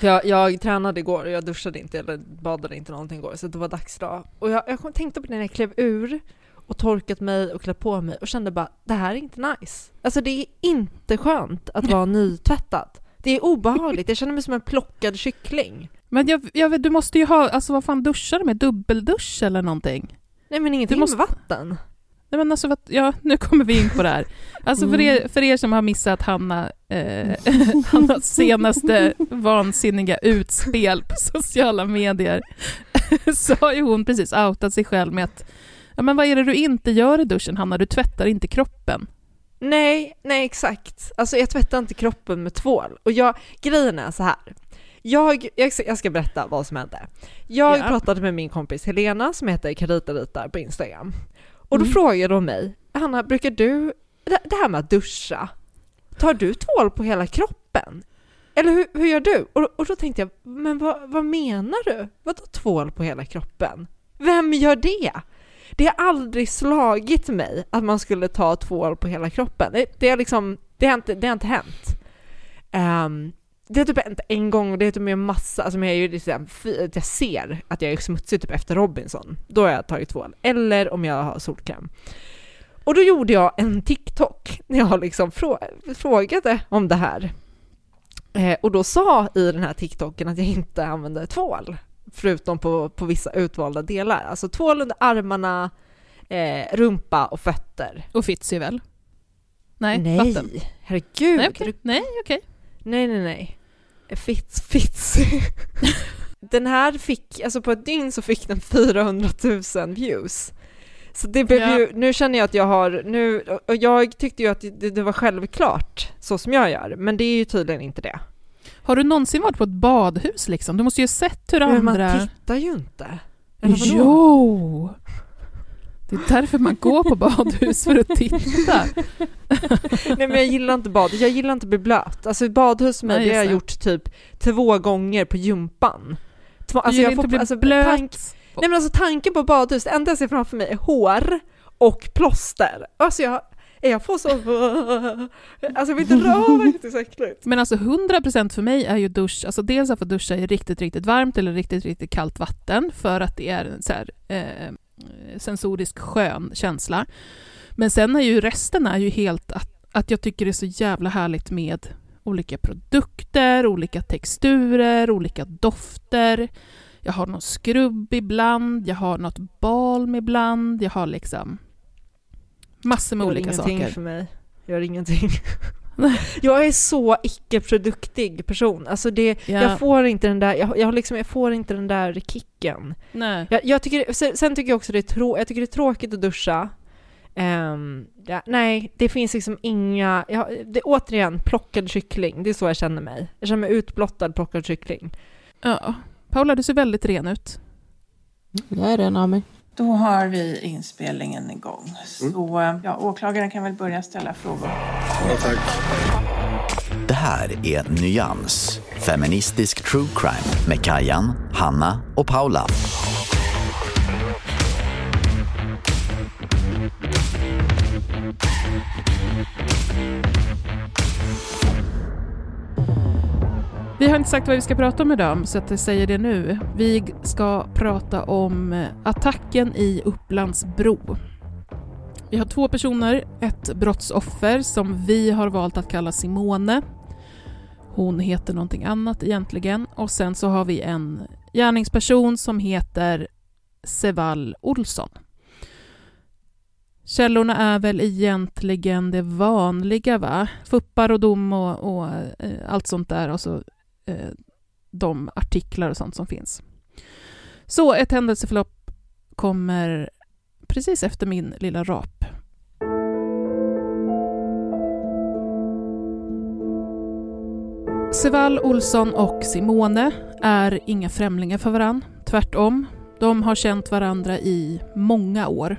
Jag, 0.00 0.24
jag 0.24 0.60
tränade 0.60 1.00
igår 1.00 1.24
och 1.24 1.30
jag 1.30 1.44
duschade 1.44 1.78
inte 1.78 1.98
eller 1.98 2.16
badade 2.42 2.76
inte 2.76 2.92
någonting 2.92 3.18
igår 3.18 3.32
så 3.36 3.48
det 3.48 3.58
var 3.58 3.68
dags 3.68 3.96
idag. 3.96 4.24
Och 4.38 4.50
jag, 4.50 4.62
jag 4.66 4.94
tänkte 4.94 5.20
på 5.20 5.26
det 5.26 5.34
när 5.34 5.40
jag 5.40 5.50
klev 5.50 5.72
ur 5.76 6.20
och 6.54 6.76
torkat 6.78 7.20
mig 7.20 7.52
och 7.52 7.62
klätt 7.62 7.78
på 7.78 8.00
mig 8.00 8.16
och 8.20 8.28
kände 8.28 8.50
bara 8.50 8.68
det 8.84 8.94
här 8.94 9.10
är 9.10 9.14
inte 9.16 9.40
nice. 9.60 9.90
Alltså 10.02 10.20
det 10.20 10.30
är 10.30 10.46
inte 10.60 11.16
skönt 11.16 11.70
att 11.74 11.84
vara 11.90 12.04
nytvättad. 12.04 12.88
Det 13.18 13.30
är 13.36 13.44
obehagligt, 13.44 14.08
jag 14.08 14.16
känner 14.16 14.32
mig 14.32 14.42
som 14.42 14.54
en 14.54 14.60
plockad 14.60 15.16
kyckling. 15.18 15.88
Men 16.08 16.26
jag, 16.26 16.50
jag, 16.54 16.82
du 16.82 16.90
måste 16.90 17.18
ju 17.18 17.26
ha, 17.26 17.48
alltså 17.48 17.72
vad 17.72 17.84
fan 17.84 18.02
duschar 18.02 18.38
du 18.38 18.44
med? 18.44 18.56
Dubbeldusch 18.56 19.42
eller 19.42 19.62
någonting? 19.62 20.18
Nej 20.48 20.60
men 20.60 20.74
ingenting 20.74 20.98
måste- 20.98 21.16
med 21.16 21.26
vatten. 21.28 21.76
Nej 22.30 22.38
men 22.38 22.50
alltså, 22.52 22.76
ja, 22.88 23.12
nu 23.22 23.36
kommer 23.36 23.64
vi 23.64 23.80
in 23.80 23.90
på 23.90 24.02
det 24.02 24.08
här. 24.08 24.26
Alltså 24.64 24.90
för 24.90 25.00
er, 25.00 25.28
för 25.28 25.42
er 25.42 25.56
som 25.56 25.72
har 25.72 25.82
missat 25.82 26.22
Hanna, 26.22 26.70
eh, 26.88 27.28
Hannas 27.86 28.34
senaste 28.34 29.14
vansinniga 29.18 30.16
utspel 30.16 31.02
på 31.04 31.14
sociala 31.16 31.84
medier, 31.84 32.40
så 33.34 33.54
har 33.60 33.72
ju 33.72 33.82
hon 33.82 34.04
precis 34.04 34.32
outat 34.32 34.74
sig 34.74 34.84
själv 34.84 35.12
med 35.12 35.24
att 35.24 35.44
Ja, 35.96 36.02
men 36.02 36.16
vad 36.16 36.26
är 36.26 36.36
det 36.36 36.44
du 36.44 36.54
inte 36.54 36.90
gör 36.90 37.20
i 37.20 37.24
duschen, 37.24 37.56
Hanna? 37.56 37.78
Du 37.78 37.86
tvättar 37.86 38.26
inte 38.26 38.48
kroppen. 38.48 39.06
Nej, 39.60 40.16
nej 40.24 40.44
exakt. 40.44 41.12
Alltså 41.16 41.36
jag 41.36 41.50
tvättar 41.50 41.78
inte 41.78 41.94
kroppen 41.94 42.42
med 42.42 42.54
tvål. 42.54 42.98
Och 43.02 43.12
jag, 43.12 43.36
grejen 43.60 43.98
är 43.98 44.10
så 44.10 44.22
här. 44.22 44.36
Jag, 45.02 45.48
jag, 45.56 45.72
ska, 45.72 45.82
jag 45.86 45.98
ska 45.98 46.10
berätta 46.10 46.46
vad 46.46 46.66
som 46.66 46.76
hände. 46.76 47.06
Jag 47.46 47.78
Ja. 47.78 47.82
pratade 47.88 48.20
med 48.20 48.34
min 48.34 48.48
kompis 48.48 48.86
Helena 48.86 49.32
som 49.32 49.48
heter 49.48 49.72
Carita 49.74 50.12
Ritar 50.12 50.48
på 50.48 50.58
Instagram. 50.58 51.12
Och 51.68 51.78
då 51.78 51.84
Mm. 51.84 51.92
frågade 51.92 52.34
hon 52.34 52.44
mig, 52.44 52.74
Hanna, 52.92 53.22
brukar 53.22 53.50
du, 53.50 53.92
det, 54.24 54.56
här 54.62 54.68
med 54.68 54.78
att 54.80 54.90
duscha, 54.90 55.48
tar 56.18 56.34
du 56.34 56.54
tvål 56.54 56.90
på 56.90 57.02
hela 57.02 57.26
kroppen? 57.26 58.02
Eller 58.54 58.72
hur, 58.72 58.86
hur 58.94 59.06
gör 59.06 59.20
du? 59.20 59.46
Och, 59.52 59.68
och 59.76 59.86
då 59.86 59.96
tänkte 59.96 60.22
jag, 60.22 60.30
men 60.42 60.78
vad, 60.78 61.10
vad 61.10 61.24
menar 61.24 61.84
du? 61.84 62.08
Vadå 62.22 62.42
tvål 62.46 62.90
på 62.90 63.02
hela 63.02 63.24
kroppen? 63.24 63.86
Vem 64.18 64.52
gör 64.52 64.76
det? 64.76 65.12
Det 65.76 65.84
har 65.84 65.94
aldrig 66.08 66.48
slagit 66.48 67.28
mig 67.28 67.64
att 67.70 67.84
man 67.84 67.98
skulle 67.98 68.28
ta 68.28 68.56
tvål 68.56 68.96
på 68.96 69.08
hela 69.08 69.30
kroppen. 69.30 69.72
Det, 69.72 70.00
det, 70.00 70.08
är 70.08 70.16
liksom, 70.16 70.56
det, 70.76 70.86
har, 70.86 70.94
inte, 70.94 71.14
det 71.14 71.26
har 71.26 71.32
inte 71.32 71.46
hänt. 71.46 72.00
Ehm, 72.70 73.32
det 73.68 73.80
har 73.80 73.84
typ 73.84 73.98
hänt 74.04 74.20
en 74.28 74.50
gång 74.50 74.72
och 74.72 74.78
det 74.78 74.86
är 74.86 74.90
typ 74.90 75.02
med 75.02 75.12
en 75.12 75.18
massa, 75.24 75.62
alltså 75.62 75.78
jag, 75.78 75.88
är 75.88 75.94
ju 75.94 76.08
liksom, 76.08 76.46
jag 76.94 77.04
ser 77.04 77.62
att 77.68 77.82
jag 77.82 77.92
är 77.92 77.96
smutsig 77.96 78.40
typ 78.40 78.50
efter 78.50 78.74
Robinson. 78.74 79.38
Då 79.48 79.62
har 79.62 79.68
jag 79.70 79.86
tagit 79.86 80.08
tvål. 80.08 80.34
Eller 80.42 80.92
om 80.92 81.04
jag 81.04 81.22
har 81.22 81.38
solkräm. 81.38 81.88
Och 82.84 82.94
då 82.94 83.02
gjorde 83.02 83.32
jag 83.32 83.52
en 83.56 83.82
TikTok 83.82 84.60
när 84.66 84.78
jag 84.78 85.00
liksom 85.00 85.30
frå- 85.30 85.94
frågade 85.94 86.60
om 86.68 86.88
det 86.88 86.94
här. 86.94 87.32
Eh, 88.32 88.56
och 88.62 88.70
då 88.70 88.84
sa 88.84 89.28
i 89.34 89.52
den 89.52 89.62
här 89.62 89.72
TikToken 89.74 90.28
att 90.28 90.38
jag 90.38 90.46
inte 90.46 90.86
använde 90.86 91.26
tvål, 91.26 91.76
förutom 92.12 92.58
på, 92.58 92.88
på 92.88 93.04
vissa 93.04 93.30
utvalda 93.30 93.82
delar. 93.82 94.24
Alltså 94.24 94.48
tvål 94.48 94.80
under 94.82 94.96
armarna, 95.00 95.70
eh, 96.28 96.76
rumpa 96.76 97.26
och 97.26 97.40
fötter. 97.40 98.06
Och 98.12 98.24
Fitzy 98.24 98.58
väl? 98.58 98.80
Nej, 99.78 99.98
nej 99.98 100.18
vatten. 100.18 100.50
herregud. 100.82 101.36
Nej, 101.36 101.48
okej. 101.48 101.74
Nej, 101.82 102.02
okej. 102.24 102.40
Nej, 102.78 103.06
nej, 103.06 103.22
nej. 103.22 103.57
Fitz, 104.16 104.60
Fitz. 104.60 105.16
den 106.40 106.66
här 106.66 106.92
fick, 106.92 107.40
alltså 107.44 107.62
på 107.62 107.72
ett 107.72 107.86
dygn 107.86 108.12
så 108.12 108.22
fick 108.22 108.48
den 108.48 108.60
400 108.60 109.28
000 109.74 109.94
views. 109.94 110.52
Så 111.12 111.26
det 111.26 111.44
blev 111.44 111.60
Ja. 111.60 111.78
ju, 111.78 111.88
nu 111.94 112.12
känner 112.12 112.38
jag 112.38 112.44
att 112.44 112.54
jag 112.54 112.66
har, 112.66 113.02
nu, 113.06 113.40
och 113.68 113.76
jag 113.76 114.18
tyckte 114.18 114.42
ju 114.42 114.48
att 114.48 114.60
det, 114.60 114.90
det 114.90 115.02
var 115.02 115.12
självklart 115.12 116.08
så 116.20 116.38
som 116.38 116.52
jag 116.52 116.70
gör, 116.70 116.94
men 116.98 117.16
det 117.16 117.24
är 117.24 117.36
ju 117.36 117.44
tydligen 117.44 117.80
inte 117.82 118.00
det. 118.00 118.20
Har 118.82 118.96
du 118.96 119.02
någonsin 119.02 119.42
varit 119.42 119.56
på 119.58 119.64
ett 119.64 119.70
badhus 119.70 120.48
liksom? 120.48 120.76
Du 120.76 120.82
måste 120.84 121.00
ju 121.00 121.02
ha 121.02 121.08
sett 121.08 121.52
hur 121.52 121.60
Men 121.60 121.88
andra... 121.88 122.08
man 122.16 122.28
tittar 122.28 122.56
ju 122.56 122.70
inte. 122.72 123.18
Eller 123.62 123.76
vadå? 123.76 123.92
Jo! 123.96 124.90
Det 126.10 126.16
är 126.16 126.20
därför 126.40 126.58
man 126.58 126.76
går 126.80 127.04
på 127.04 127.14
badhus, 127.16 127.84
för 127.84 127.98
att 127.98 128.08
titta. 128.08 128.84
Nej 130.06 130.28
men 130.28 130.30
jag 130.30 130.46
gillar 130.46 130.74
inte 130.74 130.90
bad, 130.90 131.10
jag 131.14 131.30
gillar 131.30 131.52
inte 131.52 131.64
att 131.64 131.68
bli 131.68 131.78
blöt. 131.78 132.26
Alltså 132.26 132.48
badhus 132.48 133.02
med 133.02 133.16
Nej, 133.18 133.28
det 133.28 133.34
har 133.36 133.44
jag 133.44 133.52
gjort 133.52 133.80
typ 133.80 134.02
två 134.38 134.78
gånger 134.78 135.24
på 135.24 135.36
gympan. 135.36 136.16
Två, 136.66 136.80
alltså 136.80 137.02
jag 137.02 137.12
inte 137.12 137.22
att 137.22 137.28
bli 137.28 137.38
alltså, 137.38 137.56
blöt. 137.56 137.86
tank- 137.86 138.34
Nej 138.60 138.68
men 138.68 138.74
alltså 138.74 138.90
tanken 138.98 139.32
på 139.34 139.42
badhus, 139.42 139.84
det 139.84 139.90
enda 139.90 140.10
jag 140.10 140.18
ser 140.18 140.28
framför 140.28 140.56
mig 140.56 140.66
är 140.68 140.76
hår 140.76 141.40
och 141.78 142.08
plåster. 142.14 142.86
Alltså 142.96 143.22
jag, 143.22 143.40
jag 143.80 144.04
får 144.04 144.18
så... 144.18 144.28
Alltså 145.74 145.92
jag 145.92 145.94
vill 145.96 146.12
inte 146.12 146.28
röra, 146.28 146.72
det 146.82 146.88
är 146.88 146.90
så 146.90 146.98
äckligt. 146.98 147.46
Men 147.46 147.58
alltså 147.58 147.74
100% 147.74 148.52
för 148.54 148.62
mig 148.62 148.84
är 148.84 148.96
ju 148.96 149.08
dusch, 149.08 149.42
alltså 149.46 149.62
dels 149.62 149.90
att 149.90 149.98
få 149.98 150.04
duscha 150.04 150.36
i 150.36 150.46
riktigt, 150.46 150.80
riktigt 150.80 151.06
varmt 151.06 151.38
eller 151.38 151.52
riktigt, 151.52 151.84
riktigt 151.84 152.10
kallt 152.10 152.38
vatten 152.38 152.90
för 152.94 153.20
att 153.20 153.36
det 153.36 153.48
är 153.48 153.76
så 153.80 153.92
här, 153.92 154.10
eh, 154.28 154.72
sensorisk 155.36 155.98
skön 155.98 156.50
känsla. 156.54 157.06
Men 157.70 157.90
sen 157.90 158.16
är 158.16 158.20
ju 158.20 158.40
resten 158.40 158.86
är 158.86 158.98
ju 158.98 159.08
helt 159.08 159.52
att, 159.52 159.84
att 159.92 160.10
jag 160.10 160.20
tycker 160.20 160.44
det 160.44 160.50
är 160.50 160.52
så 160.52 160.66
jävla 160.66 161.10
härligt 161.10 161.50
med 161.50 161.88
olika 162.22 162.58
produkter, 162.58 163.66
olika 163.66 164.02
texturer, 164.02 165.10
olika 165.10 165.44
dofter. 165.44 166.48
Jag 167.00 167.12
har 167.12 167.26
någon 167.26 167.40
skrubb 167.40 168.14
ibland, 168.14 168.88
jag 168.88 168.94
har 168.94 169.18
något 169.18 169.60
balm 169.60 170.14
ibland, 170.14 170.82
jag 170.82 170.90
har 170.90 171.06
liksom 171.06 171.58
massor 172.84 173.16
med 173.16 173.24
Gör 173.24 173.30
olika 173.30 173.50
ingenting 173.50 173.78
saker. 173.78 173.92
för 173.92 174.00
mig. 174.00 174.26
Gör 174.66 174.80
ingenting. 174.80 175.28
Jag 176.42 176.66
är 176.66 176.72
så 176.72 177.16
icke-produktig 177.22 178.46
person. 178.46 178.86
Alltså 178.86 179.10
det, 179.10 179.48
Ja. 179.48 179.62
jag 179.62 179.78
får 179.78 180.04
inte 180.06 180.28
den 180.28 180.40
där, 180.40 180.54
jag, 180.54 180.78
jag, 180.78 180.86
har 180.86 180.92
liksom, 180.92 181.16
jag 181.16 181.26
får 181.26 181.52
inte 181.52 181.74
den 181.74 181.86
där 181.86 182.12
kicken. 182.26 182.94
Nej. 183.12 183.46
Jag, 183.50 183.64
jag 183.64 183.82
tycker, 183.82 184.12
sen, 184.12 184.36
sen 184.36 184.54
tycker 184.54 184.68
jag 184.68 184.76
också 184.76 184.92
det 184.92 184.98
är, 184.98 185.02
trå, 185.02 185.38
jag 185.38 185.46
tycker 185.48 185.60
det 185.60 185.64
är 185.64 185.72
tråkigt 185.72 186.14
att 186.14 186.22
duscha. 186.22 186.68
Ehm, 187.34 188.06
ja, 188.26 188.42
nej, 188.46 188.92
det 188.96 189.08
finns 189.08 189.34
liksom 189.34 189.58
inga... 189.62 190.24
Jag, 190.28 190.46
det, 190.66 190.80
återigen, 190.80 191.40
plockad 191.44 191.88
kyckling. 191.90 192.42
Det 192.42 192.50
är 192.50 192.54
så 192.54 192.66
jag 192.66 192.76
känner 192.76 193.02
mig. 193.02 193.28
Jag 193.40 193.48
känner 193.48 193.60
mig 193.60 193.72
utblottad 193.72 194.32
plockad 194.32 194.66
kyckling. 194.66 195.10
Ja. 195.60 195.94
Paula, 196.30 196.54
du 196.54 196.62
ser 196.62 196.74
väldigt 196.74 197.04
ren 197.04 197.28
ut. 197.28 197.60
Jag 198.68 198.92
är 198.92 198.96
ren 198.96 199.16
av 199.16 199.28
mig. 199.28 199.42
Då 199.78 199.92
har 199.92 200.26
vi 200.26 200.58
inspelningen 200.60 201.50
igång. 201.50 201.94
Så 202.04 202.80
ja, 202.84 202.96
åklagaren 202.96 203.50
kan 203.50 203.62
väl 203.62 203.72
börja 203.72 204.02
ställa 204.02 204.34
frågor. 204.34 204.70
Ja, 205.28 205.36
tack. 205.42 205.58
Det 207.08 207.14
här 207.14 207.66
är 207.66 208.00
Nyans, 208.00 208.80
feministisk 209.06 209.84
true 209.90 210.08
crime 210.16 210.68
med 210.68 210.84
Kajan, 210.84 211.32
Hanna 211.52 212.00
och 212.16 212.26
Paula. 212.26 212.66
Vi 224.00 224.08
har 224.08 224.16
inte 224.16 224.30
sagt 224.30 224.46
vad 224.46 224.56
vi 224.56 224.62
ska 224.62 224.74
prata 224.74 225.02
om 225.02 225.12
idag, 225.12 225.48
så 225.48 225.58
att 225.58 225.70
jag 225.70 225.78
säger 225.78 226.06
det 226.06 226.18
nu. 226.18 226.58
Vi 226.76 227.04
ska 227.22 227.66
prata 227.74 228.24
om 228.24 228.86
attacken 229.04 229.76
i 229.76 230.02
Upplandsbro. 230.04 231.16
Vi 232.30 232.36
har 232.36 232.44
två 232.44 232.68
personer, 232.68 233.24
ett 233.40 233.74
brottsoffer 233.74 234.62
som 234.62 235.06
vi 235.06 235.30
har 235.30 235.50
valt 235.50 235.76
att 235.76 235.90
kalla 235.90 236.12
Simone. 236.12 236.82
Hon 237.94 238.20
heter 238.20 238.54
någonting 238.54 238.84
annat 238.84 239.22
egentligen. 239.22 239.86
Och 239.94 240.10
sen 240.10 240.34
så 240.34 240.48
har 240.48 240.64
vi 240.64 240.80
en 240.80 241.22
gärningsperson 241.52 242.38
som 242.38 242.58
heter 242.58 243.28
Sevall 243.82 244.54
Olsson. 244.60 245.08
Källorna 247.04 247.56
är 247.56 247.78
väl 247.78 248.00
egentligen 248.00 249.10
det 249.10 249.22
vanliga, 249.22 250.18
va? 250.18 250.48
Fuppar 250.64 251.10
och 251.10 251.20
dom 251.20 251.52
och, 251.52 251.78
och 251.78 252.08
eh, 252.38 252.52
allt 252.68 252.86
sånt 252.86 253.08
där. 253.08 253.28
Och 253.28 253.40
så 253.40 253.62
eh, 254.08 254.30
de 254.90 255.30
artiklar 255.36 255.90
och 255.90 255.96
sånt 255.96 256.14
som 256.14 256.26
finns. 256.26 256.62
Så 257.66 257.94
ett 257.94 258.12
händelseförlopp 258.12 258.90
kommer 259.36 260.10
precis 260.66 261.02
efter 261.02 261.26
min 261.26 261.54
lilla 261.58 261.84
rap. 261.84 262.24
Sevall 268.12 268.58
Olsson 268.58 269.14
och 269.14 269.44
Simone 269.44 270.10
är 270.42 270.80
inga 270.86 271.08
främlingar 271.08 271.58
för 271.58 271.70
varann. 271.70 272.04
Tvärtom. 272.26 272.86
De 273.20 273.42
har 273.42 273.54
känt 273.54 273.90
varandra 273.90 274.38
i 274.38 274.80
många 274.96 275.48
år. 275.48 275.76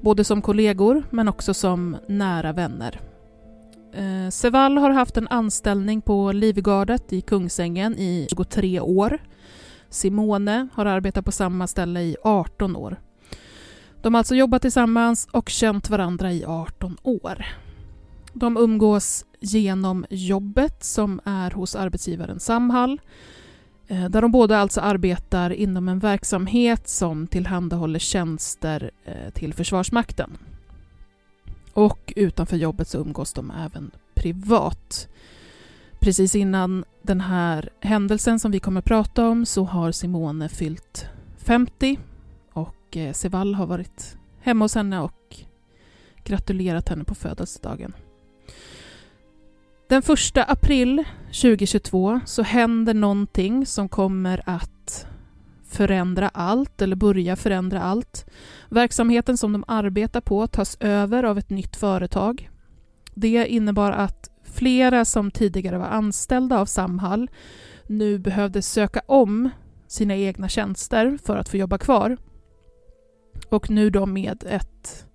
Både 0.00 0.24
som 0.24 0.42
kollegor 0.42 1.02
men 1.10 1.28
också 1.28 1.54
som 1.54 1.96
nära 2.08 2.52
vänner. 2.52 3.00
Eh, 3.96 4.30
Sevall 4.30 4.78
har 4.78 4.90
haft 4.90 5.16
en 5.16 5.28
anställning 5.28 6.00
på 6.00 6.32
Livgardet 6.32 7.12
i 7.12 7.20
Kungsängen 7.20 7.98
i 7.98 8.26
23 8.30 8.80
år. 8.80 9.18
Simone 9.88 10.68
har 10.72 10.86
arbetat 10.86 11.24
på 11.24 11.32
samma 11.32 11.66
ställe 11.66 12.00
i 12.00 12.16
18 12.24 12.76
år. 12.76 13.00
De 14.02 14.14
har 14.14 14.18
alltså 14.18 14.34
jobbat 14.34 14.62
tillsammans 14.62 15.28
och 15.30 15.48
känt 15.48 15.90
varandra 15.90 16.32
i 16.32 16.44
18 16.44 16.96
år. 17.02 17.44
De 18.32 18.56
umgås 18.56 19.24
genom 19.40 20.06
jobbet 20.10 20.84
som 20.84 21.20
är 21.24 21.50
hos 21.50 21.76
arbetsgivaren 21.76 22.40
Samhall 22.40 23.00
eh, 23.88 24.04
där 24.04 24.22
de 24.22 24.32
båda 24.32 24.58
alltså 24.58 24.80
arbetar 24.80 25.50
inom 25.50 25.88
en 25.88 25.98
verksamhet 25.98 26.88
som 26.88 27.26
tillhandahåller 27.26 27.98
tjänster 27.98 28.90
eh, 29.04 29.30
till 29.30 29.54
Försvarsmakten. 29.54 30.38
Och 31.74 32.12
utanför 32.16 32.56
jobbet 32.56 32.88
så 32.88 32.98
umgås 32.98 33.32
de 33.32 33.50
även 33.50 33.90
privat. 34.14 35.08
Precis 36.00 36.34
innan 36.34 36.84
den 37.02 37.20
här 37.20 37.70
händelsen 37.80 38.40
som 38.40 38.50
vi 38.50 38.60
kommer 38.60 38.78
att 38.78 38.84
prata 38.84 39.28
om 39.28 39.46
så 39.46 39.64
har 39.64 39.92
Simone 39.92 40.48
fyllt 40.48 41.06
50 41.36 41.98
och 42.52 42.96
eh, 42.96 43.12
Seval 43.12 43.54
har 43.54 43.66
varit 43.66 44.16
hemma 44.40 44.64
hos 44.64 44.74
henne 44.74 45.00
och 45.00 45.36
gratulerat 46.24 46.88
henne 46.88 47.04
på 47.04 47.14
födelsedagen. 47.14 47.92
Den 49.88 50.02
1 50.02 50.08
april 50.36 51.04
2022 51.26 52.20
så 52.26 52.42
händer 52.42 52.94
någonting 52.94 53.66
som 53.66 53.88
kommer 53.88 54.42
att 54.46 54.73
förändra 55.74 56.28
allt, 56.28 56.82
eller 56.82 56.96
börja 56.96 57.36
förändra 57.36 57.82
allt. 57.82 58.26
Verksamheten 58.68 59.38
som 59.38 59.52
de 59.52 59.64
arbetar 59.68 60.20
på 60.20 60.46
tas 60.46 60.76
över 60.80 61.24
av 61.24 61.38
ett 61.38 61.50
nytt 61.50 61.76
företag. 61.76 62.50
Det 63.14 63.46
innebar 63.46 63.92
att 63.92 64.30
flera 64.44 65.04
som 65.04 65.30
tidigare 65.30 65.78
var 65.78 65.86
anställda 65.86 66.58
av 66.58 66.66
Samhall 66.66 67.30
nu 67.86 68.18
behövde 68.18 68.62
söka 68.62 69.02
om 69.06 69.50
sina 69.86 70.16
egna 70.16 70.48
tjänster 70.48 71.18
för 71.24 71.36
att 71.36 71.48
få 71.48 71.56
jobba 71.56 71.78
kvar. 71.78 72.16
Och 73.48 73.70
nu 73.70 73.90
då 73.90 74.06
med 74.06 74.44
ett 74.48 75.06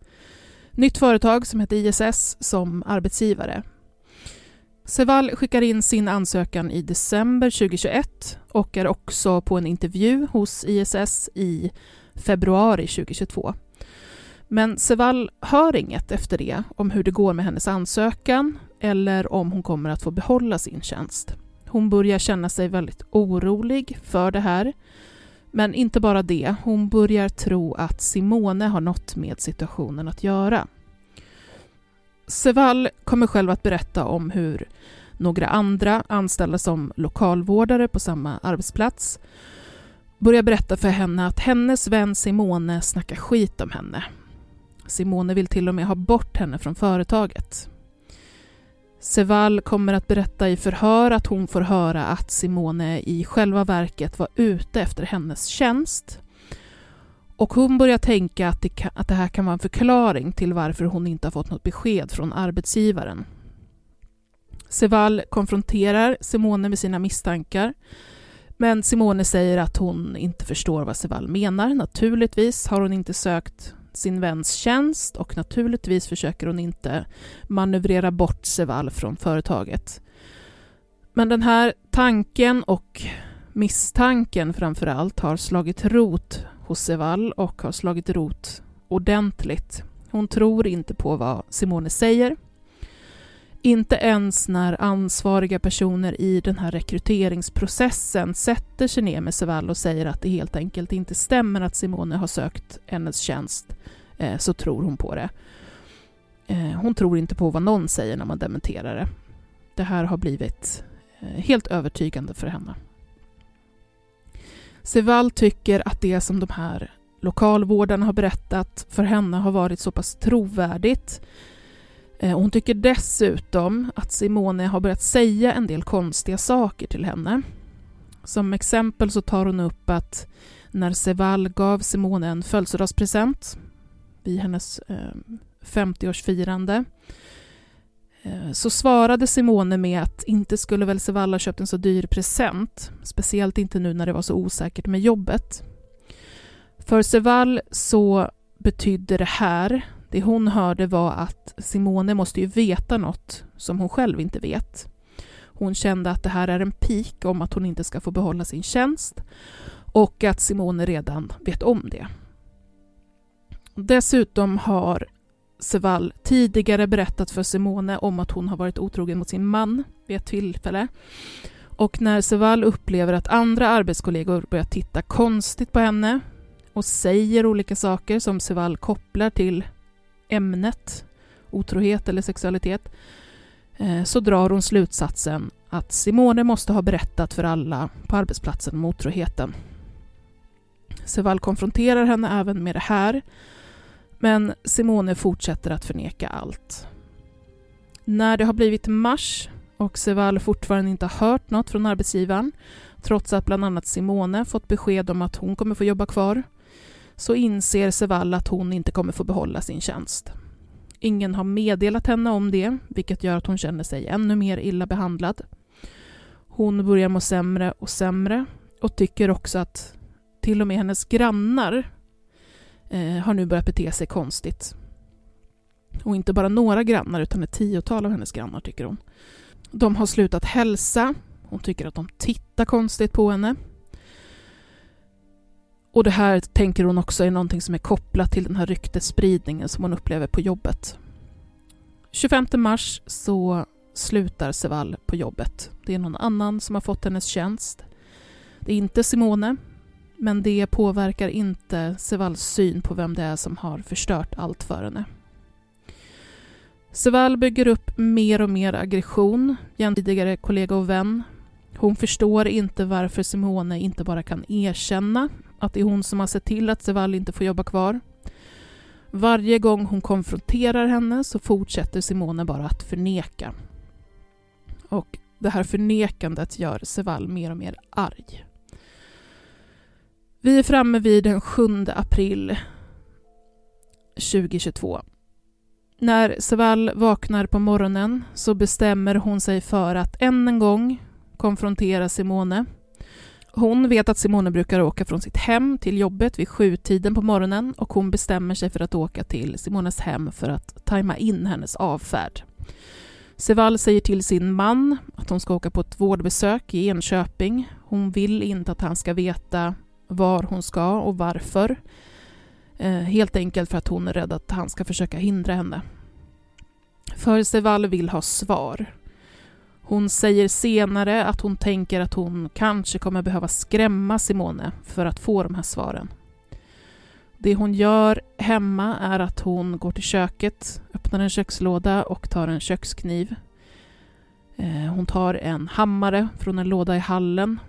nytt 0.72 0.98
företag 0.98 1.48
som 1.48 1.60
heter 1.60 1.76
ISS 1.76 2.38
som 2.40 2.84
arbetsgivare. 2.86 3.64
Sevall 4.90 5.36
skickar 5.36 5.62
in 5.62 5.84
sin 5.84 6.08
ansökan 6.08 6.72
i 6.72 6.82
december 6.82 7.50
2021 7.50 8.38
och 8.52 8.78
är 8.78 8.88
också 8.88 9.42
på 9.42 9.58
en 9.58 9.68
intervju 9.68 10.28
hos 10.32 10.66
ISS 10.68 11.30
i 11.36 11.72
februari 12.16 12.88
2022. 12.88 13.54
Men 14.48 14.78
Sevall 14.78 15.32
hör 15.42 15.76
inget 15.76 16.12
efter 16.12 16.38
det 16.38 16.64
om 16.76 16.92
hur 16.92 17.04
det 17.04 17.12
går 17.12 17.34
med 17.34 17.46
hennes 17.46 17.68
ansökan 17.68 18.60
eller 18.80 19.34
om 19.34 19.52
hon 19.52 19.64
kommer 19.64 19.90
att 19.90 20.04
få 20.04 20.12
behålla 20.12 20.58
sin 20.58 20.82
tjänst. 20.82 21.36
Hon 21.68 21.90
börjar 21.90 22.20
känna 22.20 22.50
sig 22.50 22.68
väldigt 22.68 23.04
orolig 23.12 23.98
för 24.04 24.32
det 24.32 24.40
här. 24.40 24.74
Men 25.52 25.74
inte 25.74 26.00
bara 26.00 26.24
det, 26.24 26.56
hon 26.64 26.90
börjar 26.90 27.30
tro 27.30 27.74
att 27.74 28.02
Simone 28.02 28.66
har 28.66 28.82
något 28.82 29.16
med 29.16 29.42
situationen 29.42 30.08
att 30.08 30.24
göra. 30.24 30.68
Sevall 32.30 32.90
kommer 33.04 33.28
själv 33.28 33.50
att 33.50 33.64
berätta 33.64 34.06
om 34.06 34.30
hur 34.32 34.68
några 35.18 35.48
andra 35.48 36.04
anställda 36.08 36.58
som 36.58 36.94
lokalvårdare 36.96 37.88
på 37.88 38.00
samma 38.00 38.38
arbetsplats 38.44 39.20
börjar 40.18 40.44
berätta 40.44 40.78
för 40.78 40.90
henne 40.90 41.28
att 41.28 41.40
hennes 41.40 41.88
vän 41.88 42.16
Simone 42.16 42.82
snackar 42.82 43.16
skit 43.16 43.62
om 43.62 43.72
henne. 43.72 44.04
Simone 44.88 45.34
vill 45.34 45.48
till 45.48 45.70
och 45.70 45.76
med 45.76 45.88
ha 45.88 45.96
bort 45.96 46.38
henne 46.38 46.58
från 46.58 46.76
företaget. 46.76 47.70
Sevall 49.00 49.62
kommer 49.62 49.94
att 49.94 50.08
berätta 50.08 50.50
i 50.50 50.58
förhör 50.58 51.12
att 51.12 51.28
hon 51.28 51.48
får 51.48 51.62
höra 51.62 52.06
att 52.06 52.32
Simone 52.32 53.00
i 53.00 53.26
själva 53.26 53.64
verket 53.64 54.20
var 54.20 54.28
ute 54.36 54.82
efter 54.82 55.04
hennes 55.04 55.46
tjänst 55.46 56.20
och 57.40 57.54
hon 57.54 57.78
börjar 57.78 57.98
tänka 57.98 58.50
att 58.50 58.62
det, 58.62 58.70
kan, 58.70 58.92
att 58.94 59.08
det 59.08 59.14
här 59.14 59.28
kan 59.28 59.46
vara 59.46 59.54
en 59.54 59.60
förklaring 59.60 60.32
till 60.32 60.54
varför 60.54 60.86
hon 60.86 61.08
inte 61.08 61.28
har 61.28 61.32
fått 61.32 61.50
något 61.50 61.64
besked 61.64 62.12
från 62.12 62.34
arbetsgivaren. 62.34 63.26
Seval 64.70 65.22
konfronterar 65.30 66.18
Simone 66.22 66.70
med 66.70 66.80
sina 66.80 67.00
misstankar 67.00 67.74
men 68.58 68.84
Simone 68.84 69.24
säger 69.24 69.58
att 69.58 69.78
hon 69.78 70.16
inte 70.16 70.46
förstår 70.46 70.84
vad 70.84 70.98
Seval 70.98 71.28
menar. 71.28 71.74
Naturligtvis 71.74 72.68
har 72.68 72.82
hon 72.82 72.94
inte 72.94 73.14
sökt 73.14 73.74
sin 73.94 74.22
väns 74.22 74.54
tjänst 74.54 75.18
och 75.18 75.38
naturligtvis 75.38 76.08
försöker 76.08 76.48
hon 76.48 76.60
inte 76.60 77.06
manövrera 77.48 78.12
bort 78.12 78.46
Seval 78.46 78.90
från 78.90 79.16
företaget. 79.16 80.02
Men 81.14 81.30
den 81.30 81.42
här 81.42 81.74
tanken 81.92 82.64
och 82.64 83.02
misstanken 83.54 84.54
framför 84.54 84.88
allt 84.88 85.20
har 85.20 85.38
slagit 85.38 85.86
rot 85.86 86.46
hos 86.70 86.80
Sevall 86.80 87.32
och 87.32 87.62
har 87.62 87.72
slagit 87.72 88.10
rot 88.10 88.62
ordentligt. 88.88 89.84
Hon 90.12 90.28
tror 90.28 90.68
inte 90.68 90.94
på 90.94 91.16
vad 91.16 91.44
Simone 91.50 91.90
säger. 91.90 92.36
Inte 93.62 93.96
ens 93.96 94.48
när 94.48 94.82
ansvariga 94.82 95.60
personer 95.60 96.22
i 96.22 96.42
den 96.42 96.58
här 96.58 96.72
rekryteringsprocessen 96.72 98.34
sätter 98.34 98.88
sig 98.88 99.04
ner 99.04 99.22
med 99.22 99.34
Sevall 99.34 99.70
och 99.70 99.78
säger 99.78 100.06
att 100.06 100.22
det 100.22 100.30
helt 100.30 100.56
enkelt 100.56 100.92
inte 100.92 101.16
stämmer 101.16 101.62
att 101.62 101.76
Simone 101.76 102.16
har 102.16 102.28
sökt 102.28 102.80
hennes 102.86 103.20
tjänst, 103.20 103.76
eh, 104.18 104.38
så 104.38 104.54
tror 104.54 104.84
hon 104.84 104.98
på 104.98 105.16
det. 105.16 105.30
Eh, 106.48 106.58
hon 106.82 106.96
tror 106.96 107.18
inte 107.18 107.36
på 107.36 107.50
vad 107.50 107.62
någon 107.62 107.88
säger 107.88 108.18
när 108.18 108.26
man 108.26 108.40
dementerar 108.40 108.96
det. 108.96 109.08
Det 109.76 109.84
här 109.84 110.04
har 110.04 110.18
blivit 110.18 110.84
eh, 111.20 111.28
helt 111.28 111.68
övertygande 111.68 112.34
för 112.34 112.48
henne. 112.48 112.76
Sevall 114.84 115.32
tycker 115.32 115.88
att 115.88 116.02
det 116.02 116.22
som 116.22 116.40
de 116.40 116.50
här 116.50 116.92
lokalvårdarna 117.22 118.06
har 118.06 118.14
berättat 118.14 118.86
för 118.90 119.04
henne 119.04 119.38
har 119.38 119.52
varit 119.52 119.80
så 119.80 119.92
pass 119.92 120.16
trovärdigt. 120.16 121.22
Eh, 122.20 122.40
hon 122.40 122.52
tycker 122.52 122.74
dessutom 122.74 123.92
att 123.96 124.12
Simone 124.12 124.68
har 124.68 124.80
börjat 124.80 125.02
säga 125.02 125.54
en 125.54 125.68
del 125.68 125.84
konstiga 125.84 126.38
saker 126.38 126.88
till 126.88 127.06
henne. 127.06 127.42
Som 128.24 128.54
exempel 128.54 129.12
så 129.12 129.22
tar 129.22 129.46
hon 129.46 129.60
upp 129.60 129.90
att 129.90 130.28
när 130.72 130.92
Sevall 130.92 131.50
gav 131.50 131.80
Simone 131.80 132.28
en 132.28 132.44
födelsedagspresent 132.44 133.60
vid 134.24 134.40
hennes 134.40 134.80
eh, 134.80 134.96
50-årsfirande 135.66 136.86
Eh, 138.24 138.52
så 138.52 138.70
svarade 138.70 139.28
Simone 139.28 139.78
med 139.78 140.02
att 140.02 140.24
inte 140.24 140.58
skulle 140.58 140.86
väl 140.86 141.00
Sevalla 141.00 141.40
köpt 141.40 141.60
en 141.60 141.68
så 141.68 141.78
dyr 141.78 142.08
present, 142.08 142.92
speciellt 143.04 143.58
inte 143.58 143.80
nu 143.80 143.94
när 143.94 144.06
det 144.06 144.14
var 144.14 144.22
så 144.22 144.34
osäkert 144.34 144.88
med 144.88 145.02
jobbet. 145.02 145.64
För 146.80 147.02
Sevall 147.02 147.62
så 147.72 148.32
betydde 148.58 149.18
det 149.18 149.30
här, 149.30 149.86
Det 150.12 150.22
hon 150.22 150.48
hörde 150.48 150.88
var 150.88 151.12
att 151.12 151.54
Simone 151.58 152.14
måste 152.14 152.42
ju 152.42 152.48
veta 152.48 152.98
något 152.98 153.44
som 153.58 153.80
hon 153.80 153.90
själv 153.90 154.20
inte 154.20 154.40
vet. 154.40 154.88
Hon 155.46 155.76
kände 155.76 156.12
att 156.12 156.24
det 156.24 156.30
här 156.30 156.48
är 156.48 156.60
en 156.60 156.72
pik 156.72 157.26
om 157.26 157.42
att 157.42 157.54
hon 157.54 157.66
inte 157.66 157.84
ska 157.84 158.02
få 158.02 158.12
behålla 158.12 158.46
sin 158.46 158.64
tjänst 158.64 159.24
och 159.94 160.24
att 160.24 160.40
Simone 160.40 160.86
redan 160.86 161.34
vet 161.46 161.64
om 161.64 161.90
det. 161.92 162.08
Dessutom 163.76 164.58
har 164.58 165.06
Sevall 165.60 166.14
tidigare 166.24 166.88
berättat 166.88 167.32
för 167.32 167.44
Simone 167.44 167.98
om 167.98 168.20
att 168.20 168.32
hon 168.32 168.48
har 168.48 168.58
varit 168.58 168.80
otrogen 168.80 169.18
mot 169.18 169.30
sin 169.30 169.46
man 169.46 169.84
vid 170.08 170.18
ett 170.18 170.26
tillfälle. 170.26 170.88
Och 171.62 172.02
när 172.02 172.22
Sevall 172.22 172.64
upplever 172.64 173.14
att 173.14 173.28
andra 173.28 173.68
arbetskollegor 173.68 174.46
börjar 174.50 174.66
titta 174.66 175.02
konstigt 175.02 175.72
på 175.72 175.80
henne 175.80 176.20
och 176.74 176.86
säger 176.86 177.46
olika 177.46 177.76
saker 177.76 178.20
som 178.20 178.40
Sevall 178.40 178.78
kopplar 178.78 179.30
till 179.30 179.64
ämnet 180.30 181.06
otrohet 181.52 182.10
eller 182.10 182.22
sexualitet 182.22 182.90
eh, 183.78 184.04
så 184.04 184.20
drar 184.20 184.50
hon 184.50 184.62
slutsatsen 184.62 185.52
att 185.70 185.92
Simone 185.92 186.44
måste 186.44 186.74
ha 186.74 186.82
berättat 186.82 187.34
för 187.34 187.44
alla 187.44 187.90
på 188.08 188.16
arbetsplatsen 188.16 188.76
om 188.76 188.86
otroheten. 188.86 189.56
Sevall 191.06 191.40
konfronterar 191.40 192.06
henne 192.06 192.40
även 192.40 192.64
med 192.64 192.76
det 192.76 192.80
här 192.80 193.22
men 194.20 194.54
Simone 194.64 195.16
fortsätter 195.16 195.72
att 195.72 195.86
förneka 195.86 196.28
allt. 196.28 196.88
När 198.06 198.38
det 198.38 198.46
har 198.46 198.54
blivit 198.54 198.88
mars 198.88 199.50
och 199.78 199.98
Seval 199.98 200.40
fortfarande 200.40 200.92
inte 200.92 201.06
har 201.06 201.28
hört 201.28 201.50
något 201.50 201.70
från 201.70 201.86
arbetsgivaren 201.86 202.52
trots 203.02 203.34
att 203.34 203.46
bland 203.46 203.66
annat 203.66 203.86
Simone 203.86 204.46
fått 204.46 204.68
besked 204.68 205.10
om 205.10 205.22
att 205.22 205.36
hon 205.36 205.56
kommer 205.56 205.76
få 205.76 205.84
jobba 205.84 206.06
kvar 206.06 206.44
så 207.16 207.36
inser 207.36 207.92
Seval 207.92 208.34
att 208.34 208.48
hon 208.48 208.74
inte 208.74 208.92
kommer 208.92 209.14
få 209.14 209.24
behålla 209.24 209.62
sin 209.62 209.82
tjänst. 209.82 210.32
Ingen 211.00 211.36
har 211.36 211.44
meddelat 211.44 212.08
henne 212.08 212.30
om 212.30 212.52
det, 212.52 212.78
vilket 212.88 213.24
gör 213.24 213.38
att 213.38 213.48
hon 213.48 213.58
känner 213.58 213.84
sig 213.84 214.08
ännu 214.08 214.36
mer 214.36 214.58
illa 214.58 214.86
behandlad. 214.86 215.42
Hon 216.48 216.86
börjar 216.86 217.10
må 217.10 217.20
sämre 217.20 217.72
och 217.72 217.90
sämre 217.90 218.46
och 218.82 218.96
tycker 218.96 219.30
också 219.32 219.60
att 219.60 219.94
till 220.42 220.62
och 220.62 220.68
med 220.68 220.78
hennes 220.78 221.06
grannar 221.06 221.92
Eh, 222.90 223.18
har 223.18 223.34
nu 223.34 223.46
börjat 223.46 223.66
bete 223.66 223.92
sig 223.92 224.08
konstigt. 224.08 224.76
Och 226.04 226.16
inte 226.16 226.34
bara 226.34 226.50
några 226.50 226.84
grannar, 226.84 227.22
utan 227.22 227.44
ett 227.44 227.52
tiotal 227.52 228.06
av 228.06 228.12
hennes 228.12 228.32
grannar, 228.32 228.60
tycker 228.60 228.86
hon. 228.86 228.98
De 229.72 229.96
har 229.96 230.06
slutat 230.06 230.46
hälsa. 230.46 231.14
Hon 231.44 231.60
tycker 231.60 231.86
att 231.86 231.96
de 231.96 232.08
tittar 232.18 232.66
konstigt 232.66 233.14
på 233.14 233.32
henne. 233.32 233.56
Och 235.94 236.04
det 236.04 236.10
här 236.10 236.40
tänker 236.40 236.84
hon 236.84 236.98
också 236.98 237.24
är 237.24 237.32
någonting 237.32 237.62
som 237.62 237.76
är 237.76 237.80
kopplat 237.80 238.32
till 238.32 238.44
den 238.44 238.56
här 238.56 238.66
ryktesspridningen 238.66 239.70
som 239.70 239.84
hon 239.84 239.94
upplever 239.94 240.28
på 240.28 240.42
jobbet. 240.42 240.98
25 242.12 242.46
mars 242.54 243.02
så 243.06 243.66
slutar 243.94 244.52
Sevall 244.52 244.96
på 245.06 245.16
jobbet. 245.16 245.72
Det 245.86 245.96
är 245.96 246.00
någon 246.00 246.16
annan 246.16 246.60
som 246.60 246.76
har 246.76 246.82
fått 246.82 247.04
hennes 247.04 247.26
tjänst. 247.26 247.84
Det 248.60 248.74
är 248.74 248.78
inte 248.78 249.04
Simone, 249.04 249.56
men 250.20 250.44
det 250.44 250.68
påverkar 250.68 251.28
inte 251.28 251.96
Sevalls 252.00 252.42
syn 252.42 252.82
på 252.82 252.94
vem 252.94 253.14
det 253.14 253.24
är 253.24 253.36
som 253.36 253.58
har 253.58 253.78
förstört 253.78 254.34
allt 254.38 254.64
för 254.64 254.84
henne. 254.84 255.06
Sevall 256.92 257.38
bygger 257.38 257.68
upp 257.68 257.98
mer 257.98 258.42
och 258.42 258.50
mer 258.50 258.74
aggression 258.74 259.56
gentemot 259.78 259.96
tidigare 260.06 260.38
kollega 260.38 260.76
och 260.76 260.90
vän. 260.90 261.24
Hon 261.78 261.96
förstår 261.96 262.48
inte 262.48 262.86
varför 262.86 263.24
Simone 263.24 263.80
inte 263.80 264.04
bara 264.04 264.24
kan 264.24 264.46
erkänna 264.52 265.30
att 265.60 265.74
det 265.74 265.80
är 265.80 265.84
hon 265.84 266.04
som 266.04 266.20
har 266.20 266.28
sett 266.28 266.46
till 266.46 266.70
att 266.70 266.82
Sevall 266.82 267.16
inte 267.16 267.32
får 267.32 267.46
jobba 267.46 267.64
kvar. 267.64 268.00
Varje 269.12 269.60
gång 269.60 269.86
hon 269.86 270.02
konfronterar 270.02 270.88
henne 270.88 271.24
så 271.24 271.40
fortsätter 271.40 272.02
Simone 272.02 272.46
bara 272.46 272.66
att 272.66 272.84
förneka. 272.84 273.54
Och 274.90 275.18
det 275.40 275.50
här 275.50 275.64
förnekandet 275.64 276.60
gör 276.60 276.80
Sevall 276.84 277.28
mer 277.28 277.52
och 277.52 277.58
mer 277.58 277.76
arg. 277.90 278.46
Vi 280.42 280.60
är 280.60 280.64
framme 280.64 281.00
vid 281.00 281.24
den 281.24 281.42
7 281.42 281.86
april 281.96 282.58
2022. 284.16 285.02
När 286.00 286.36
Sevall 286.40 286.92
vaknar 286.96 287.46
på 287.46 287.60
morgonen 287.60 288.24
så 288.34 288.54
bestämmer 288.54 289.16
hon 289.16 289.42
sig 289.42 289.62
för 289.62 289.96
att 289.96 290.22
än 290.22 290.48
en 290.48 290.60
gång 290.60 291.04
konfrontera 291.38 292.10
Simone. 292.10 292.66
Hon 293.52 293.90
vet 293.90 294.10
att 294.10 294.18
Simone 294.18 294.52
brukar 294.52 294.80
åka 294.80 295.06
från 295.06 295.22
sitt 295.22 295.38
hem 295.38 295.78
till 295.78 295.98
jobbet 295.98 296.40
vid 296.40 296.50
sjutiden 296.50 297.16
på 297.16 297.22
morgonen 297.22 297.74
och 297.78 297.94
hon 297.94 298.12
bestämmer 298.12 298.56
sig 298.56 298.70
för 298.70 298.80
att 298.80 298.96
åka 298.96 299.24
till 299.24 299.60
Simones 299.60 300.00
hem 300.00 300.32
för 300.32 300.50
att 300.50 300.86
tajma 300.86 301.18
in 301.18 301.46
hennes 301.46 301.76
avfärd. 301.76 302.44
Sevall 303.38 303.78
säger 303.78 304.02
till 304.02 304.24
sin 304.24 304.54
man 304.54 304.98
att 305.16 305.30
hon 305.30 305.40
ska 305.40 305.56
åka 305.56 305.72
på 305.72 305.82
ett 305.82 306.00
vårdbesök 306.00 306.74
i 306.74 306.88
Enköping. 306.88 307.72
Hon 307.86 308.12
vill 308.12 308.44
inte 308.44 308.72
att 308.72 308.82
han 308.82 308.96
ska 308.96 309.14
veta 309.14 309.76
var 310.10 310.44
hon 310.44 310.64
ska 310.64 310.92
och 310.92 311.18
varför. 311.18 311.76
Eh, 312.78 312.92
helt 312.92 313.36
enkelt 313.36 313.70
för 313.70 313.78
att 313.78 313.88
hon 313.88 314.08
är 314.08 314.14
rädd 314.14 314.34
att 314.34 314.52
han 314.52 314.70
ska 314.70 314.86
försöka 314.86 315.18
hindra 315.18 315.54
henne. 315.54 315.82
Förseval 317.16 317.88
vill 317.88 318.10
ha 318.10 318.22
svar. 318.22 318.86
Hon 319.82 320.10
säger 320.10 320.48
senare 320.48 321.26
att 321.26 321.42
hon 321.42 321.56
tänker 321.56 322.00
att 322.02 322.14
hon 322.14 322.50
kanske 322.54 323.00
kommer 323.00 323.22
behöva 323.22 323.48
skrämma 323.48 324.20
Simone 324.20 324.72
för 324.84 325.06
att 325.06 325.20
få 325.20 325.44
de 325.44 325.56
här 325.56 325.64
svaren. 325.64 326.10
Det 327.38 327.56
hon 327.56 327.74
gör 327.74 328.22
hemma 328.38 328.98
är 328.98 329.20
att 329.20 329.40
hon 329.40 329.78
går 329.78 329.92
till 329.92 330.04
köket, 330.04 330.82
öppnar 330.94 331.20
en 331.20 331.30
kökslåda 331.30 332.04
och 332.04 332.30
tar 332.30 332.48
en 332.48 332.60
kökskniv. 332.60 333.36
Eh, 334.58 334.94
hon 334.96 335.06
tar 335.06 335.34
en 335.34 335.68
hammare 335.68 336.28
från 336.40 336.60
en 336.60 336.70
låda 336.70 336.96
i 336.96 337.00
hallen 337.00 337.60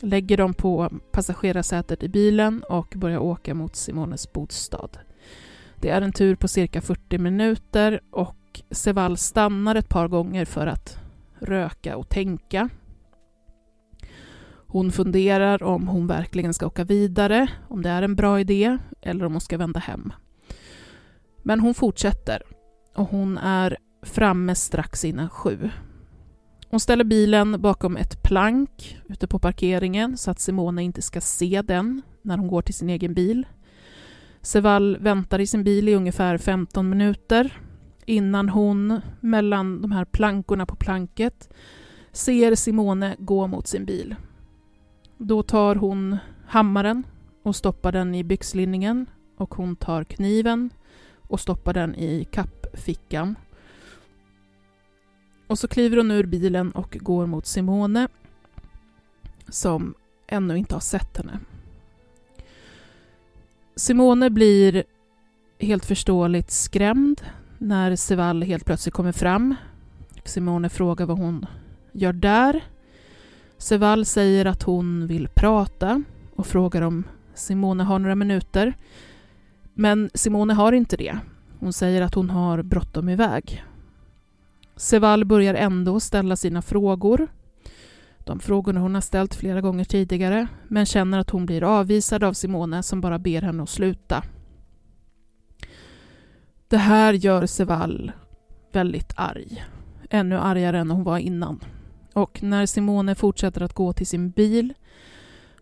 lägger 0.00 0.36
dem 0.36 0.54
på 0.54 0.90
passagerarsätet 1.12 2.02
i 2.02 2.08
bilen 2.08 2.62
och 2.68 2.94
börjar 2.96 3.18
åka 3.18 3.54
mot 3.54 3.76
Simones 3.76 4.32
bostad. 4.32 4.98
Det 5.76 5.90
är 5.90 6.02
en 6.02 6.12
tur 6.12 6.36
på 6.36 6.48
cirka 6.48 6.80
40 6.80 7.18
minuter 7.18 8.00
och 8.10 8.60
Sevall 8.70 9.16
stannar 9.16 9.74
ett 9.74 9.88
par 9.88 10.08
gånger 10.08 10.44
för 10.44 10.66
att 10.66 10.98
röka 11.38 11.96
och 11.96 12.08
tänka. 12.08 12.68
Hon 14.66 14.92
funderar 14.92 15.62
om 15.62 15.88
hon 15.88 16.06
verkligen 16.06 16.54
ska 16.54 16.66
åka 16.66 16.84
vidare, 16.84 17.48
om 17.68 17.82
det 17.82 17.90
är 17.90 18.02
en 18.02 18.16
bra 18.16 18.40
idé 18.40 18.78
eller 19.02 19.24
om 19.24 19.32
hon 19.32 19.40
ska 19.40 19.58
vända 19.58 19.80
hem. 19.80 20.12
Men 21.42 21.60
hon 21.60 21.74
fortsätter 21.74 22.42
och 22.94 23.06
hon 23.06 23.38
är 23.38 23.76
framme 24.02 24.54
strax 24.54 25.04
innan 25.04 25.30
sju. 25.30 25.70
Hon 26.70 26.80
ställer 26.80 27.04
bilen 27.04 27.60
bakom 27.60 27.96
ett 27.96 28.22
plank 28.22 28.98
ute 29.08 29.26
på 29.26 29.38
parkeringen 29.38 30.16
så 30.16 30.30
att 30.30 30.40
Simone 30.40 30.82
inte 30.82 31.02
ska 31.02 31.20
se 31.20 31.62
den 31.62 32.02
när 32.22 32.38
hon 32.38 32.48
går 32.48 32.62
till 32.62 32.74
sin 32.74 32.90
egen 32.90 33.14
bil. 33.14 33.46
Sevall 34.42 34.96
väntar 35.00 35.38
i 35.38 35.46
sin 35.46 35.64
bil 35.64 35.88
i 35.88 35.94
ungefär 35.94 36.38
15 36.38 36.88
minuter 36.90 37.58
innan 38.06 38.48
hon, 38.48 39.00
mellan 39.20 39.82
de 39.82 39.92
här 39.92 40.04
plankorna 40.04 40.66
på 40.66 40.76
planket, 40.76 41.54
ser 42.12 42.54
Simone 42.54 43.16
gå 43.18 43.46
mot 43.46 43.66
sin 43.66 43.84
bil. 43.84 44.14
Då 45.18 45.42
tar 45.42 45.74
hon 45.74 46.16
hammaren 46.46 47.02
och 47.42 47.56
stoppar 47.56 47.92
den 47.92 48.14
i 48.14 48.24
byxlinningen 48.24 49.06
och 49.36 49.54
hon 49.54 49.76
tar 49.76 50.04
kniven 50.04 50.70
och 51.16 51.40
stoppar 51.40 51.72
den 51.72 51.94
i 51.94 52.24
kappfickan 52.30 53.36
och 55.50 55.58
så 55.58 55.68
kliver 55.68 55.96
hon 55.96 56.10
ur 56.10 56.26
bilen 56.26 56.70
och 56.70 56.96
går 57.00 57.26
mot 57.26 57.46
Simone 57.46 58.08
som 59.48 59.94
ännu 60.26 60.58
inte 60.58 60.74
har 60.74 60.80
sett 60.80 61.16
henne. 61.16 61.38
Simone 63.76 64.30
blir 64.30 64.84
helt 65.58 65.84
förståeligt 65.84 66.50
skrämd 66.50 67.22
när 67.58 67.96
Sevall 67.96 68.42
helt 68.42 68.64
plötsligt 68.64 68.94
kommer 68.94 69.12
fram. 69.12 69.54
Simone 70.24 70.68
frågar 70.68 71.06
vad 71.06 71.18
hon 71.18 71.46
gör 71.92 72.12
där. 72.12 72.64
Sevall 73.58 74.04
säger 74.04 74.46
att 74.46 74.62
hon 74.62 75.06
vill 75.06 75.28
prata 75.28 76.02
och 76.36 76.46
frågar 76.46 76.82
om 76.82 77.04
Simone 77.34 77.82
har 77.82 77.98
några 77.98 78.14
minuter. 78.14 78.74
Men 79.74 80.10
Simone 80.14 80.54
har 80.54 80.72
inte 80.72 80.96
det. 80.96 81.18
Hon 81.58 81.72
säger 81.72 82.02
att 82.02 82.14
hon 82.14 82.30
har 82.30 82.62
bråttom 82.62 83.08
iväg. 83.08 83.64
Seval 84.80 85.24
börjar 85.24 85.54
ändå 85.54 86.00
ställa 86.00 86.36
sina 86.36 86.62
frågor. 86.62 87.28
De 88.18 88.40
frågorna 88.40 88.80
hon 88.80 88.94
har 88.94 89.00
ställt 89.00 89.34
flera 89.34 89.60
gånger 89.60 89.84
tidigare, 89.84 90.48
men 90.68 90.86
känner 90.86 91.18
att 91.18 91.30
hon 91.30 91.46
blir 91.46 91.64
avvisad 91.64 92.24
av 92.24 92.32
Simone 92.32 92.82
som 92.82 93.00
bara 93.00 93.18
ber 93.18 93.42
henne 93.42 93.62
att 93.62 93.68
sluta. 93.68 94.22
Det 96.68 96.76
här 96.76 97.12
gör 97.12 97.46
Seval 97.46 98.12
väldigt 98.72 99.12
arg. 99.16 99.64
Ännu 100.10 100.38
argare 100.38 100.78
än 100.78 100.90
hon 100.90 101.04
var 101.04 101.18
innan. 101.18 101.64
Och 102.12 102.42
när 102.42 102.66
Simone 102.66 103.14
fortsätter 103.14 103.62
att 103.62 103.74
gå 103.74 103.92
till 103.92 104.06
sin 104.06 104.30
bil 104.30 104.74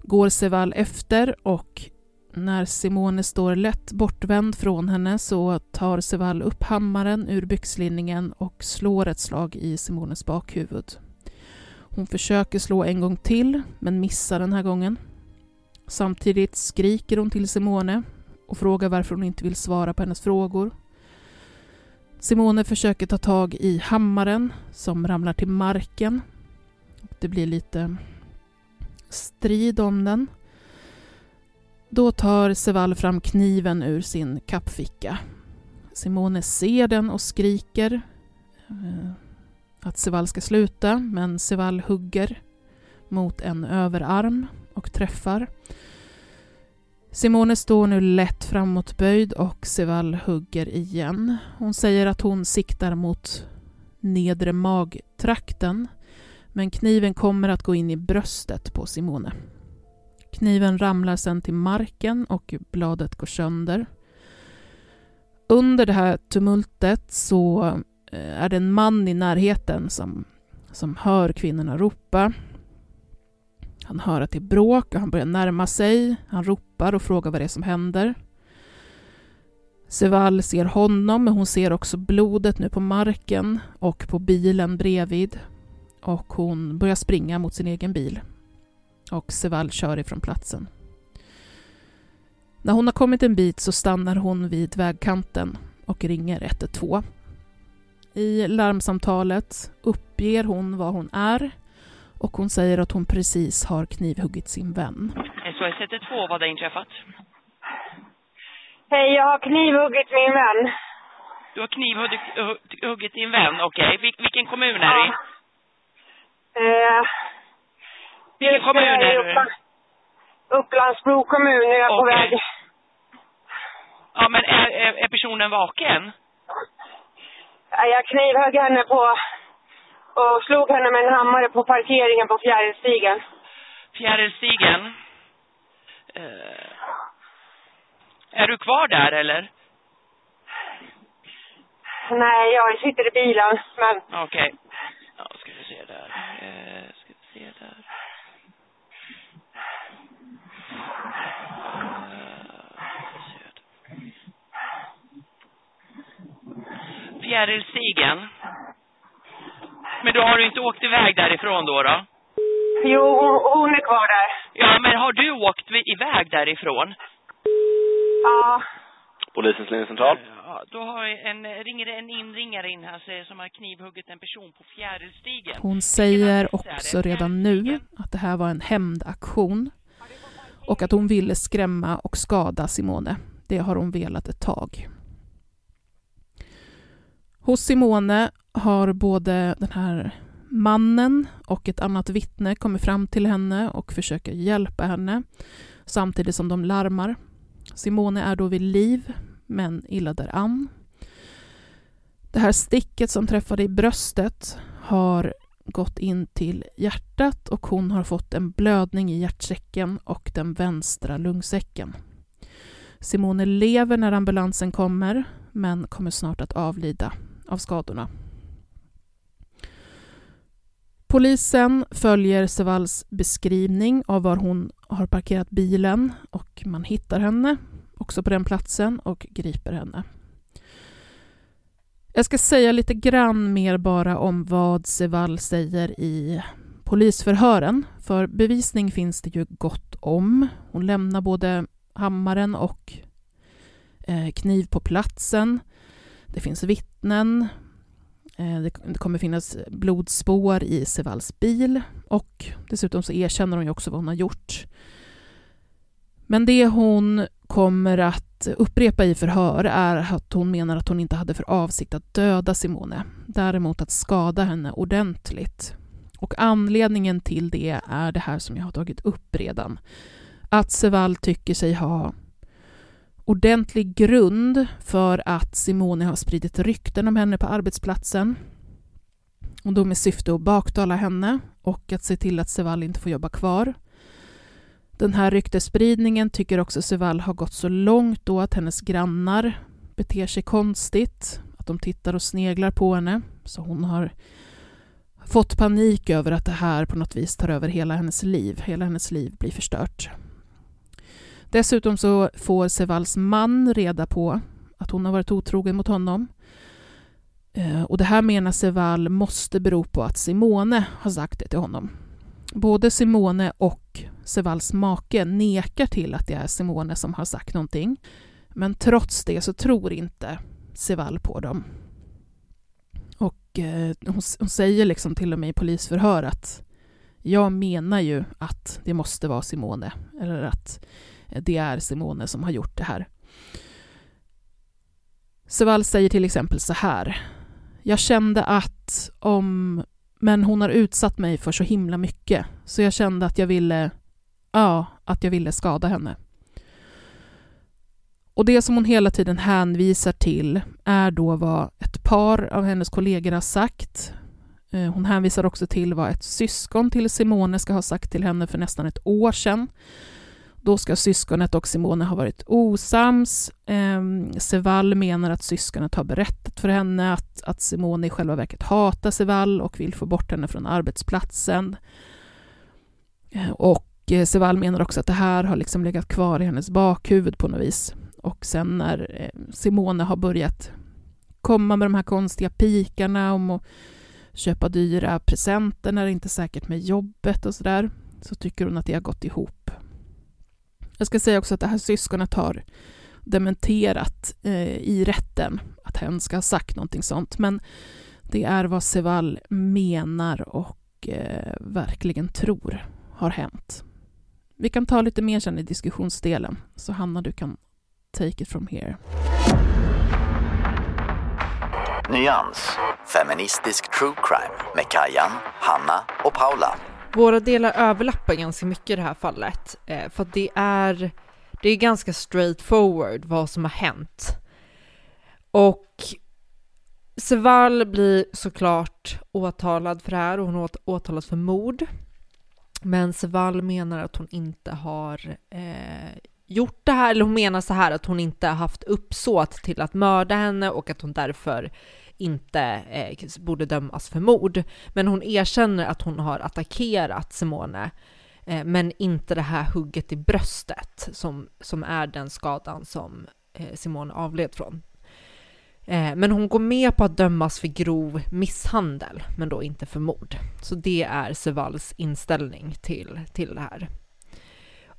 går 0.03 0.29
Seval 0.29 0.73
efter 0.77 1.47
och 1.47 1.91
när 2.35 2.65
Simone 2.65 3.23
står 3.23 3.57
lätt 3.57 3.93
bortvänd 3.93 4.55
från 4.55 4.89
henne 4.89 5.19
så 5.19 5.59
tar 5.59 6.01
Sevall 6.01 6.43
upp 6.43 6.63
hammaren 6.63 7.29
ur 7.29 7.47
byxlinningen 7.47 8.33
och 8.33 8.65
slår 8.65 9.09
ett 9.09 9.19
slag 9.19 9.57
i 9.57 9.77
Simones 9.77 10.25
bakhuvud. 10.25 10.99
Hon 11.91 12.07
försöker 12.07 12.59
slå 12.59 12.85
en 12.85 13.01
gång 13.01 13.17
till, 13.17 13.63
men 13.79 14.01
missar 14.01 14.41
den 14.41 14.53
här 14.53 14.63
gången. 14.63 14.97
Samtidigt 15.87 16.57
skriker 16.57 17.17
hon 17.17 17.31
till 17.31 17.49
Simone 17.49 18.03
och 18.49 18.59
frågar 18.59 18.89
varför 18.89 19.15
hon 19.15 19.25
inte 19.25 19.45
vill 19.45 19.57
svara 19.57 19.95
på 19.95 20.03
hennes 20.03 20.21
frågor. 20.21 20.71
Simone 22.21 22.65
försöker 22.65 23.07
ta 23.07 23.19
tag 23.19 23.55
i 23.55 23.79
hammaren 23.79 24.53
som 24.73 25.07
ramlar 25.07 25.33
till 25.33 25.49
marken. 25.49 26.21
Det 27.21 27.29
blir 27.29 27.47
lite 27.47 27.97
strid 29.09 29.81
om 29.81 30.05
den. 30.05 30.27
Då 31.91 32.13
tar 32.13 32.55
Sevall 32.55 32.95
fram 32.95 33.21
kniven 33.21 33.83
ur 33.83 34.01
sin 34.01 34.41
kappficka. 34.47 35.19
Simone 35.93 36.43
ser 36.43 36.89
den 36.89 37.11
och 37.11 37.21
skriker 37.21 38.01
eh, 38.69 39.11
att 39.81 39.99
Sevall 39.99 40.27
ska 40.27 40.41
sluta, 40.41 40.99
men 40.99 41.39
Sevall 41.39 41.81
hugger 41.81 42.43
mot 43.09 43.41
en 43.41 43.65
överarm 43.65 44.47
och 44.75 44.93
träffar. 44.93 45.47
Simone 47.11 47.57
står 47.57 47.87
nu 47.87 48.01
lätt 48.01 48.45
framåtböjd 48.45 49.33
och 49.33 49.67
Sevall 49.67 50.15
hugger 50.15 50.69
igen. 50.69 51.37
Hon 51.59 51.75
säger 51.75 52.07
att 52.07 52.21
hon 52.21 52.45
siktar 52.45 52.95
mot 52.95 53.47
nedre 54.01 54.53
magtrakten 54.53 55.89
men 56.53 56.71
kniven 56.71 57.15
kommer 57.15 57.49
att 57.49 57.63
gå 57.63 57.75
in 57.75 57.91
i 57.91 57.97
bröstet 57.97 58.75
på 58.75 58.87
Simone. 58.87 59.33
Kniven 60.39 60.79
ramlar 60.79 61.17
sen 61.17 61.43
till 61.43 61.55
marken 61.55 62.25
och 62.25 62.55
bladet 62.71 63.17
går 63.17 63.27
sönder. 63.27 63.87
Under 65.49 65.87
det 65.87 65.93
här 65.93 66.17
tumultet 66.17 67.13
så 67.13 67.67
eh, 68.13 68.43
är 68.43 68.49
det 68.49 68.57
en 68.57 68.73
man 68.73 69.09
i 69.09 69.15
närheten 69.15 69.91
som, 69.91 70.25
som 70.73 70.97
hör 70.97 71.33
kvinnorna 71.33 71.79
ropa. 71.79 72.33
Han 73.85 74.01
hör 74.01 74.21
att 74.21 74.31
det 74.31 74.39
är 74.39 74.41
bråk 74.41 74.95
och 74.95 75.01
han 75.01 75.11
börjar 75.11 75.27
närma 75.27 75.67
sig. 75.67 76.17
Han 76.29 76.45
ropar 76.45 76.95
och 76.95 77.03
frågar 77.03 77.31
vad 77.31 77.41
det 77.41 77.45
är 77.45 77.49
som 77.49 77.63
händer. 77.63 78.15
Seval 79.89 80.43
ser 80.43 80.65
honom, 80.65 81.25
men 81.25 81.35
hon 81.35 81.47
ser 81.47 81.73
också 81.73 81.97
blodet 81.97 82.59
nu 82.59 82.69
på 82.69 82.81
marken 82.81 83.59
och 83.79 84.09
på 84.09 84.19
bilen 84.19 84.77
bredvid. 84.77 85.39
Och 86.03 86.33
hon 86.33 86.79
börjar 86.79 86.95
springa 86.95 87.39
mot 87.39 87.55
sin 87.55 87.67
egen 87.67 87.93
bil. 87.93 88.21
Och 89.13 89.33
Seval 89.33 89.71
kör 89.71 89.99
ifrån 89.99 90.21
platsen. 90.21 90.69
När 92.65 92.73
hon 92.73 92.87
har 92.87 92.93
kommit 92.93 93.23
en 93.23 93.35
bit 93.35 93.61
så 93.61 93.73
stannar 93.73 94.17
hon 94.17 94.49
vid 94.49 94.77
vägkanten 94.77 95.49
och 95.87 96.05
ringer 96.05 96.41
112. 96.43 97.03
I 98.15 98.49
larmsamtalet 98.49 99.51
uppger 99.83 100.45
hon 100.45 100.79
vad 100.79 100.93
hon 100.93 101.09
är 101.13 101.51
och 102.21 102.33
hon 102.37 102.49
säger 102.49 102.79
att 102.79 102.93
hon 102.93 103.07
precis 103.15 103.67
har 103.71 103.85
knivhuggit 103.87 104.49
sin 104.49 104.73
vän. 104.73 105.13
SOS 105.57 105.81
112, 105.81 106.29
vad 106.31 106.41
har 106.41 106.49
inträffat? 106.49 106.89
Hej, 108.91 109.15
jag 109.15 109.25
har 109.25 109.39
knivhuggit 109.39 110.11
min 110.19 110.33
vän. 110.43 110.61
Du 111.55 111.61
har 111.61 111.69
knivhuggit 111.77 113.13
din 113.13 113.31
vän, 113.31 113.61
okej. 113.61 113.95
Okay. 113.95 114.13
vilken 114.19 114.47
kommun 114.47 114.77
är 114.77 114.95
det 114.95 115.07
i? 115.07 115.11
Eh, 116.63 117.03
vilken 118.39 118.63
kommun 118.63 118.85
är 118.85 119.15
du 119.15 119.19
Uppland, 119.19 119.51
Upplandsbro 120.49 121.25
kommun, 121.25 121.71
är 121.71 121.79
jag 121.79 121.91
okay. 121.91 121.99
på 121.99 122.19
väg. 122.19 122.41
Ja, 124.15 124.29
men 124.29 124.45
är, 124.45 124.71
är, 124.71 124.93
är 125.05 125.09
personen 125.09 125.51
vaken? 125.51 126.13
Jag 127.71 128.07
knivhögg 128.07 128.55
henne 128.57 128.85
på 128.85 129.17
och 130.15 130.43
slog 130.45 130.71
henne 130.71 130.91
med 130.91 131.05
en 131.05 131.13
hammare 131.13 131.49
på 131.49 131.65
parkeringen 131.65 132.29
på 132.29 132.39
Fjärilstigen. 132.39 133.23
Fjärilstigen? 133.93 134.95
Uh, 136.17 136.69
är 138.33 138.47
du 138.47 138.59
kvar 138.59 138.89
där 138.89 139.13
eller? 139.13 139.51
Nej, 142.11 142.53
jag 142.55 142.79
sitter 142.79 143.07
i 143.07 143.11
bilen, 143.11 143.59
men... 143.77 144.23
Okej. 144.25 144.25
Okay. 144.25 144.53
Ja, 145.17 145.25
ska 145.39 145.53
vi 145.59 145.65
se 145.65 145.85
där. 145.85 146.09
Uh, 146.43 146.93
ska 146.93 147.13
vi 147.33 147.41
se 147.41 147.53
där. 147.61 147.75
Uh, 147.75 147.99
Fjärilstigen? 157.29 158.19
Men 160.05 160.13
då 160.15 160.21
har 160.21 160.37
du 160.39 160.47
inte 160.47 160.61
åkt 160.61 160.83
iväg 160.83 161.17
därifrån 161.17 161.67
då 161.67 161.83
då? 161.83 162.05
Jo, 162.85 163.07
hon 163.55 163.71
är 163.75 163.81
kvar 163.81 164.07
där. 164.17 164.29
Ja, 164.53 164.79
men 164.83 164.97
har 164.99 165.13
du 165.13 165.31
åkt 165.31 165.71
iväg 165.71 166.31
därifrån? 166.31 166.95
Ja. 168.23 168.63
Polisens 169.35 169.71
ledningscentral? 169.71 170.19
Ja, 170.47 170.63
då 170.73 170.79
har 170.79 171.05
en, 171.05 171.65
ringer 171.65 171.87
en 171.87 172.11
inringare 172.11 172.69
in 172.69 172.85
här 172.85 173.25
som 173.25 173.39
har 173.39 173.49
knivhuggit 173.49 174.09
en 174.11 174.19
person 174.19 174.53
på 174.59 174.65
Fjärilstigen. 174.65 175.57
Hon 175.63 175.83
säger 175.83 176.55
också 176.55 177.03
redan 177.03 177.43
nu 177.43 177.81
att 177.99 178.13
det 178.13 178.19
här 178.19 178.37
var 178.37 178.49
en 178.49 178.61
hämndaktion 178.61 179.71
och 180.69 180.83
att 180.83 180.93
hon 180.93 181.07
ville 181.07 181.35
skrämma 181.35 181.97
och 182.05 182.17
skada 182.17 182.69
Simone. 182.69 183.17
Det 183.49 183.59
har 183.59 183.77
hon 183.77 183.91
velat 183.91 184.29
ett 184.29 184.41
tag. 184.41 184.89
Hos 187.49 187.61
Simone 187.61 188.31
har 188.53 188.93
både 188.93 189.55
den 189.59 189.71
här 189.73 190.21
mannen 190.49 191.27
och 191.47 191.69
ett 191.69 191.81
annat 191.81 192.11
vittne 192.11 192.55
kommit 192.55 192.83
fram 192.83 193.07
till 193.07 193.27
henne 193.27 193.71
och 193.71 193.93
försöker 193.93 194.33
hjälpa 194.33 194.85
henne 194.85 195.23
samtidigt 195.87 196.35
som 196.35 196.49
de 196.49 196.65
larmar. 196.65 197.17
Simone 197.75 198.23
är 198.23 198.37
då 198.37 198.47
vid 198.47 198.61
liv, 198.61 199.13
men 199.47 199.83
illa 199.89 200.15
däran. 200.15 200.69
Det 202.33 202.39
här 202.39 202.53
sticket 202.53 203.11
som 203.11 203.27
träffade 203.27 203.63
i 203.63 203.69
bröstet 203.69 204.59
har 204.81 205.35
gått 205.65 205.99
in 205.99 206.27
till 206.27 206.65
hjärtat 206.77 207.49
och 207.49 207.67
hon 207.67 207.91
har 207.91 208.03
fått 208.05 208.35
en 208.35 208.51
blödning 208.51 209.11
i 209.11 209.19
hjärtsäcken 209.19 209.99
och 210.05 210.31
den 210.35 210.53
vänstra 210.53 211.17
lungsäcken. 211.17 211.97
Simone 213.01 213.47
lever 213.47 213.97
när 213.97 214.13
ambulansen 214.13 214.73
kommer, 214.73 215.25
men 215.53 215.87
kommer 215.87 216.11
snart 216.11 216.41
att 216.41 216.53
avlida 216.53 217.13
av 217.49 217.59
skadorna. 217.59 218.09
Polisen 221.07 221.85
följer 221.91 222.47
Sevalls 222.47 223.07
beskrivning 223.09 224.03
av 224.07 224.23
var 224.23 224.37
hon 224.37 224.71
har 224.89 225.07
parkerat 225.07 225.51
bilen 225.51 226.13
och 226.31 226.63
man 226.67 226.85
hittar 226.85 227.21
henne 227.21 227.57
också 227.95 228.23
på 228.23 228.31
den 228.31 228.45
platsen 228.45 228.99
och 228.99 229.27
griper 229.31 229.73
henne. 229.73 230.03
Jag 232.13 232.25
ska 232.25 232.39
säga 232.39 232.73
lite 232.73 232.95
grann 232.95 233.53
mer 233.53 233.79
bara 233.79 234.19
om 234.19 234.45
vad 234.45 234.87
Sevall 234.87 235.39
säger 235.39 236.01
i 236.01 236.43
polisförhören, 236.85 237.87
för 238.01 238.27
bevisning 238.27 238.91
finns 238.91 239.23
det 239.23 239.35
ju 239.35 239.47
gott 239.49 239.97
om. 240.01 240.49
Hon 240.71 240.87
lämnar 240.87 241.21
både 241.21 241.67
hammaren 241.93 242.55
och 242.55 242.93
eh, 244.03 244.31
kniv 244.31 244.67
på 244.67 244.81
platsen. 244.81 245.61
Det 246.33 246.41
finns 246.41 246.63
vittnen, 246.63 247.49
eh, 248.37 248.61
det 248.61 248.99
kommer 248.99 249.19
finnas 249.19 249.57
blodspår 249.67 250.63
i 250.63 250.85
Sevalls 250.85 251.41
bil 251.41 251.81
och 252.09 252.47
dessutom 252.71 253.03
så 253.03 253.13
erkänner 253.13 253.57
hon 253.57 253.67
ju 253.67 253.71
också 253.71 253.91
vad 253.91 253.99
hon 253.99 254.09
har 254.09 254.15
gjort. 254.15 254.67
Men 256.27 256.47
det 256.47 256.67
hon 256.67 257.27
kommer 257.47 257.99
att 257.99 258.49
upprepa 258.59 259.05
i 259.05 259.15
förhör 259.15 259.65
är 259.65 259.97
att 259.97 260.33
hon 260.33 260.51
menar 260.51 260.77
att 260.77 260.89
hon 260.89 261.01
inte 261.01 261.17
hade 261.17 261.35
för 261.35 261.51
avsikt 261.51 261.95
att 261.95 262.15
döda 262.15 262.55
Simone, 262.55 263.05
däremot 263.27 263.81
att 263.81 263.91
skada 263.91 264.45
henne 264.45 264.73
ordentligt. 264.73 265.75
Och 266.19 266.35
anledningen 266.39 267.21
till 267.21 267.51
det 267.51 267.81
är 267.87 268.13
det 268.13 268.21
här 268.21 268.39
som 268.39 268.57
jag 268.57 268.65
har 268.65 268.71
tagit 268.71 269.01
upp 269.01 269.37
redan. 269.37 269.79
Att 270.49 270.71
Sevall 270.71 271.17
tycker 271.17 271.55
sig 271.55 271.75
ha 271.75 272.13
ordentlig 273.29 273.95
grund 273.95 274.67
för 274.81 275.23
att 275.27 275.57
Simone 275.57 276.05
har 276.05 276.17
spridit 276.17 276.59
rykten 276.59 277.09
om 277.09 277.17
henne 277.17 277.39
på 277.39 277.47
arbetsplatsen. 277.47 278.37
Och 279.65 279.73
då 279.73 279.85
med 279.85 279.99
syfte 279.99 280.35
att 280.35 280.41
baktala 280.41 280.97
henne 280.97 281.39
och 281.63 281.93
att 281.93 282.05
se 282.05 282.17
till 282.17 282.41
att 282.41 282.49
Sevall 282.49 282.83
inte 282.83 283.01
får 283.01 283.13
jobba 283.13 283.29
kvar. 283.29 283.75
Den 284.91 285.15
här 285.15 285.31
ryktesspridningen 285.31 286.31
tycker 286.31 286.59
också 286.59 286.83
Sevall 286.83 287.21
har 287.21 287.35
gått 287.35 287.53
så 287.53 287.69
långt 287.69 288.27
då 288.27 288.41
att 288.41 288.55
hennes 288.55 288.81
grannar 288.81 289.63
beter 289.97 290.27
sig 290.27 290.43
konstigt, 290.43 291.41
att 291.59 291.67
de 291.67 291.79
tittar 291.79 292.15
och 292.15 292.23
sneglar 292.23 292.71
på 292.71 292.95
henne. 292.95 293.21
Så 293.45 293.63
hon 293.63 293.85
har 293.85 294.13
fått 295.27 295.59
panik 295.59 296.11
över 296.11 296.33
att 296.33 296.45
det 296.45 296.53
här 296.53 296.87
på 296.87 296.97
något 296.97 297.17
vis 297.17 297.37
tar 297.37 297.49
över 297.49 297.69
hela 297.69 297.97
hennes 297.97 298.23
liv. 298.23 298.63
Hela 298.65 298.85
hennes 298.85 299.11
liv 299.11 299.37
blir 299.39 299.53
förstört. 299.53 300.11
Dessutom 301.51 301.97
så 301.97 302.31
får 302.35 302.69
Sevals 302.69 303.17
man 303.17 303.75
reda 303.75 304.07
på 304.07 304.41
att 304.79 304.91
hon 304.91 305.05
har 305.05 305.13
varit 305.13 305.33
otrogen 305.33 305.77
mot 305.77 305.89
honom. 305.89 306.27
Eh, 307.53 307.83
och 307.83 307.99
det 307.99 308.05
här 308.05 308.23
menar 308.23 308.53
Seval 308.53 309.09
måste 309.09 309.61
bero 309.61 309.85
på 309.85 310.03
att 310.03 310.17
Simone 310.17 310.85
har 311.01 311.11
sagt 311.11 311.39
det 311.39 311.49
till 311.49 311.59
honom. 311.59 311.91
Både 312.55 312.91
Simone 312.91 313.53
och 313.59 314.05
Sevals 314.25 314.73
make 314.73 315.25
nekar 315.25 315.87
till 315.87 316.15
att 316.15 316.27
det 316.27 316.35
är 316.35 316.47
Simone 316.47 316.97
som 316.97 317.15
har 317.15 317.25
sagt 317.25 317.55
någonting. 317.55 318.01
Men 318.49 318.75
trots 318.75 319.25
det 319.25 319.41
så 319.41 319.53
tror 319.53 319.93
inte 319.93 320.39
Seval 320.75 321.21
på 321.21 321.41
dem. 321.41 321.65
Och 323.19 323.59
eh, 323.59 323.97
hon, 324.07 324.21
hon, 324.39 324.49
säger 324.49 324.85
liksom 324.85 325.15
till 325.15 325.33
och 325.33 325.39
med 325.39 325.51
i 325.51 325.53
polisförhör 325.53 326.23
att 326.23 326.63
jag 327.23 327.53
menar 327.53 328.01
ju 328.01 328.25
att 328.39 328.81
det 328.85 328.95
måste 328.95 329.29
vara 329.29 329.43
Simone, 329.43 329.93
eller 330.21 330.43
att 330.43 330.85
det 331.29 331.57
är 331.57 331.79
Simone 331.79 332.27
som 332.27 332.43
har 332.43 332.51
gjort 332.51 332.77
det 332.77 332.85
här. 332.85 333.09
Seval 335.47 335.85
säger 335.85 336.09
till 336.09 336.25
exempel 336.25 336.61
så 336.61 336.73
här. 336.73 337.23
Jag 337.83 337.99
kände 337.99 338.45
att 338.45 339.11
om... 339.19 339.83
Men 340.21 340.45
hon 340.45 340.61
har 340.61 340.69
utsatt 340.69 341.19
mig 341.19 341.39
för 341.39 341.53
så 341.53 341.65
himla 341.65 341.99
mycket, 341.99 342.47
så 342.65 342.83
jag 342.83 342.93
kände 342.93 343.27
att 343.27 343.39
jag 343.39 343.47
ville... 343.47 343.91
Ja, 344.53 344.87
att 345.05 345.25
jag 345.25 345.31
ville 345.31 345.53
skada 345.53 345.89
henne. 345.89 346.17
Och 348.35 348.45
det 348.45 348.63
som 348.63 348.75
hon 348.75 348.85
hela 348.85 349.11
tiden 349.11 349.39
hänvisar 349.39 350.13
till 350.13 350.61
är 350.85 351.11
då 351.11 351.37
vad 351.37 351.71
ett 351.79 352.05
par 352.05 352.53
av 352.53 352.65
hennes 352.65 352.89
kollegor 352.89 353.33
har 353.33 353.41
sagt. 353.41 354.13
Eh, 354.71 354.93
hon 354.93 355.05
hänvisar 355.05 355.47
också 355.47 355.67
till 355.67 355.95
vad 355.95 356.11
ett 356.11 356.23
syskon 356.23 356.91
till 356.91 357.11
Simone 357.11 357.59
ska 357.59 357.73
ha 357.73 357.83
sagt 357.83 358.13
till 358.13 358.25
henne 358.25 358.47
för 358.47 358.59
nästan 358.59 358.87
ett 358.87 358.99
år 359.05 359.33
sedan. 359.33 359.69
Då 360.61 360.79
ska 360.79 360.97
syskonet 360.97 361.55
och 361.55 361.69
Simone 361.69 362.05
ha 362.05 362.17
varit 362.17 362.43
osams. 362.47 363.51
Eh, 363.67 364.03
Seval 364.39 364.95
menar 364.95 365.31
att 365.31 365.43
syskonet 365.43 365.95
har 365.95 366.05
berättat 366.05 366.61
för 366.61 366.69
henne 366.69 367.13
att, 367.13 367.43
att 367.43 367.61
Simone 367.61 368.07
i 368.07 368.11
själva 368.11 368.37
verket 368.37 368.63
hatar 368.63 369.11
Seval 369.11 369.61
och 369.61 369.81
vill 369.81 369.95
få 369.95 370.07
bort 370.07 370.31
henne 370.31 370.49
från 370.49 370.67
arbetsplatsen. 370.67 371.77
Eh, 373.31 373.51
och 373.51 374.13
eh, 374.13 374.25
Seval 374.25 374.59
menar 374.59 374.83
också 374.83 375.01
att 375.01 375.07
det 375.07 375.13
här 375.13 375.45
har 375.45 375.57
liksom 375.57 375.85
legat 375.85 376.09
kvar 376.09 376.41
i 376.41 376.45
hennes 376.45 376.71
bakhuvud 376.71 377.39
på 377.39 377.49
något 377.49 377.61
vis. 377.61 377.95
Och 378.23 378.45
sen 378.45 378.79
när 378.79 379.21
eh, 379.21 379.53
Simone 379.53 380.05
har 380.05 380.17
börjat 380.17 380.71
komma 381.41 381.77
med 381.77 381.87
de 381.87 381.95
här 381.95 382.03
konstiga 382.03 382.51
pikarna 382.51 383.33
om 383.33 383.51
att 383.51 383.63
köpa 384.33 384.69
dyra 384.69 385.19
presenter 385.19 385.93
när 385.93 386.05
det 386.05 386.11
inte 386.11 386.27
är 386.27 386.31
säkert 386.31 386.69
med 386.69 386.81
jobbet 386.81 387.47
och 387.47 387.55
sådär, 387.55 387.91
så 388.23 388.35
tycker 388.35 388.65
hon 388.65 388.79
att 388.79 388.87
det 388.87 388.95
har 388.95 389.01
gått 389.01 389.25
ihop. 389.25 389.58
Jag 390.99 391.07
ska 391.07 391.21
säga 391.21 391.39
också 391.39 391.55
att 391.55 391.61
det 391.61 391.67
här 391.67 391.79
syskonet 391.79 392.35
har 392.35 392.65
dementerat 393.25 394.35
eh, 394.43 394.77
i 394.77 395.05
rätten 395.05 395.61
att 395.85 395.97
hen 395.97 396.21
ska 396.21 396.37
ha 396.37 396.43
sagt 396.43 396.77
någonting 396.77 397.03
sånt, 397.03 397.39
men 397.39 397.61
det 398.23 398.45
är 398.45 398.65
vad 398.65 398.83
Seval 398.83 399.41
menar 399.49 400.49
och 400.49 401.09
eh, 401.09 401.55
verkligen 401.61 402.29
tror 402.29 402.87
har 403.13 403.31
hänt. 403.31 403.85
Vi 404.57 404.69
kan 404.69 404.87
ta 404.87 405.01
lite 405.03 405.23
mer 405.23 405.41
sen 405.41 405.59
i 405.59 405.63
diskussionsdelen, 405.63 406.59
så 406.77 406.93
Hanna, 406.93 407.23
du 407.23 407.33
kan 407.33 407.57
take 408.11 408.43
it 408.43 408.49
from 408.49 408.67
here. 408.67 408.97
Nyans, 412.11 412.79
feministisk 413.07 413.99
true 413.99 414.15
crime 414.23 414.55
med 414.77 414.85
Kajan, 414.89 415.31
Hanna 415.61 416.05
och 416.25 416.35
Paula. 416.35 416.79
Våra 417.19 417.41
delar 417.41 417.73
överlappar 417.73 418.35
ganska 418.35 418.67
mycket 418.67 418.91
i 418.91 418.97
det 418.97 419.03
här 419.03 419.15
fallet, 419.15 419.77
eh, 419.87 420.11
för 420.11 420.23
att 420.23 420.33
det 420.33 420.49
är, 420.55 421.11
det 421.63 421.69
är 421.69 421.77
ganska 421.77 422.13
straightforward 422.13 423.25
vad 423.25 423.51
som 423.51 423.65
har 423.65 423.71
hänt. 423.71 424.29
Och 425.51 425.87
Seval 427.17 427.87
blir 427.87 428.25
såklart 428.33 429.21
åtalad 429.33 430.03
för 430.03 430.11
det 430.11 430.17
här 430.17 430.41
och 430.41 430.47
hon 430.47 430.65
är 430.65 430.71
åtalad 430.85 431.25
för 431.25 431.37
mord. 431.37 431.87
Men 432.83 433.13
Seval 433.13 433.63
menar 433.63 433.99
att 433.99 434.17
hon 434.17 434.29
inte 434.31 434.71
har 434.71 435.37
eh, 435.51 436.19
gjort 436.47 436.81
det 436.85 436.93
här, 436.93 437.11
eller 437.11 437.25
hon 437.25 437.35
menar 437.35 437.61
så 437.61 437.75
här 437.75 437.91
att 437.91 438.07
hon 438.07 438.21
inte 438.21 438.47
har 438.47 438.55
haft 438.55 438.83
uppsåt 438.83 439.53
till 439.53 439.81
att 439.81 439.95
mörda 439.95 440.35
henne 440.35 440.71
och 440.71 440.91
att 440.91 441.01
hon 441.01 441.13
därför 441.13 441.71
inte 442.19 442.61
eh, 442.91 443.29
borde 443.41 443.67
dömas 443.67 444.09
för 444.09 444.21
mord. 444.21 444.63
Men 444.89 445.09
hon 445.09 445.23
erkänner 445.23 445.87
att 445.87 446.03
hon 446.03 446.19
har 446.19 446.39
attackerat 446.39 447.33
Simone, 447.33 447.91
eh, 448.47 448.65
men 448.65 448.93
inte 448.99 449.35
det 449.35 449.43
här 449.43 449.65
hugget 449.65 450.13
i 450.13 450.17
bröstet 450.17 451.09
som, 451.13 451.49
som 451.61 451.85
är 451.85 452.07
den 452.07 452.31
skadan 452.31 452.85
som 452.85 453.27
eh, 453.53 453.75
Simone 453.75 454.15
avled 454.15 454.55
från. 454.55 454.83
Eh, 455.89 456.17
men 456.17 456.31
hon 456.31 456.49
går 456.49 456.59
med 456.59 456.97
på 456.97 457.05
att 457.05 457.17
dömas 457.17 457.61
för 457.61 457.69
grov 457.69 458.21
misshandel, 458.33 459.23
men 459.39 459.49
då 459.49 459.63
inte 459.63 459.87
för 459.87 460.01
mord. 460.01 460.37
Så 460.63 460.75
det 460.75 461.03
är 461.03 461.33
Sevals 461.33 461.95
inställning 461.97 462.75
till, 462.81 463.21
till 463.33 463.55
det 463.55 463.61
här. 463.61 463.89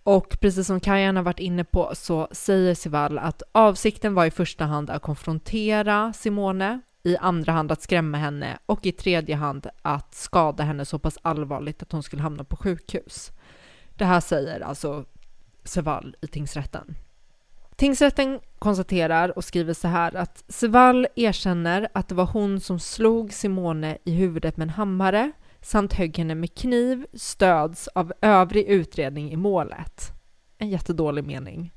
Och 0.03 0.37
precis 0.41 0.67
som 0.67 0.79
Kajan 0.79 1.15
har 1.15 1.23
varit 1.23 1.39
inne 1.39 1.63
på 1.63 1.91
så 1.93 2.27
säger 2.31 2.75
Sival 2.75 3.17
att 3.17 3.43
avsikten 3.51 4.13
var 4.13 4.25
i 4.25 4.31
första 4.31 4.65
hand 4.65 4.89
att 4.89 5.01
konfrontera 5.01 6.13
Simone, 6.13 6.81
i 7.03 7.17
andra 7.17 7.51
hand 7.51 7.71
att 7.71 7.81
skrämma 7.81 8.17
henne 8.17 8.57
och 8.65 8.85
i 8.85 8.91
tredje 8.91 9.35
hand 9.35 9.67
att 9.81 10.15
skada 10.15 10.63
henne 10.63 10.85
så 10.85 10.99
pass 10.99 11.17
allvarligt 11.21 11.83
att 11.83 11.91
hon 11.91 12.03
skulle 12.03 12.21
hamna 12.21 12.43
på 12.43 12.57
sjukhus. 12.57 13.31
Det 13.95 14.05
här 14.05 14.19
säger 14.19 14.59
alltså 14.59 15.05
Seval 15.63 16.15
i 16.21 16.27
tingsrätten. 16.27 16.95
Tingsrätten 17.75 18.39
konstaterar 18.59 19.37
och 19.37 19.43
skriver 19.43 19.73
så 19.73 19.87
här 19.87 20.15
att 20.15 20.43
Seval 20.47 21.07
erkänner 21.15 21.87
att 21.93 22.07
det 22.07 22.15
var 22.15 22.25
hon 22.25 22.59
som 22.59 22.79
slog 22.79 23.33
Simone 23.33 23.97
i 24.03 24.11
huvudet 24.11 24.57
med 24.57 24.65
en 24.65 24.69
hammare 24.69 25.31
samt 25.61 25.93
högg 25.93 26.17
henne 26.17 26.35
med 26.35 26.55
kniv 26.55 27.05
stöds 27.13 27.87
av 27.87 28.13
övrig 28.21 28.65
utredning 28.65 29.31
i 29.31 29.35
målet. 29.35 30.11
En 30.57 30.69
jättedålig 30.69 31.23
mening. 31.23 31.73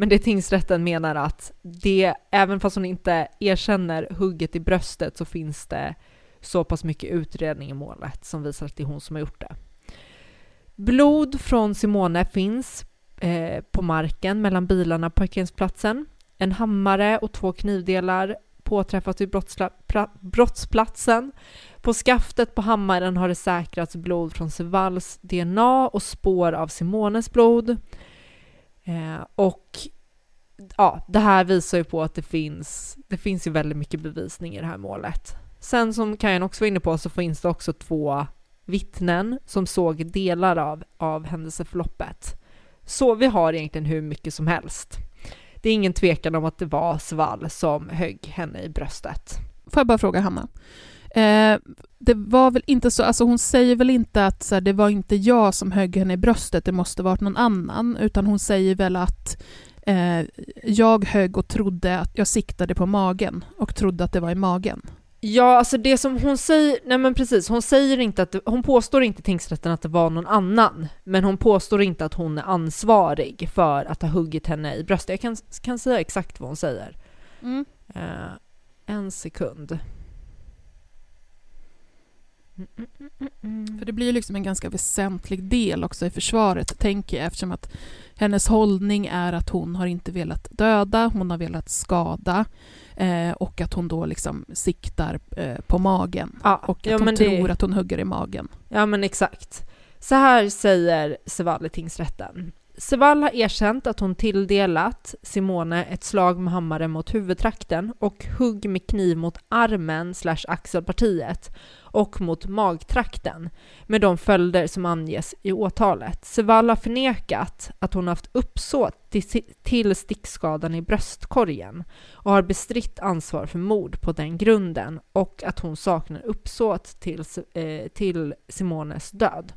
Men 0.00 0.08
det 0.08 0.18
tingsrätten 0.18 0.84
menar 0.84 1.14
att 1.14 1.52
det, 1.62 2.14
även 2.30 2.60
fast 2.60 2.76
hon 2.76 2.84
inte 2.84 3.28
erkänner 3.40 4.08
hugget 4.10 4.56
i 4.56 4.60
bröstet 4.60 5.16
så 5.16 5.24
finns 5.24 5.66
det 5.66 5.94
så 6.40 6.64
pass 6.64 6.84
mycket 6.84 7.10
utredning 7.10 7.70
i 7.70 7.74
målet 7.74 8.24
som 8.24 8.42
visar 8.42 8.66
att 8.66 8.76
det 8.76 8.82
är 8.82 8.86
hon 8.86 9.00
som 9.00 9.16
har 9.16 9.20
gjort 9.20 9.40
det. 9.40 9.56
Blod 10.74 11.40
från 11.40 11.74
Simone 11.74 12.24
finns 12.24 12.84
eh, 13.20 13.64
på 13.70 13.82
marken 13.82 14.42
mellan 14.42 14.66
bilarna 14.66 15.10
på 15.10 15.14
parkeringsplatsen. 15.14 16.06
En 16.38 16.52
hammare 16.52 17.18
och 17.18 17.32
två 17.32 17.52
knivdelar 17.52 18.36
påträffas 18.62 19.20
vid 19.20 19.30
brottsplatsen. 20.20 21.32
På 21.80 21.92
skaftet 21.92 22.54
på 22.54 22.62
hammaren 22.62 23.16
har 23.16 23.28
det 23.28 23.34
säkrats 23.34 23.96
blod 23.96 24.32
från 24.32 24.50
Sevals 24.50 25.18
DNA 25.22 25.88
och 25.88 26.02
spår 26.02 26.52
av 26.52 26.68
Simones 26.68 27.32
blod. 27.32 27.76
Eh, 28.84 29.26
och 29.34 29.78
ja, 30.76 31.04
det 31.08 31.18
här 31.18 31.44
visar 31.44 31.78
ju 31.78 31.84
på 31.84 32.02
att 32.02 32.14
det 32.14 32.22
finns, 32.22 32.96
det 33.08 33.16
finns 33.16 33.46
ju 33.46 33.50
väldigt 33.50 33.78
mycket 33.78 34.00
bevisning 34.00 34.56
i 34.56 34.60
det 34.60 34.66
här 34.66 34.78
målet. 34.78 35.36
Sen 35.60 35.94
som 35.94 36.16
Kajan 36.16 36.42
också 36.42 36.64
var 36.64 36.68
inne 36.68 36.80
på 36.80 36.98
så 36.98 37.10
finns 37.10 37.40
det 37.40 37.48
också 37.48 37.72
två 37.72 38.26
vittnen 38.64 39.38
som 39.46 39.66
såg 39.66 40.06
delar 40.06 40.56
av, 40.56 40.84
av 40.96 41.26
händelseförloppet. 41.26 42.40
Så 42.84 43.14
vi 43.14 43.26
har 43.26 43.52
egentligen 43.52 43.84
hur 43.84 44.02
mycket 44.02 44.34
som 44.34 44.46
helst. 44.46 44.96
Det 45.62 45.70
är 45.70 45.74
ingen 45.74 45.92
tvekan 45.92 46.34
om 46.34 46.44
att 46.44 46.58
det 46.58 46.66
var 46.66 46.98
Svall 46.98 47.50
som 47.50 47.88
högg 47.88 48.26
henne 48.26 48.62
i 48.62 48.68
bröstet. 48.68 49.34
Får 49.66 49.80
jag 49.80 49.86
bara 49.86 49.98
fråga 49.98 50.20
Hanna? 50.20 50.48
Eh, 51.14 51.58
det 51.98 52.14
var 52.14 52.50
väl 52.50 52.62
inte 52.66 52.90
så, 52.90 53.02
alltså 53.02 53.24
hon 53.24 53.38
säger 53.38 53.76
väl 53.76 53.90
inte 53.90 54.26
att 54.26 54.42
så 54.42 54.54
här, 54.54 54.60
det 54.60 54.72
var 54.72 54.88
inte 54.88 55.16
jag 55.16 55.54
som 55.54 55.72
högg 55.72 55.96
henne 55.96 56.14
i 56.14 56.16
bröstet, 56.16 56.64
det 56.64 56.72
måste 56.72 57.02
varit 57.02 57.20
någon 57.20 57.36
annan, 57.36 57.96
utan 57.96 58.26
hon 58.26 58.38
säger 58.38 58.74
väl 58.74 58.96
att 58.96 59.42
eh, 59.82 60.20
jag 60.64 61.04
högg 61.04 61.36
och 61.36 61.48
trodde 61.48 61.98
att 61.98 62.10
jag 62.14 62.26
siktade 62.26 62.74
på 62.74 62.86
magen 62.86 63.44
och 63.58 63.74
trodde 63.74 64.04
att 64.04 64.12
det 64.12 64.20
var 64.20 64.30
i 64.30 64.34
magen. 64.34 64.82
Ja, 65.22 65.58
alltså 65.58 65.78
det 65.78 65.98
som 65.98 66.18
hon 66.18 66.38
säger, 66.38 66.78
nej 66.84 66.98
men 66.98 67.14
precis, 67.14 67.48
hon 67.48 67.62
säger 67.62 67.98
inte 67.98 68.22
att, 68.22 68.34
hon 68.44 68.62
påstår 68.62 69.02
inte 69.02 69.22
tingsrätten 69.22 69.72
att 69.72 69.82
det 69.82 69.88
var 69.88 70.10
någon 70.10 70.26
annan, 70.26 70.88
men 71.04 71.24
hon 71.24 71.36
påstår 71.36 71.82
inte 71.82 72.04
att 72.04 72.14
hon 72.14 72.38
är 72.38 72.42
ansvarig 72.42 73.48
för 73.54 73.84
att 73.84 74.02
ha 74.02 74.08
huggit 74.08 74.46
henne 74.46 74.76
i 74.76 74.84
bröstet. 74.84 75.08
Jag 75.08 75.20
kan, 75.20 75.36
kan 75.62 75.78
säga 75.78 76.00
exakt 76.00 76.40
vad 76.40 76.48
hon 76.48 76.56
säger. 76.56 76.96
Mm. 77.42 77.64
Uh, 77.96 78.32
en 78.86 79.10
sekund. 79.10 79.78
För 83.78 83.84
det 83.84 83.92
blir 83.92 84.06
ju 84.06 84.12
liksom 84.12 84.36
en 84.36 84.42
ganska 84.42 84.68
väsentlig 84.68 85.42
del 85.42 85.84
också 85.84 86.06
i 86.06 86.10
försvaret, 86.10 86.78
tänker 86.78 87.16
jag, 87.16 87.26
eftersom 87.26 87.52
att 87.52 87.72
hennes 88.16 88.48
hållning 88.48 89.06
är 89.06 89.32
att 89.32 89.48
hon 89.48 89.76
har 89.76 89.86
inte 89.86 90.12
velat 90.12 90.48
döda, 90.50 91.10
hon 91.12 91.30
har 91.30 91.38
velat 91.38 91.68
skada 91.68 92.44
eh, 92.96 93.30
och 93.30 93.60
att 93.60 93.74
hon 93.74 93.88
då 93.88 94.06
liksom 94.06 94.44
siktar 94.52 95.20
eh, 95.36 95.58
på 95.66 95.78
magen 95.78 96.40
ja, 96.44 96.56
och 96.56 96.78
att 96.78 96.86
ja, 96.86 96.98
hon 96.98 97.16
tror 97.16 97.46
det... 97.46 97.52
att 97.52 97.60
hon 97.60 97.72
hugger 97.72 97.98
i 97.98 98.04
magen. 98.04 98.48
Ja, 98.68 98.86
men 98.86 99.04
exakt. 99.04 99.70
Så 99.98 100.14
här 100.14 100.48
säger 100.48 101.16
Sevall 101.26 101.66
i 101.66 101.68
tingsrätten. 101.68 102.52
Sevall 102.80 103.22
har 103.22 103.34
erkänt 103.34 103.86
att 103.86 104.00
hon 104.00 104.14
tilldelat 104.14 105.14
Simone 105.22 105.84
ett 105.84 106.04
slag 106.04 106.38
med 106.38 106.52
hammare 106.52 106.88
mot 106.88 107.14
huvudtrakten 107.14 107.92
och 107.98 108.26
hugg 108.38 108.68
med 108.68 108.86
kniv 108.86 109.16
mot 109.16 109.38
armen 109.48 110.14
slash 110.14 110.44
axelpartiet 110.48 111.56
och 111.78 112.20
mot 112.20 112.46
magtrakten 112.46 113.50
med 113.86 114.00
de 114.00 114.18
följder 114.18 114.66
som 114.66 114.86
anges 114.86 115.34
i 115.42 115.52
åtalet. 115.52 116.24
Sevall 116.24 116.68
har 116.68 116.76
förnekat 116.76 117.70
att 117.78 117.94
hon 117.94 118.08
haft 118.08 118.30
uppsåt 118.32 119.10
till 119.62 119.94
stickskadan 119.96 120.74
i 120.74 120.82
bröstkorgen 120.82 121.84
och 122.12 122.32
har 122.32 122.42
bestritt 122.42 122.98
ansvar 122.98 123.46
för 123.46 123.58
mord 123.58 124.00
på 124.00 124.12
den 124.12 124.38
grunden 124.38 125.00
och 125.12 125.42
att 125.46 125.60
hon 125.60 125.76
saknar 125.76 126.26
uppsåt 126.26 126.84
till, 126.84 127.24
eh, 127.54 127.88
till 127.88 128.34
Simones 128.48 129.10
död. 129.10 129.52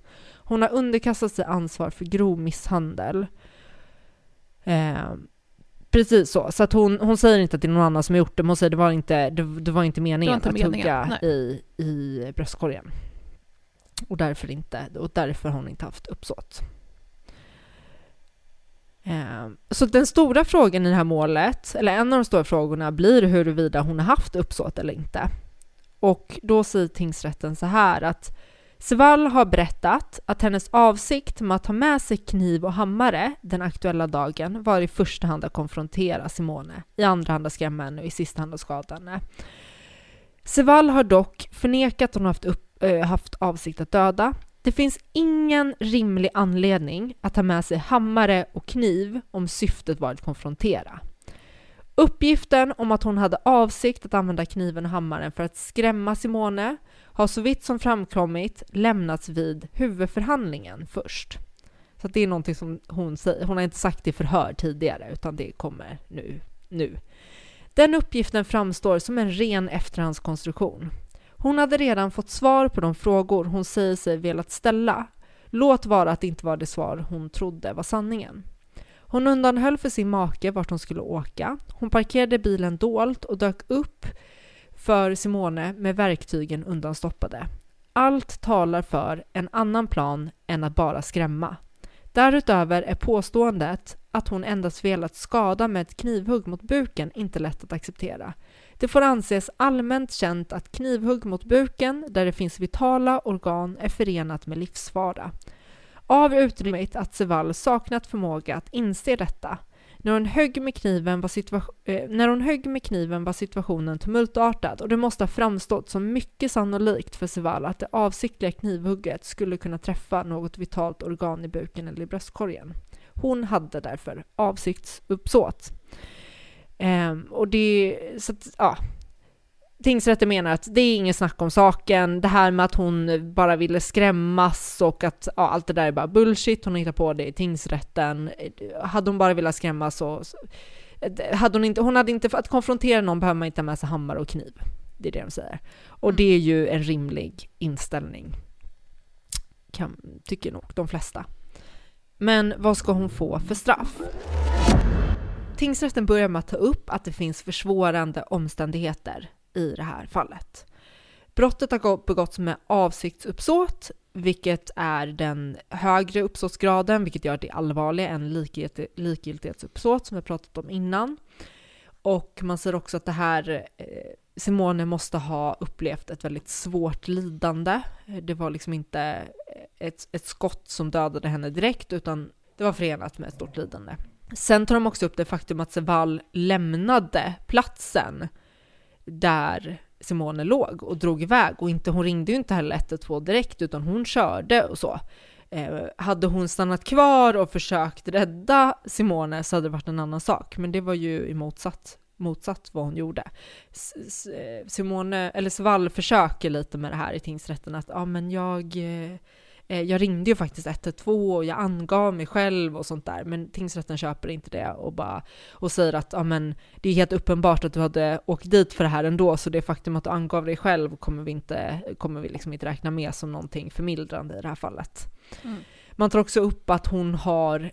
Hon 0.46 0.62
har 0.62 0.70
underkastat 0.70 1.32
sig 1.32 1.46
ansvar 1.46 1.90
för 1.90 2.06
grov 2.06 2.40
misshandel. 2.40 3.28
Eh, 4.64 5.14
precis 5.92 6.32
så. 6.32 6.52
Så 6.52 6.64
att 6.64 6.74
hon, 6.74 7.00
hon 7.00 7.18
säger 7.18 7.40
inte 7.40 7.56
att 7.56 7.62
det 7.62 7.68
är 7.68 7.72
någon 7.72 7.84
annan 7.84 8.04
som 8.04 8.14
har 8.14 8.18
gjort 8.18 8.38
det, 8.38 8.44
men 8.44 8.50
hon 8.50 8.58
säger 8.58 8.70
det 8.70 8.78
var 8.78 8.92
inte, 8.92 9.30
det, 9.30 9.60
det 9.60 9.72
var 9.72 9.84
inte 9.84 10.02
meningen 10.02 10.36
inte 10.36 10.50
att 10.50 10.56
meningen. 10.56 10.74
hugga 10.74 11.20
i, 11.22 11.62
i 11.78 12.32
bröstkorgen. 12.36 12.92
Och 14.08 14.18
därför, 14.18 14.52
inte, 14.52 14.90
och 14.96 15.12
därför 15.14 15.50
har 15.50 15.56
hon 15.56 15.70
inte 15.70 15.86
haft 15.86 16.08
uppsåt. 16.08 16.62
Eh, 19.04 19.50
så 19.70 19.86
den 19.86 20.06
stora 20.06 20.46
frågan 20.46 20.86
i 20.86 20.90
det 20.90 20.96
här 20.96 21.04
målet, 21.04 21.76
eller 21.76 21.92
en 21.92 22.14
av 22.14 22.20
de 22.20 22.26
stora 22.26 22.44
frågorna, 22.44 22.92
blir 22.92 23.22
huruvida 23.22 23.82
hon 23.82 24.00
har 24.00 24.06
haft 24.06 24.36
uppsåt 24.36 24.80
eller 24.80 24.94
inte. 24.94 25.30
Och 26.00 26.40
då 26.44 26.64
säger 26.64 26.88
tingsrätten 26.88 27.56
så 27.56 27.66
här 27.66 28.02
att 28.02 28.38
Svall 28.84 29.28
har 29.28 29.46
berättat 29.46 30.20
att 30.26 30.42
hennes 30.42 30.70
avsikt 30.72 31.42
med 31.42 31.56
att 31.56 31.64
ta 31.64 31.74
med 31.74 32.02
sig 32.02 32.18
kniv 32.18 32.66
och 32.66 32.74
hammare 32.74 33.36
den 33.42 33.62
aktuella 33.62 34.08
dagen 34.08 34.64
var 34.64 34.82
i 34.82 34.88
första 34.88 35.28
hand 35.28 35.46
att 35.46 35.54
konfrontera 35.54 36.30
Simone, 36.30 36.84
i 36.96 37.04
andra 37.04 37.34
hand 37.34 37.48
att 37.48 37.54
skrämma 37.54 37.84
henne 37.84 38.02
och 38.02 38.08
i 38.08 38.12
sista 38.12 38.42
hand 38.42 38.54
att 38.54 38.60
skada 38.60 38.96
henne. 38.96 39.20
Sevall 40.44 40.90
har 40.90 41.04
dock 41.04 41.50
förnekat 41.52 42.10
att 42.10 42.16
hon 42.16 42.26
haft, 42.26 42.46
upp, 42.46 42.84
äh, 42.84 43.00
haft 43.00 43.36
avsikt 43.36 43.82
att 43.82 43.92
döda. 43.92 44.34
Det 44.62 44.72
finns 44.72 45.00
ingen 45.14 45.76
rimlig 45.80 46.30
anledning 46.34 47.14
att 47.22 47.34
ta 47.34 47.44
med 47.44 47.66
sig 47.66 47.78
hammare 47.78 48.46
och 48.54 48.66
kniv 48.66 49.22
om 49.32 49.48
syftet 49.48 50.00
var 50.00 50.12
att 50.12 50.22
konfrontera. 50.22 51.00
Uppgiften 51.96 52.74
om 52.78 52.92
att 52.92 53.04
hon 53.04 53.18
hade 53.18 53.38
avsikt 53.46 54.06
att 54.06 54.14
använda 54.14 54.46
kniven 54.46 54.86
och 54.86 54.92
hammaren 54.92 55.32
för 55.32 55.44
att 55.44 55.58
skrämma 55.58 56.16
Simone 56.16 56.78
har 57.14 57.28
så 57.28 57.42
vitt 57.42 57.64
som 57.64 57.80
framkommit 57.80 58.64
lämnats 58.68 59.30
vid 59.30 59.68
huvudförhandlingen 59.74 60.88
först. 60.88 61.40
Så 62.02 62.08
det 62.08 62.20
är 62.20 62.28
någonting 62.28 62.56
som 62.56 62.80
hon 62.88 63.18
säger. 63.18 63.46
Hon 63.46 63.58
har 63.58 63.64
inte 63.64 63.78
sagt 63.78 64.08
i 64.08 64.12
förhör 64.12 64.54
tidigare, 64.54 65.10
utan 65.14 65.36
det 65.36 65.52
kommer 65.52 66.00
nu. 66.08 66.42
nu. 66.70 66.98
Den 67.74 67.96
uppgiften 67.96 68.46
framstår 68.46 69.00
som 69.00 69.18
en 69.18 69.32
ren 69.32 69.70
efterhandskonstruktion. 69.70 70.90
Hon 71.30 71.58
hade 71.58 71.78
redan 71.78 72.12
fått 72.12 72.30
svar 72.30 72.70
på 72.70 72.82
de 72.82 72.96
frågor 72.96 73.46
hon 73.46 73.66
säger 73.66 73.96
sig 73.96 74.18
velat 74.18 74.52
ställa. 74.52 75.08
Låt 75.46 75.86
vara 75.86 76.12
att 76.12 76.22
det 76.22 76.28
inte 76.28 76.46
var 76.46 76.58
det 76.58 76.66
svar 76.66 77.06
hon 77.10 77.30
trodde 77.30 77.74
var 77.74 77.84
sanningen. 77.84 78.44
Hon 78.96 79.28
undanhöll 79.28 79.78
för 79.78 79.90
sin 79.90 80.10
make 80.10 80.52
vart 80.52 80.70
hon 80.70 80.80
skulle 80.80 81.02
åka. 81.02 81.58
Hon 81.74 81.90
parkerade 81.90 82.40
bilen 82.40 82.78
dolt 82.78 83.26
och 83.26 83.38
dök 83.38 83.62
upp 83.68 84.06
för 84.84 85.16
Simone 85.16 85.74
med 85.74 85.96
verktygen 85.96 86.64
undanstoppade. 86.64 87.48
Allt 87.94 88.42
talar 88.42 88.82
för 88.82 89.24
en 89.34 89.50
annan 89.52 89.88
plan 89.88 90.30
än 90.48 90.64
att 90.64 90.76
bara 90.76 91.02
skrämma. 91.02 91.56
Därutöver 92.12 92.82
är 92.82 92.96
påståendet 92.96 93.98
att 94.12 94.28
hon 94.28 94.44
endast 94.44 94.86
velat 94.86 95.16
skada 95.16 95.68
med 95.68 95.82
ett 95.82 95.98
knivhugg 95.98 96.48
mot 96.48 96.62
buken 96.62 97.12
inte 97.16 97.40
lätt 97.40 97.64
att 97.64 97.74
acceptera. 97.74 98.34
Det 98.74 98.88
får 98.88 99.02
anses 99.02 99.50
allmänt 99.58 100.12
känt 100.12 100.54
att 100.54 100.72
knivhugg 100.72 101.26
mot 101.26 101.44
buken, 101.44 102.06
där 102.10 102.26
det 102.26 102.32
finns 102.32 102.60
vitala 102.60 103.20
organ, 103.20 103.78
är 103.80 103.90
förenat 103.90 104.48
med 104.48 104.58
livsfara. 104.58 105.32
Av 106.08 106.34
utrymmet 106.34 106.96
att 106.96 107.16
Sevall 107.16 107.54
saknat 107.54 108.08
förmåga 108.08 108.56
att 108.56 108.70
inse 108.72 109.16
detta 109.16 109.58
när 110.06 110.14
hon, 110.14 110.26
högg 110.26 110.62
med 110.62 110.76
kniven 110.76 111.22
var 111.22 111.32
eh, 111.84 112.10
när 112.10 112.28
hon 112.28 112.42
högg 112.42 112.66
med 112.66 112.84
kniven 112.84 113.24
var 113.24 113.34
situationen 113.34 114.00
tumultartad 114.00 114.82
och 114.82 114.90
det 114.90 114.98
måste 114.98 115.24
ha 115.24 115.28
framstått 115.28 115.90
som 115.90 116.14
mycket 116.14 116.52
sannolikt 116.52 117.16
för 117.16 117.28
Seval 117.28 117.66
att 117.66 117.80
det 117.80 117.88
avsiktliga 117.92 118.52
knivhugget 118.52 119.26
skulle 119.26 119.58
kunna 119.58 119.78
träffa 119.78 120.24
något 120.24 120.58
vitalt 120.58 121.04
organ 121.04 121.46
i 121.46 121.48
buken 121.48 121.88
eller 121.88 122.02
i 122.02 122.06
bröstkorgen. 122.06 122.74
Hon 123.22 123.44
hade 123.44 123.80
därför 123.80 124.24
avsiktsuppsåt. 124.36 125.72
Eh, 126.78 127.14
och 127.30 127.48
det, 127.48 128.00
så 128.18 128.32
att, 128.32 128.48
ja, 128.58 128.78
tingsrätten 129.84 130.30
menar 130.30 130.52
att 130.52 130.68
det 130.72 130.82
är 130.82 130.96
inget 130.96 131.16
snack 131.16 131.42
om 131.42 131.52
saken. 131.52 132.22
Det 132.22 132.28
här 132.28 132.52
med 132.52 132.64
att 132.64 132.76
hon 132.76 133.10
bara 133.34 133.56
ville 133.56 133.80
skrämmas 133.80 134.82
och 134.82 135.04
att 135.04 135.28
ja, 135.38 135.50
allt 135.50 135.68
det 135.68 135.74
där 135.74 135.88
är 135.88 135.92
bara 135.92 136.08
bullshit. 136.08 136.66
Hon 136.66 136.76
hittar 136.76 136.92
på 136.92 137.14
det 137.14 137.28
i 137.28 137.34
tingsrätten. 137.34 138.30
Hade 138.84 139.10
hon 139.10 139.18
bara 139.18 139.34
velat 139.34 139.56
skrämmas 139.56 139.96
så... 139.96 140.24
Hade 141.34 141.58
hon, 141.58 141.66
inte, 141.66 141.82
hon 141.82 141.96
hade 141.96 142.12
inte... 142.12 142.30
För 142.30 142.38
att 142.38 142.48
konfrontera 142.48 143.02
någon 143.02 143.20
behöver 143.20 143.40
man 143.40 143.46
inte 143.46 143.62
ha 143.62 143.64
med 143.64 143.80
sig 143.80 143.90
hammare 143.90 144.20
och 144.20 144.28
kniv. 144.28 144.54
Det 144.98 145.10
är 145.10 145.12
det 145.12 145.22
de 145.22 145.32
säger. 145.32 145.60
Och 145.88 146.10
mm. 146.10 146.16
det 146.16 146.24
är 146.24 146.38
ju 146.38 146.68
en 146.68 146.84
rimlig 146.84 147.50
inställning. 147.60 148.36
Kan, 149.72 149.98
tycker 150.24 150.52
nog 150.52 150.64
de 150.74 150.88
flesta. 150.88 151.26
Men 152.18 152.54
vad 152.58 152.78
ska 152.78 152.92
hon 152.92 153.10
få 153.10 153.40
för 153.40 153.56
straff? 153.56 154.02
Tingsrätten 155.58 156.06
börjar 156.06 156.28
med 156.28 156.40
att 156.40 156.48
ta 156.48 156.56
upp 156.56 156.90
att 156.90 157.06
det 157.06 157.12
finns 157.12 157.44
försvårande 157.44 158.24
omständigheter 158.24 159.30
i 159.54 159.74
det 159.76 159.84
här 159.84 160.06
fallet. 160.06 160.66
Brottet 161.36 161.72
har 161.72 162.06
begåtts 162.08 162.40
med 162.40 162.56
avsiktsuppsåt, 162.68 163.92
vilket 164.14 164.70
är 164.76 165.08
den 165.08 165.58
högre 165.70 166.22
uppsåtsgraden, 166.22 167.04
vilket 167.04 167.26
gör 167.26 167.38
det 167.38 167.50
allvarligare 167.50 168.12
än 168.12 168.48
likgiltighetsuppsåt 168.96 170.06
som 170.06 170.16
vi 170.16 170.22
pratat 170.22 170.58
om 170.58 170.70
innan. 170.70 171.18
Och 172.02 172.40
man 172.44 172.58
ser 172.58 172.76
också 172.76 172.98
att 172.98 173.06
det 173.06 173.12
här 173.12 173.68
eh, 173.78 173.86
Simone 174.36 174.86
måste 174.86 175.18
ha 175.18 175.58
upplevt 175.60 176.10
ett 176.10 176.24
väldigt 176.24 176.48
svårt 176.48 177.08
lidande. 177.08 177.82
Det 178.22 178.34
var 178.34 178.50
liksom 178.50 178.74
inte 178.74 179.00
eh, 179.00 179.88
ett, 179.88 180.08
ett 180.12 180.26
skott 180.26 180.70
som 180.70 180.92
dödade 180.92 181.28
henne 181.28 181.50
direkt, 181.50 181.94
utan 181.94 182.32
det 182.58 182.64
var 182.64 182.74
förenat 182.74 183.18
med 183.18 183.28
ett 183.28 183.36
stort 183.36 183.58
lidande. 183.58 183.96
Sen 184.34 184.66
tar 184.66 184.76
de 184.76 184.88
också 184.88 185.06
upp 185.06 185.18
det 185.18 185.26
faktum 185.26 185.60
att 185.60 185.72
Sevall 185.72 186.22
lämnade 186.32 187.34
platsen 187.48 188.28
där 189.06 189.82
Simone 190.00 190.44
låg 190.44 190.84
och 190.84 190.98
drog 190.98 191.22
iväg 191.22 191.56
och 191.58 191.70
inte, 191.70 191.92
hon 191.92 192.04
ringde 192.04 192.32
ju 192.32 192.38
inte 192.38 192.54
heller 192.54 192.76
112 192.76 193.24
direkt 193.24 193.62
utan 193.62 193.84
hon 193.84 194.06
körde 194.06 194.64
och 194.64 194.78
så. 194.78 195.00
Eh, 195.50 195.80
hade 195.98 196.28
hon 196.28 196.50
stannat 196.50 196.84
kvar 196.84 197.38
och 197.38 197.52
försökt 197.52 198.08
rädda 198.08 198.74
Simone 198.86 199.44
så 199.44 199.56
hade 199.56 199.68
det 199.68 199.72
varit 199.72 199.88
en 199.88 200.00
annan 200.00 200.20
sak, 200.20 200.58
men 200.58 200.72
det 200.72 200.82
var 200.82 200.94
ju 200.94 201.28
i 201.28 201.34
motsatt, 201.34 201.98
motsatt 202.18 202.70
vad 202.74 202.86
hon 202.86 202.96
gjorde. 202.96 203.24
S 203.72 204.26
eh, 204.26 204.68
Simone, 204.68 205.30
eller 205.30 205.50
Svall 205.50 205.90
försöker 205.90 206.50
lite 206.50 206.78
med 206.78 206.92
det 206.92 206.96
här 206.96 207.14
i 207.14 207.20
tingsrätten 207.20 207.76
att 207.76 207.90
ja 207.90 208.06
men 208.06 208.32
jag 208.32 208.76
Eh, 208.76 209.18
jag 209.68 210.02
ringde 210.02 210.32
ju 210.32 210.36
faktiskt 210.36 210.68
112 210.68 211.32
och 211.32 211.46
jag 211.46 211.60
angav 211.60 212.14
mig 212.14 212.26
själv 212.26 212.78
och 212.78 212.86
sånt 212.86 213.06
där, 213.06 213.24
men 213.24 213.50
tingsrätten 213.50 213.98
köper 213.98 214.30
inte 214.30 214.50
det 214.50 214.72
och, 214.72 214.94
bara, 214.94 215.24
och 215.52 215.72
säger 215.72 215.94
att 215.94 216.14
ja, 216.14 216.24
men, 216.24 216.56
det 216.76 216.90
är 216.90 216.94
helt 216.94 217.14
uppenbart 217.14 217.64
att 217.64 217.74
du 217.74 217.80
hade 217.80 218.20
åkt 218.26 218.52
dit 218.52 218.74
för 218.74 218.84
det 218.84 218.90
här 218.90 219.04
ändå, 219.04 219.38
så 219.38 219.50
det 219.50 219.62
faktum 219.62 219.96
att 219.96 220.04
du 220.04 220.10
angav 220.10 220.46
dig 220.46 220.58
själv 220.58 220.96
kommer 220.96 221.24
vi, 221.24 221.32
inte, 221.32 221.82
kommer 221.98 222.22
vi 222.22 222.30
liksom 222.30 222.54
inte 222.54 222.66
räkna 222.66 222.92
med 222.92 223.16
som 223.16 223.32
någonting 223.32 223.72
förmildrande 223.72 224.38
i 224.38 224.42
det 224.42 224.48
här 224.48 224.56
fallet. 224.56 225.08
Mm. 225.44 225.58
Man 225.92 226.10
tar 226.10 226.20
också 226.20 226.40
upp 226.40 226.70
att 226.70 226.88
hon 226.88 227.16
har 227.16 227.72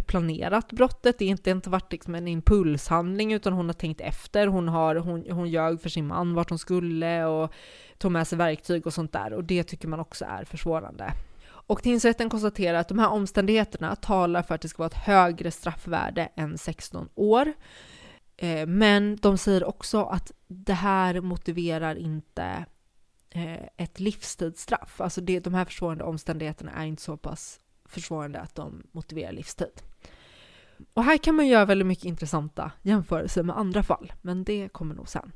planerat 0.00 0.72
brottet, 0.72 1.18
det 1.18 1.24
har 1.24 1.30
inte, 1.30 1.50
inte 1.50 1.70
varit 1.70 1.92
liksom 1.92 2.14
en 2.14 2.28
impulshandling 2.28 3.32
utan 3.32 3.52
hon 3.52 3.66
har 3.66 3.72
tänkt 3.72 4.00
efter, 4.00 4.46
hon, 4.46 4.68
har, 4.68 4.96
hon, 4.96 5.24
hon 5.30 5.50
ljög 5.50 5.80
för 5.80 5.88
sin 5.88 6.06
man 6.06 6.34
vart 6.34 6.50
hon 6.50 6.58
skulle 6.58 7.24
och 7.24 7.52
tog 7.98 8.12
med 8.12 8.28
sig 8.28 8.38
verktyg 8.38 8.86
och 8.86 8.94
sånt 8.94 9.12
där 9.12 9.32
och 9.32 9.44
det 9.44 9.62
tycker 9.62 9.88
man 9.88 10.00
också 10.00 10.24
är 10.24 10.44
försvårande. 10.44 11.12
Och 11.66 11.82
tingsrätten 11.82 12.30
konstaterar 12.30 12.78
att 12.78 12.88
de 12.88 12.98
här 12.98 13.08
omständigheterna 13.08 13.96
talar 13.96 14.42
för 14.42 14.54
att 14.54 14.60
det 14.60 14.68
ska 14.68 14.82
vara 14.82 14.86
ett 14.86 15.04
högre 15.06 15.50
straffvärde 15.50 16.28
än 16.36 16.58
16 16.58 17.08
år. 17.14 17.52
Eh, 18.36 18.66
men 18.66 19.16
de 19.16 19.38
säger 19.38 19.64
också 19.64 20.04
att 20.04 20.32
det 20.48 20.72
här 20.72 21.20
motiverar 21.20 21.96
inte 21.96 22.64
eh, 23.30 23.62
ett 23.76 24.00
livstidsstraff. 24.00 25.00
Alltså 25.00 25.20
det, 25.20 25.40
de 25.40 25.54
här 25.54 25.64
försvårande 25.64 26.04
omständigheterna 26.04 26.72
är 26.72 26.84
inte 26.84 27.02
så 27.02 27.16
pass 27.16 27.60
försvårande 27.92 28.40
att 28.40 28.54
de 28.54 28.82
motiverar 28.92 29.32
livstid. 29.32 29.82
Och 30.94 31.04
här 31.04 31.18
kan 31.18 31.34
man 31.34 31.46
göra 31.46 31.64
väldigt 31.64 31.86
mycket 31.86 32.04
intressanta 32.04 32.72
jämförelser 32.82 33.42
med 33.42 33.58
andra 33.58 33.82
fall, 33.82 34.12
men 34.22 34.44
det 34.44 34.68
kommer 34.68 34.94
nog 34.94 35.08
sen. 35.08 35.32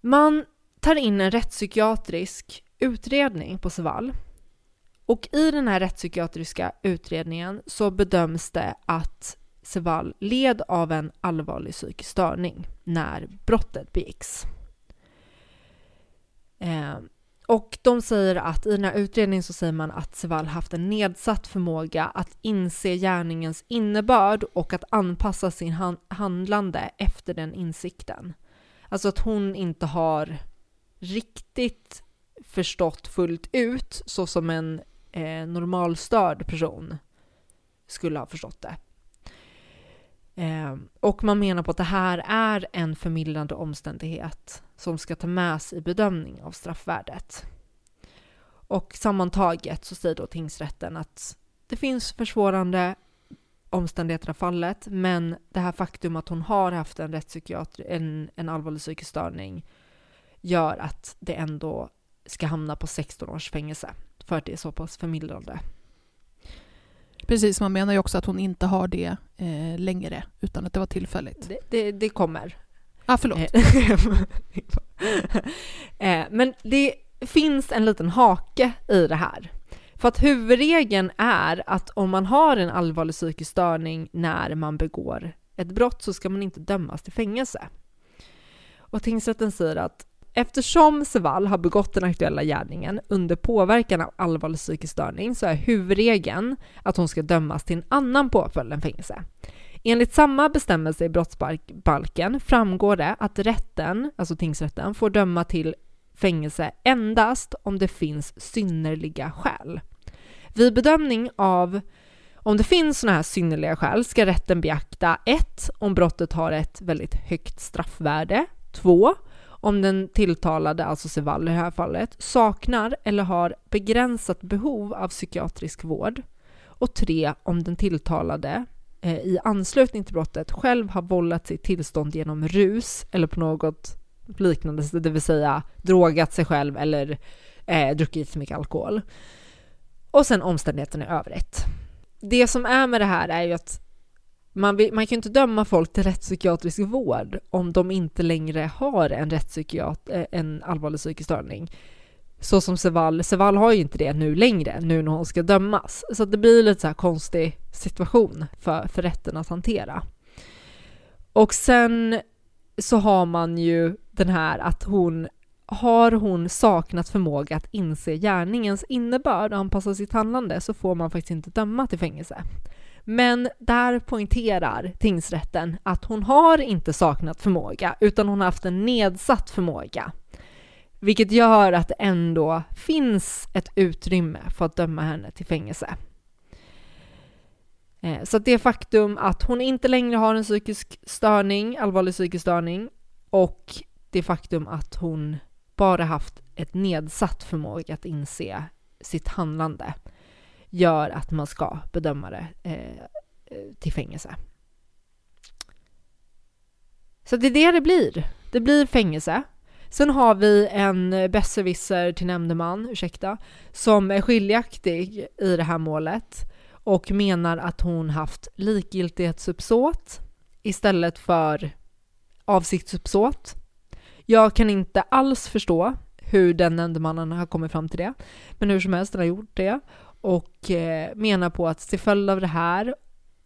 Man 0.00 0.44
tar 0.80 0.96
in 0.96 1.20
en 1.20 1.30
rättspsykiatrisk 1.30 2.64
utredning 2.78 3.58
på 3.58 3.70
Sevall 3.70 4.12
Och 5.06 5.28
i 5.32 5.50
den 5.50 5.68
här 5.68 5.80
rättspsykiatriska 5.80 6.72
utredningen 6.82 7.62
så 7.66 7.90
bedöms 7.90 8.50
det 8.50 8.74
att 8.86 9.36
Sevall 9.62 10.14
led 10.20 10.62
av 10.68 10.92
en 10.92 11.12
allvarlig 11.20 11.72
psykisk 11.72 12.10
störning 12.10 12.66
när 12.84 13.28
brottet 13.46 13.92
begicks. 13.92 14.44
Ehm, 16.58 17.08
och 17.46 17.78
de 17.82 18.02
säger 18.02 18.36
att 18.36 18.66
i 18.66 18.70
den 18.70 18.84
här 18.84 18.94
utredningen 18.94 19.42
så 19.42 19.52
säger 19.52 19.72
man 19.72 19.90
att 19.90 20.16
Sevall 20.16 20.46
haft 20.46 20.74
en 20.74 20.88
nedsatt 20.88 21.46
förmåga 21.46 22.04
att 22.04 22.38
inse 22.42 22.96
gärningens 22.96 23.64
innebörd 23.68 24.44
och 24.44 24.72
att 24.72 24.84
anpassa 24.90 25.50
sin 25.50 25.72
handlande 26.08 26.90
efter 26.98 27.34
den 27.34 27.54
insikten. 27.54 28.32
Alltså 28.88 29.08
att 29.08 29.18
hon 29.18 29.54
inte 29.54 29.86
har 29.86 30.38
riktigt 30.98 32.02
förstått 32.44 33.08
fullt 33.08 33.48
ut 33.52 34.02
så 34.06 34.26
som 34.26 34.50
en 34.50 34.80
eh, 35.12 35.46
normalstörd 35.46 36.46
person 36.46 36.98
skulle 37.86 38.18
ha 38.18 38.26
förstått 38.26 38.62
det. 38.62 38.76
Eh, 40.36 40.76
och 41.00 41.24
man 41.24 41.38
menar 41.38 41.62
på 41.62 41.70
att 41.70 41.76
det 41.76 41.82
här 41.82 42.22
är 42.28 42.66
en 42.72 42.96
förmildrande 42.96 43.54
omständighet 43.54 44.62
som 44.76 44.98
ska 44.98 45.16
ta 45.16 45.26
med 45.26 45.62
sig 45.62 45.78
i 45.78 45.80
bedömning 45.80 46.42
av 46.42 46.50
straffvärdet. 46.50 47.44
Och 48.68 48.94
sammantaget 48.94 49.84
så 49.84 49.94
säger 49.94 50.14
då 50.14 50.26
tingsrätten 50.26 50.96
att 50.96 51.36
det 51.66 51.76
finns 51.76 52.12
försvårande 52.12 52.94
omständigheter 53.70 54.30
av 54.30 54.34
fallet, 54.34 54.86
men 54.90 55.36
det 55.48 55.60
här 55.60 55.72
faktum 55.72 56.16
att 56.16 56.28
hon 56.28 56.42
har 56.42 56.72
haft 56.72 56.98
en, 56.98 57.20
en, 57.88 58.30
en 58.36 58.48
allvarlig 58.48 58.80
psykisk 58.80 59.10
störning 59.10 59.66
gör 60.40 60.76
att 60.76 61.16
det 61.20 61.34
ändå 61.34 61.90
ska 62.26 62.46
hamna 62.46 62.76
på 62.76 62.86
16 62.86 63.28
års 63.28 63.50
fängelse 63.50 63.90
för 64.26 64.36
att 64.36 64.44
det 64.44 64.52
är 64.52 64.56
så 64.56 64.72
pass 64.72 64.96
förmildrande. 64.96 65.60
Precis, 67.26 67.60
man 67.60 67.72
menar 67.72 67.92
ju 67.92 67.98
också 67.98 68.18
att 68.18 68.24
hon 68.24 68.38
inte 68.38 68.66
har 68.66 68.88
det 68.88 69.16
eh, 69.36 69.78
längre, 69.78 70.24
utan 70.40 70.66
att 70.66 70.72
det 70.72 70.80
var 70.80 70.86
tillfälligt. 70.86 71.48
Det, 71.48 71.58
det, 71.70 71.92
det 71.92 72.08
kommer. 72.08 72.56
Ah, 73.06 73.16
förlåt. 73.16 73.38
eh, 75.98 76.24
men 76.30 76.54
det 76.62 76.94
finns 77.20 77.72
en 77.72 77.84
liten 77.84 78.08
hake 78.08 78.72
i 78.88 79.06
det 79.06 79.14
här. 79.14 79.52
För 79.94 80.08
att 80.08 80.22
huvudregeln 80.22 81.10
är 81.16 81.62
att 81.66 81.90
om 81.90 82.10
man 82.10 82.26
har 82.26 82.56
en 82.56 82.70
allvarlig 82.70 83.14
psykisk 83.14 83.50
störning 83.50 84.08
när 84.12 84.54
man 84.54 84.76
begår 84.76 85.32
ett 85.56 85.68
brott 85.68 86.02
så 86.02 86.12
ska 86.12 86.28
man 86.28 86.42
inte 86.42 86.60
dömas 86.60 87.02
till 87.02 87.12
fängelse. 87.12 87.68
Och 88.78 89.02
tingsrätten 89.02 89.52
säger 89.52 89.76
att 89.76 90.06
Eftersom 90.38 91.04
Sevall 91.04 91.46
har 91.46 91.58
begått 91.58 91.94
den 91.94 92.04
aktuella 92.04 92.42
gärningen 92.44 93.00
under 93.08 93.36
påverkan 93.36 94.00
av 94.00 94.10
allvarlig 94.16 94.58
psykisk 94.58 94.92
störning 94.92 95.34
så 95.34 95.46
är 95.46 95.54
huvudregeln 95.54 96.56
att 96.82 96.96
hon 96.96 97.08
ska 97.08 97.22
dömas 97.22 97.64
till 97.64 97.76
en 97.76 97.84
annan 97.88 98.30
påföljd 98.30 98.72
än 98.72 98.80
fängelse. 98.80 99.22
Enligt 99.84 100.14
samma 100.14 100.48
bestämmelse 100.48 101.04
i 101.04 101.08
brottsbalken 101.08 102.40
framgår 102.40 102.96
det 102.96 103.16
att 103.18 103.38
rätten, 103.38 104.10
alltså 104.16 104.36
tingsrätten, 104.36 104.94
får 104.94 105.10
döma 105.10 105.44
till 105.44 105.74
fängelse 106.14 106.70
endast 106.84 107.54
om 107.62 107.78
det 107.78 107.88
finns 107.88 108.40
synnerliga 108.40 109.30
skäl. 109.30 109.80
Vid 110.54 110.74
bedömning 110.74 111.30
av 111.36 111.80
om 112.36 112.56
det 112.56 112.64
finns 112.64 113.00
sådana 113.00 113.16
här 113.16 113.22
synnerliga 113.22 113.76
skäl 113.76 114.04
ska 114.04 114.26
rätten 114.26 114.60
beakta 114.60 115.18
1. 115.26 115.70
Om 115.78 115.94
brottet 115.94 116.32
har 116.32 116.52
ett 116.52 116.80
väldigt 116.80 117.14
högt 117.14 117.60
straffvärde. 117.60 118.46
2 118.72 119.14
om 119.60 119.82
den 119.82 120.08
tilltalade, 120.08 120.84
alltså 120.84 121.08
Sevall 121.08 121.42
i 121.42 121.50
det 121.50 121.56
här 121.56 121.70
fallet, 121.70 122.16
saknar 122.18 122.96
eller 123.04 123.22
har 123.22 123.54
begränsat 123.70 124.40
behov 124.40 124.94
av 124.94 125.08
psykiatrisk 125.08 125.84
vård. 125.84 126.22
Och 126.64 126.94
tre, 126.94 127.32
om 127.42 127.62
den 127.62 127.76
tilltalade 127.76 128.64
eh, 129.00 129.18
i 129.18 129.38
anslutning 129.44 130.04
till 130.04 130.14
brottet 130.14 130.52
själv 130.52 130.90
har 130.90 131.02
vållat 131.02 131.46
sitt 131.46 131.62
tillstånd 131.62 132.14
genom 132.14 132.48
rus 132.48 133.06
eller 133.10 133.26
på 133.26 133.40
något 133.40 133.96
liknande, 134.38 134.82
det 135.00 135.10
vill 135.10 135.22
säga 135.22 135.62
drogat 135.76 136.32
sig 136.32 136.44
själv 136.44 136.76
eller 136.76 137.18
eh, 137.66 137.96
druckit 137.96 138.30
för 138.30 138.38
mycket 138.38 138.56
alkohol. 138.56 139.00
Och 140.10 140.26
sen 140.26 140.42
omständigheterna 140.42 141.04
i 141.04 141.08
övrigt. 141.08 141.64
Det 142.20 142.46
som 142.46 142.66
är 142.66 142.86
med 142.86 143.00
det 143.00 143.04
här 143.04 143.28
är 143.28 143.42
ju 143.42 143.52
att 143.52 143.85
man, 144.56 144.76
man 144.92 145.06
kan 145.06 145.14
ju 145.14 145.16
inte 145.16 145.28
döma 145.28 145.64
folk 145.64 145.92
till 145.92 146.02
rättspsykiatrisk 146.02 146.78
vård 146.78 147.38
om 147.50 147.72
de 147.72 147.90
inte 147.90 148.22
längre 148.22 148.70
har 148.74 149.10
en, 149.10 149.30
rättspsykiat, 149.30 150.08
eh, 150.08 150.24
en 150.32 150.62
allvarlig 150.62 151.00
psykisk 151.00 151.26
störning. 151.26 151.70
Så 152.40 152.60
som 152.60 152.76
Sevall, 152.76 153.24
Sevall 153.24 153.56
har 153.56 153.72
ju 153.72 153.80
inte 153.80 153.98
det 153.98 154.12
nu 154.12 154.34
längre, 154.34 154.80
nu 154.80 155.02
när 155.02 155.12
hon 155.12 155.26
ska 155.26 155.42
dömas. 155.42 156.04
Så 156.14 156.24
det 156.24 156.36
blir 156.36 156.62
lite 156.62 156.80
så 156.80 156.86
här 156.86 156.94
konstig 156.94 157.58
situation 157.72 158.44
för, 158.60 158.88
för 158.88 159.02
rätten 159.02 159.36
att 159.36 159.48
hantera. 159.48 160.02
Och 161.32 161.54
sen 161.54 162.20
så 162.78 162.96
har 162.96 163.26
man 163.26 163.58
ju 163.58 163.96
den 164.10 164.28
här 164.28 164.58
att 164.58 164.82
hon 164.84 165.28
har 165.66 166.12
hon 166.12 166.48
saknat 166.48 167.08
förmåga 167.08 167.56
att 167.56 167.68
inse 167.70 168.16
gärningens 168.16 168.84
innebörd 168.88 169.52
och 169.52 169.58
anpassa 169.58 169.94
sitt 169.94 170.12
handlande 170.12 170.60
så 170.60 170.74
får 170.74 170.94
man 170.94 171.10
faktiskt 171.10 171.30
inte 171.30 171.50
döma 171.50 171.86
till 171.86 171.98
fängelse. 171.98 172.42
Men 173.08 173.48
där 173.58 173.98
poängterar 173.98 174.92
tingsrätten 174.98 175.76
att 175.82 176.04
hon 176.04 176.22
har 176.22 176.58
inte 176.58 176.92
saknat 176.92 177.42
förmåga 177.42 177.96
utan 178.00 178.28
hon 178.28 178.40
har 178.40 178.44
haft 178.44 178.64
en 178.64 178.84
nedsatt 178.84 179.50
förmåga. 179.50 180.12
Vilket 181.00 181.32
gör 181.32 181.72
att 181.72 181.88
det 181.88 181.94
ändå 181.98 182.62
finns 182.76 183.48
ett 183.54 183.68
utrymme 183.74 184.40
för 184.50 184.64
att 184.64 184.76
döma 184.76 185.02
henne 185.02 185.30
till 185.30 185.46
fängelse. 185.46 185.96
Eh, 188.00 188.22
så 188.22 188.38
det 188.38 188.58
faktum 188.58 189.18
att 189.18 189.42
hon 189.42 189.60
inte 189.60 189.88
längre 189.88 190.16
har 190.16 190.34
en 190.34 190.44
psykisk 190.44 191.00
störning, 191.02 191.76
allvarlig 191.76 192.14
psykisk 192.14 192.42
störning 192.42 192.88
och 193.30 193.74
det 194.10 194.22
faktum 194.22 194.68
att 194.68 194.94
hon 194.94 195.36
bara 195.76 196.04
haft 196.04 196.42
ett 196.54 196.74
nedsatt 196.74 197.42
förmåga 197.42 197.94
att 197.94 198.04
inse 198.04 198.64
sitt 199.00 199.28
handlande 199.28 199.94
gör 200.76 201.10
att 201.10 201.30
man 201.30 201.46
ska 201.46 201.78
bedöma 201.92 202.30
det 202.30 202.46
eh, 202.62 202.96
eh, 203.46 203.74
till 203.78 203.92
fängelse. 203.92 204.36
Så 207.24 207.36
det 207.36 207.46
är 207.46 207.50
det 207.50 207.72
det 207.72 207.80
blir. 207.80 208.26
Det 208.52 208.60
blir 208.60 208.86
fängelse. 208.86 209.42
Sen 209.90 210.10
har 210.10 210.34
vi 210.34 210.68
en 210.70 211.10
besserwisser 211.10 212.12
till 212.12 212.26
nämndeman, 212.26 212.88
ursäkta, 212.90 213.38
som 213.72 214.10
är 214.10 214.20
skiljaktig 214.20 215.26
i 215.38 215.56
det 215.56 215.62
här 215.62 215.78
målet 215.78 216.52
och 216.70 217.10
menar 217.10 217.56
att 217.56 217.80
hon 217.80 218.10
haft 218.10 218.48
likgiltighetsuppsåt 218.54 220.20
istället 220.62 221.18
för 221.18 221.70
avsiktsuppsåt. 222.44 223.54
Jag 224.26 224.54
kan 224.54 224.70
inte 224.70 225.00
alls 225.00 225.48
förstå 225.48 225.94
hur 226.16 226.54
den 226.54 226.76
nämndemannen 226.76 227.32
har 227.32 227.46
kommit 227.46 227.72
fram 227.72 227.88
till 227.88 227.98
det, 227.98 228.14
men 228.58 228.70
hur 228.70 228.80
som 228.80 228.92
helst, 228.92 229.12
den 229.12 229.20
har 229.20 229.26
gjort 229.26 229.50
det 229.54 229.80
och 230.20 230.70
eh, 230.70 231.14
menar 231.14 231.50
på 231.50 231.68
att 231.68 231.78
till 231.78 231.98
följd 231.98 232.30
av 232.30 232.40
det 232.40 232.46
här 232.46 232.94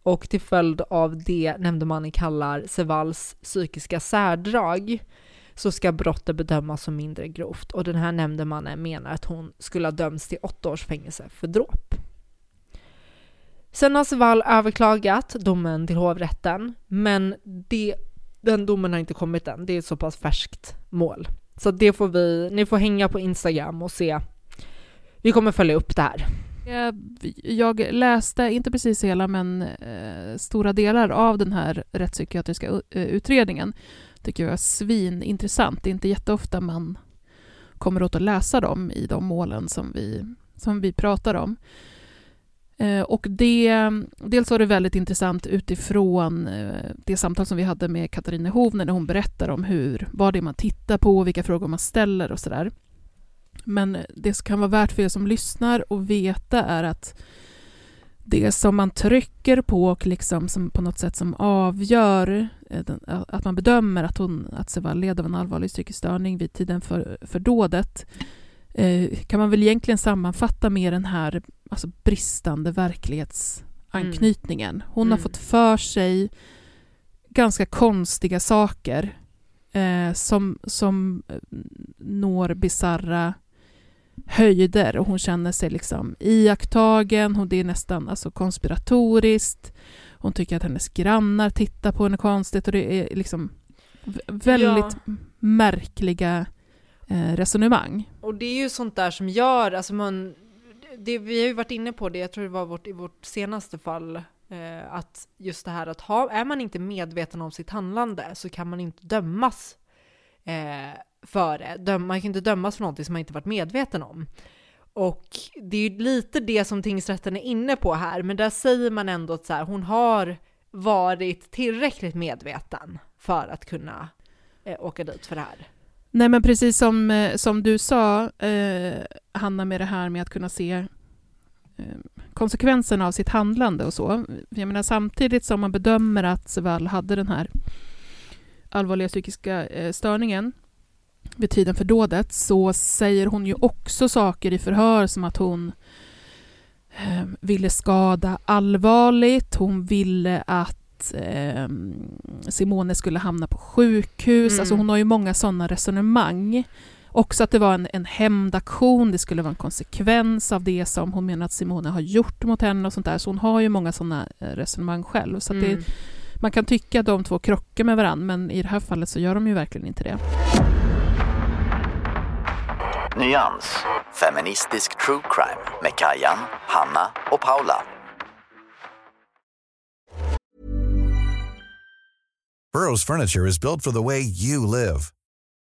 och 0.03 0.29
till 0.29 0.41
följd 0.41 0.81
av 0.81 1.17
det 1.23 1.57
nämndemannen 1.57 2.11
kallar 2.11 2.63
Sevals 2.67 3.35
psykiska 3.41 3.99
särdrag 3.99 5.03
så 5.55 5.71
ska 5.71 5.91
brottet 5.91 6.35
bedömas 6.35 6.83
som 6.83 6.95
mindre 6.95 7.27
grovt 7.27 7.71
och 7.71 7.83
den 7.83 7.95
här 7.95 8.11
nämndemannen 8.11 8.81
menar 8.81 9.11
att 9.11 9.25
hon 9.25 9.53
skulle 9.59 9.87
ha 9.87 9.91
dömts 9.91 10.27
till 10.27 10.37
åtta 10.41 10.69
års 10.69 10.85
fängelse 10.85 11.29
för 11.29 11.47
dråp. 11.47 11.95
Sen 13.71 13.95
har 13.95 14.03
Sevall 14.03 14.43
överklagat 14.45 15.35
domen 15.39 15.87
till 15.87 15.95
hovrätten, 15.95 16.73
men 16.87 17.35
det, 17.43 17.95
den 18.41 18.65
domen 18.65 18.93
har 18.93 18.99
inte 18.99 19.13
kommit 19.13 19.47
än. 19.47 19.65
Det 19.65 19.73
är 19.73 19.79
ett 19.79 19.85
så 19.85 19.97
pass 19.97 20.17
färskt 20.17 20.75
mål. 20.89 21.27
Så 21.55 21.71
det 21.71 21.93
får 21.93 22.07
vi, 22.07 22.49
ni 22.51 22.65
får 22.65 22.77
hänga 22.77 23.09
på 23.09 23.19
Instagram 23.19 23.81
och 23.81 23.91
se. 23.91 24.19
Vi 25.17 25.31
kommer 25.31 25.51
följa 25.51 25.75
upp 25.75 25.95
det 25.95 26.01
här. 26.01 26.25
Eh, 26.71 26.93
jag 27.43 27.79
läste, 27.91 28.43
inte 28.43 28.71
precis 28.71 29.03
hela, 29.03 29.27
men 29.27 29.61
eh, 29.61 30.37
stora 30.37 30.73
delar 30.73 31.09
av 31.09 31.37
den 31.37 31.53
här 31.53 31.83
rättspsykiatriska 31.91 32.67
eh, 32.89 33.03
utredningen. 33.03 33.73
tycker 34.21 34.43
jag 34.43 34.53
är 34.53 34.57
svinintressant. 34.57 35.83
Det 35.83 35.89
är 35.89 35.91
inte 35.91 36.07
jätteofta 36.07 36.61
man 36.61 36.97
kommer 37.77 38.03
åt 38.03 38.15
att 38.15 38.21
läsa 38.21 38.61
dem 38.61 38.91
i 38.91 39.05
de 39.05 39.25
målen 39.25 39.69
som 39.69 39.91
vi, 39.95 40.25
som 40.55 40.81
vi 40.81 40.93
pratar 40.93 41.35
om. 41.35 41.55
Eh, 42.77 43.01
och 43.01 43.25
det, 43.29 43.89
dels 44.17 44.51
var 44.51 44.59
det 44.59 44.65
väldigt 44.65 44.95
intressant 44.95 45.47
utifrån 45.47 46.47
eh, 46.47 46.91
det 47.05 47.17
samtal 47.17 47.45
som 47.45 47.57
vi 47.57 47.63
hade 47.63 47.87
med 47.87 48.11
Katarina 48.11 48.49
Hovner 48.49 48.85
när 48.85 48.93
hon 48.93 49.05
berättar 49.05 49.49
om 49.49 49.63
hur, 49.63 50.07
vad 50.11 50.33
det 50.33 50.39
är 50.39 50.41
man 50.41 50.53
tittar 50.53 50.97
på, 50.97 51.23
vilka 51.23 51.43
frågor 51.43 51.67
man 51.67 51.79
ställer 51.79 52.31
och 52.31 52.39
sådär. 52.39 52.71
Men 53.63 53.97
det 54.09 54.33
som 54.33 54.43
kan 54.43 54.59
vara 54.59 54.69
värt 54.69 54.91
för 54.91 55.03
er 55.03 55.09
som 55.09 55.27
lyssnar 55.27 55.85
att 55.89 56.01
veta 56.01 56.63
är 56.63 56.83
att 56.83 57.21
det 58.23 58.51
som 58.51 58.75
man 58.75 58.89
trycker 58.89 59.61
på 59.61 59.85
och 59.85 60.07
liksom 60.07 60.47
som 60.47 60.69
på 60.69 60.81
något 60.81 60.99
sätt 60.99 61.15
som 61.15 61.33
avgör 61.33 62.47
eh, 62.69 62.81
att 63.07 63.45
man 63.45 63.55
bedömer 63.55 64.03
att, 64.03 64.17
hon, 64.17 64.47
att 64.51 64.77
led 64.95 65.19
av 65.19 65.25
en 65.25 65.35
allvarlig 65.35 65.69
psykisk 65.69 65.97
störning 65.99 66.37
vid 66.37 66.53
tiden 66.53 66.81
för, 66.81 67.17
för 67.21 67.39
dådet 67.39 68.05
eh, 68.73 69.09
kan 69.27 69.39
man 69.39 69.49
väl 69.49 69.63
egentligen 69.63 69.97
sammanfatta 69.97 70.69
med 70.69 70.93
den 70.93 71.05
här 71.05 71.41
alltså, 71.69 71.87
bristande 72.03 72.71
verklighetsanknytningen. 72.71 74.83
Hon 74.87 75.07
har 75.07 75.17
Mm. 75.17 75.23
fått 75.23 75.37
för 75.37 75.77
sig 75.77 76.29
ganska 77.29 77.65
konstiga 77.65 78.39
saker 78.39 79.17
eh, 79.71 80.13
som, 80.13 80.59
som 80.63 81.23
eh, 81.27 81.35
når 81.97 82.53
bisarra 82.53 83.33
höjder 84.27 84.97
och 84.97 85.07
hon 85.07 85.19
känner 85.19 85.51
sig 85.51 85.69
liksom 85.69 86.15
iakttagen, 86.19 87.35
hon, 87.35 87.49
det 87.49 87.59
är 87.59 87.63
nästan 87.63 88.09
alltså, 88.09 88.31
konspiratoriskt. 88.31 89.73
Hon 90.17 90.33
tycker 90.33 90.55
att 90.55 90.63
hennes 90.63 90.89
grannar 90.89 91.49
tittar 91.49 91.91
på 91.91 92.03
henne 92.03 92.17
konstigt 92.17 92.67
och 92.67 92.71
det 92.71 92.93
är 92.93 93.15
liksom 93.15 93.49
väldigt 94.27 94.95
märkliga 95.39 96.45
eh, 97.07 97.35
resonemang. 97.35 98.09
Och 98.21 98.35
det 98.35 98.45
är 98.45 98.63
ju 98.63 98.69
sånt 98.69 98.95
där 98.95 99.11
som 99.11 99.29
gör, 99.29 99.71
alltså 99.71 99.93
man, 99.93 100.35
det, 100.97 101.17
vi 101.17 101.41
har 101.41 101.47
ju 101.47 101.53
varit 101.53 101.71
inne 101.71 101.93
på 101.93 102.09
det, 102.09 102.19
jag 102.19 102.31
tror 102.31 102.43
det 102.43 102.49
var 102.49 102.65
vårt, 102.65 102.87
i 102.87 102.91
vårt 102.91 103.25
senaste 103.25 103.77
fall, 103.77 104.21
eh, 104.51 104.93
att 104.93 105.27
just 105.37 105.65
det 105.65 105.71
här 105.71 105.87
att 105.87 106.01
ha, 106.01 106.29
är 106.31 106.45
man 106.45 106.61
inte 106.61 106.79
medveten 106.79 107.41
om 107.41 107.51
sitt 107.51 107.69
handlande 107.69 108.35
så 108.35 108.49
kan 108.49 108.69
man 108.69 108.79
inte 108.79 109.07
dömas 109.07 109.77
eh, 110.43 110.99
för 111.21 111.57
det. 111.57 111.77
Döm, 111.79 112.07
man 112.07 112.21
kan 112.21 112.27
inte 112.27 112.41
dömas 112.41 112.77
för 112.77 112.83
någonting 112.83 113.05
som 113.05 113.13
man 113.13 113.19
inte 113.19 113.33
varit 113.33 113.45
medveten 113.45 114.03
om. 114.03 114.27
Och 114.93 115.27
det 115.61 115.77
är 115.77 115.89
ju 115.89 115.97
lite 115.97 116.39
det 116.39 116.65
som 116.65 116.83
tingsrätten 116.83 117.37
är 117.37 117.41
inne 117.41 117.75
på 117.75 117.93
här, 117.93 118.23
men 118.23 118.37
där 118.37 118.49
säger 118.49 118.91
man 118.91 119.09
ändå 119.09 119.33
att 119.33 119.45
så 119.45 119.53
här, 119.53 119.63
hon 119.63 119.83
har 119.83 120.37
varit 120.71 121.51
tillräckligt 121.51 122.15
medveten 122.15 122.99
för 123.17 123.47
att 123.47 123.65
kunna 123.65 124.09
eh, 124.63 124.75
åka 124.79 125.03
dit 125.03 125.25
för 125.25 125.35
det 125.35 125.41
här. 125.41 125.67
Nej 126.11 126.29
men 126.29 126.41
precis 126.41 126.77
som, 126.77 127.11
eh, 127.11 127.35
som 127.35 127.63
du 127.63 127.77
sa, 127.77 128.29
eh, 128.29 129.03
Hanna, 129.31 129.65
med 129.65 129.81
det 129.81 129.85
här 129.85 130.09
med 130.09 130.21
att 130.21 130.29
kunna 130.29 130.49
se 130.49 130.71
eh, 131.77 131.85
konsekvenserna 132.41 133.07
av 133.07 133.11
sitt 133.11 133.29
handlande 133.29 133.85
och 133.85 133.93
så. 133.93 134.25
Jag 134.49 134.67
menar 134.67 134.83
samtidigt 134.83 135.45
som 135.45 135.59
man 135.61 135.71
bedömer 135.71 136.23
att 136.23 136.49
Sevall 136.49 136.87
hade 136.87 137.15
den 137.15 137.27
här 137.27 137.49
allvarliga 138.69 139.07
psykiska 139.07 139.67
eh, 139.67 139.91
störningen 139.91 140.51
vid 141.35 141.49
tiden 141.49 141.75
för 141.75 141.83
dådet 141.85 142.33
så 142.33 142.73
säger 142.73 143.25
hon 143.25 143.45
ju 143.45 143.53
också 143.53 144.09
saker 144.09 144.53
i 144.53 144.59
förhör 144.59 145.07
som 145.07 145.23
att 145.23 145.37
hon 145.37 145.71
eh, 146.97 147.25
ville 147.41 147.69
skada 147.69 148.37
allvarligt, 148.45 149.55
hon 149.55 149.85
ville 149.85 150.43
att 150.47 151.13
eh, 151.13 151.67
Simone 152.49 152.95
skulle 152.95 153.19
hamna 153.19 153.47
på 153.47 153.57
sjukhus. 153.57 154.53
Mm. 154.53 154.61
Alltså 154.61 154.75
hon 154.75 154.89
har 154.89 154.97
ju 154.97 155.03
många 155.03 155.33
sådana 155.33 155.67
resonemang. 155.67 156.63
Också 157.13 157.43
att 157.43 157.51
det 157.51 157.59
var 157.59 157.73
en, 157.73 157.87
en 157.93 158.05
hämndaktion, 158.05 159.11
det 159.11 159.17
skulle 159.17 159.41
vara 159.41 159.49
en 159.49 159.55
konsekvens 159.55 160.51
av 160.51 160.63
det 160.63 160.85
som 160.85 161.13
hon 161.13 161.25
menar 161.25 161.45
att 161.45 161.51
Simone 161.51 161.89
har 161.89 161.99
gjort 161.99 162.43
mot 162.43 162.61
henne 162.61 162.87
och 162.87 162.93
sånt 162.93 163.05
där. 163.05 163.17
Så 163.17 163.29
hon 163.29 163.37
har 163.39 163.59
ju 163.59 163.69
många 163.69 163.91
sådana 163.91 164.27
eh, 164.39 164.45
resonemang 164.47 165.03
själv. 165.03 165.39
Så 165.39 165.53
att 165.53 165.57
Mm. 165.63 165.75
det, 165.75 165.85
man 166.41 166.51
kan 166.51 166.65
tycka 166.65 166.99
att 166.99 167.05
de 167.05 167.23
två 167.23 167.39
krockar 167.39 167.83
med 167.83 167.97
varandra, 167.97 168.25
men 168.25 168.51
i 168.51 168.61
det 168.61 168.67
här 168.67 168.79
fallet 168.79 169.09
så 169.09 169.19
gör 169.19 169.35
de 169.35 169.47
ju 169.47 169.53
verkligen 169.53 169.87
inte 169.87 170.03
det. 170.03 170.17
Nyans. 173.17 173.75
Feministisk 174.13 175.05
true 175.05 175.21
crime 175.35 175.61
med 175.83 175.91
Kajan, 175.95 176.37
Hanna 176.67 177.11
och 177.31 177.41
Paula. 177.41 177.83
Burrow's 182.77 183.03
furniture 183.07 183.47
is 183.49 183.59
built 183.59 183.83
for 183.83 183.91
the 183.91 184.01
way 184.03 184.21
you 184.21 184.65
live. 184.65 184.99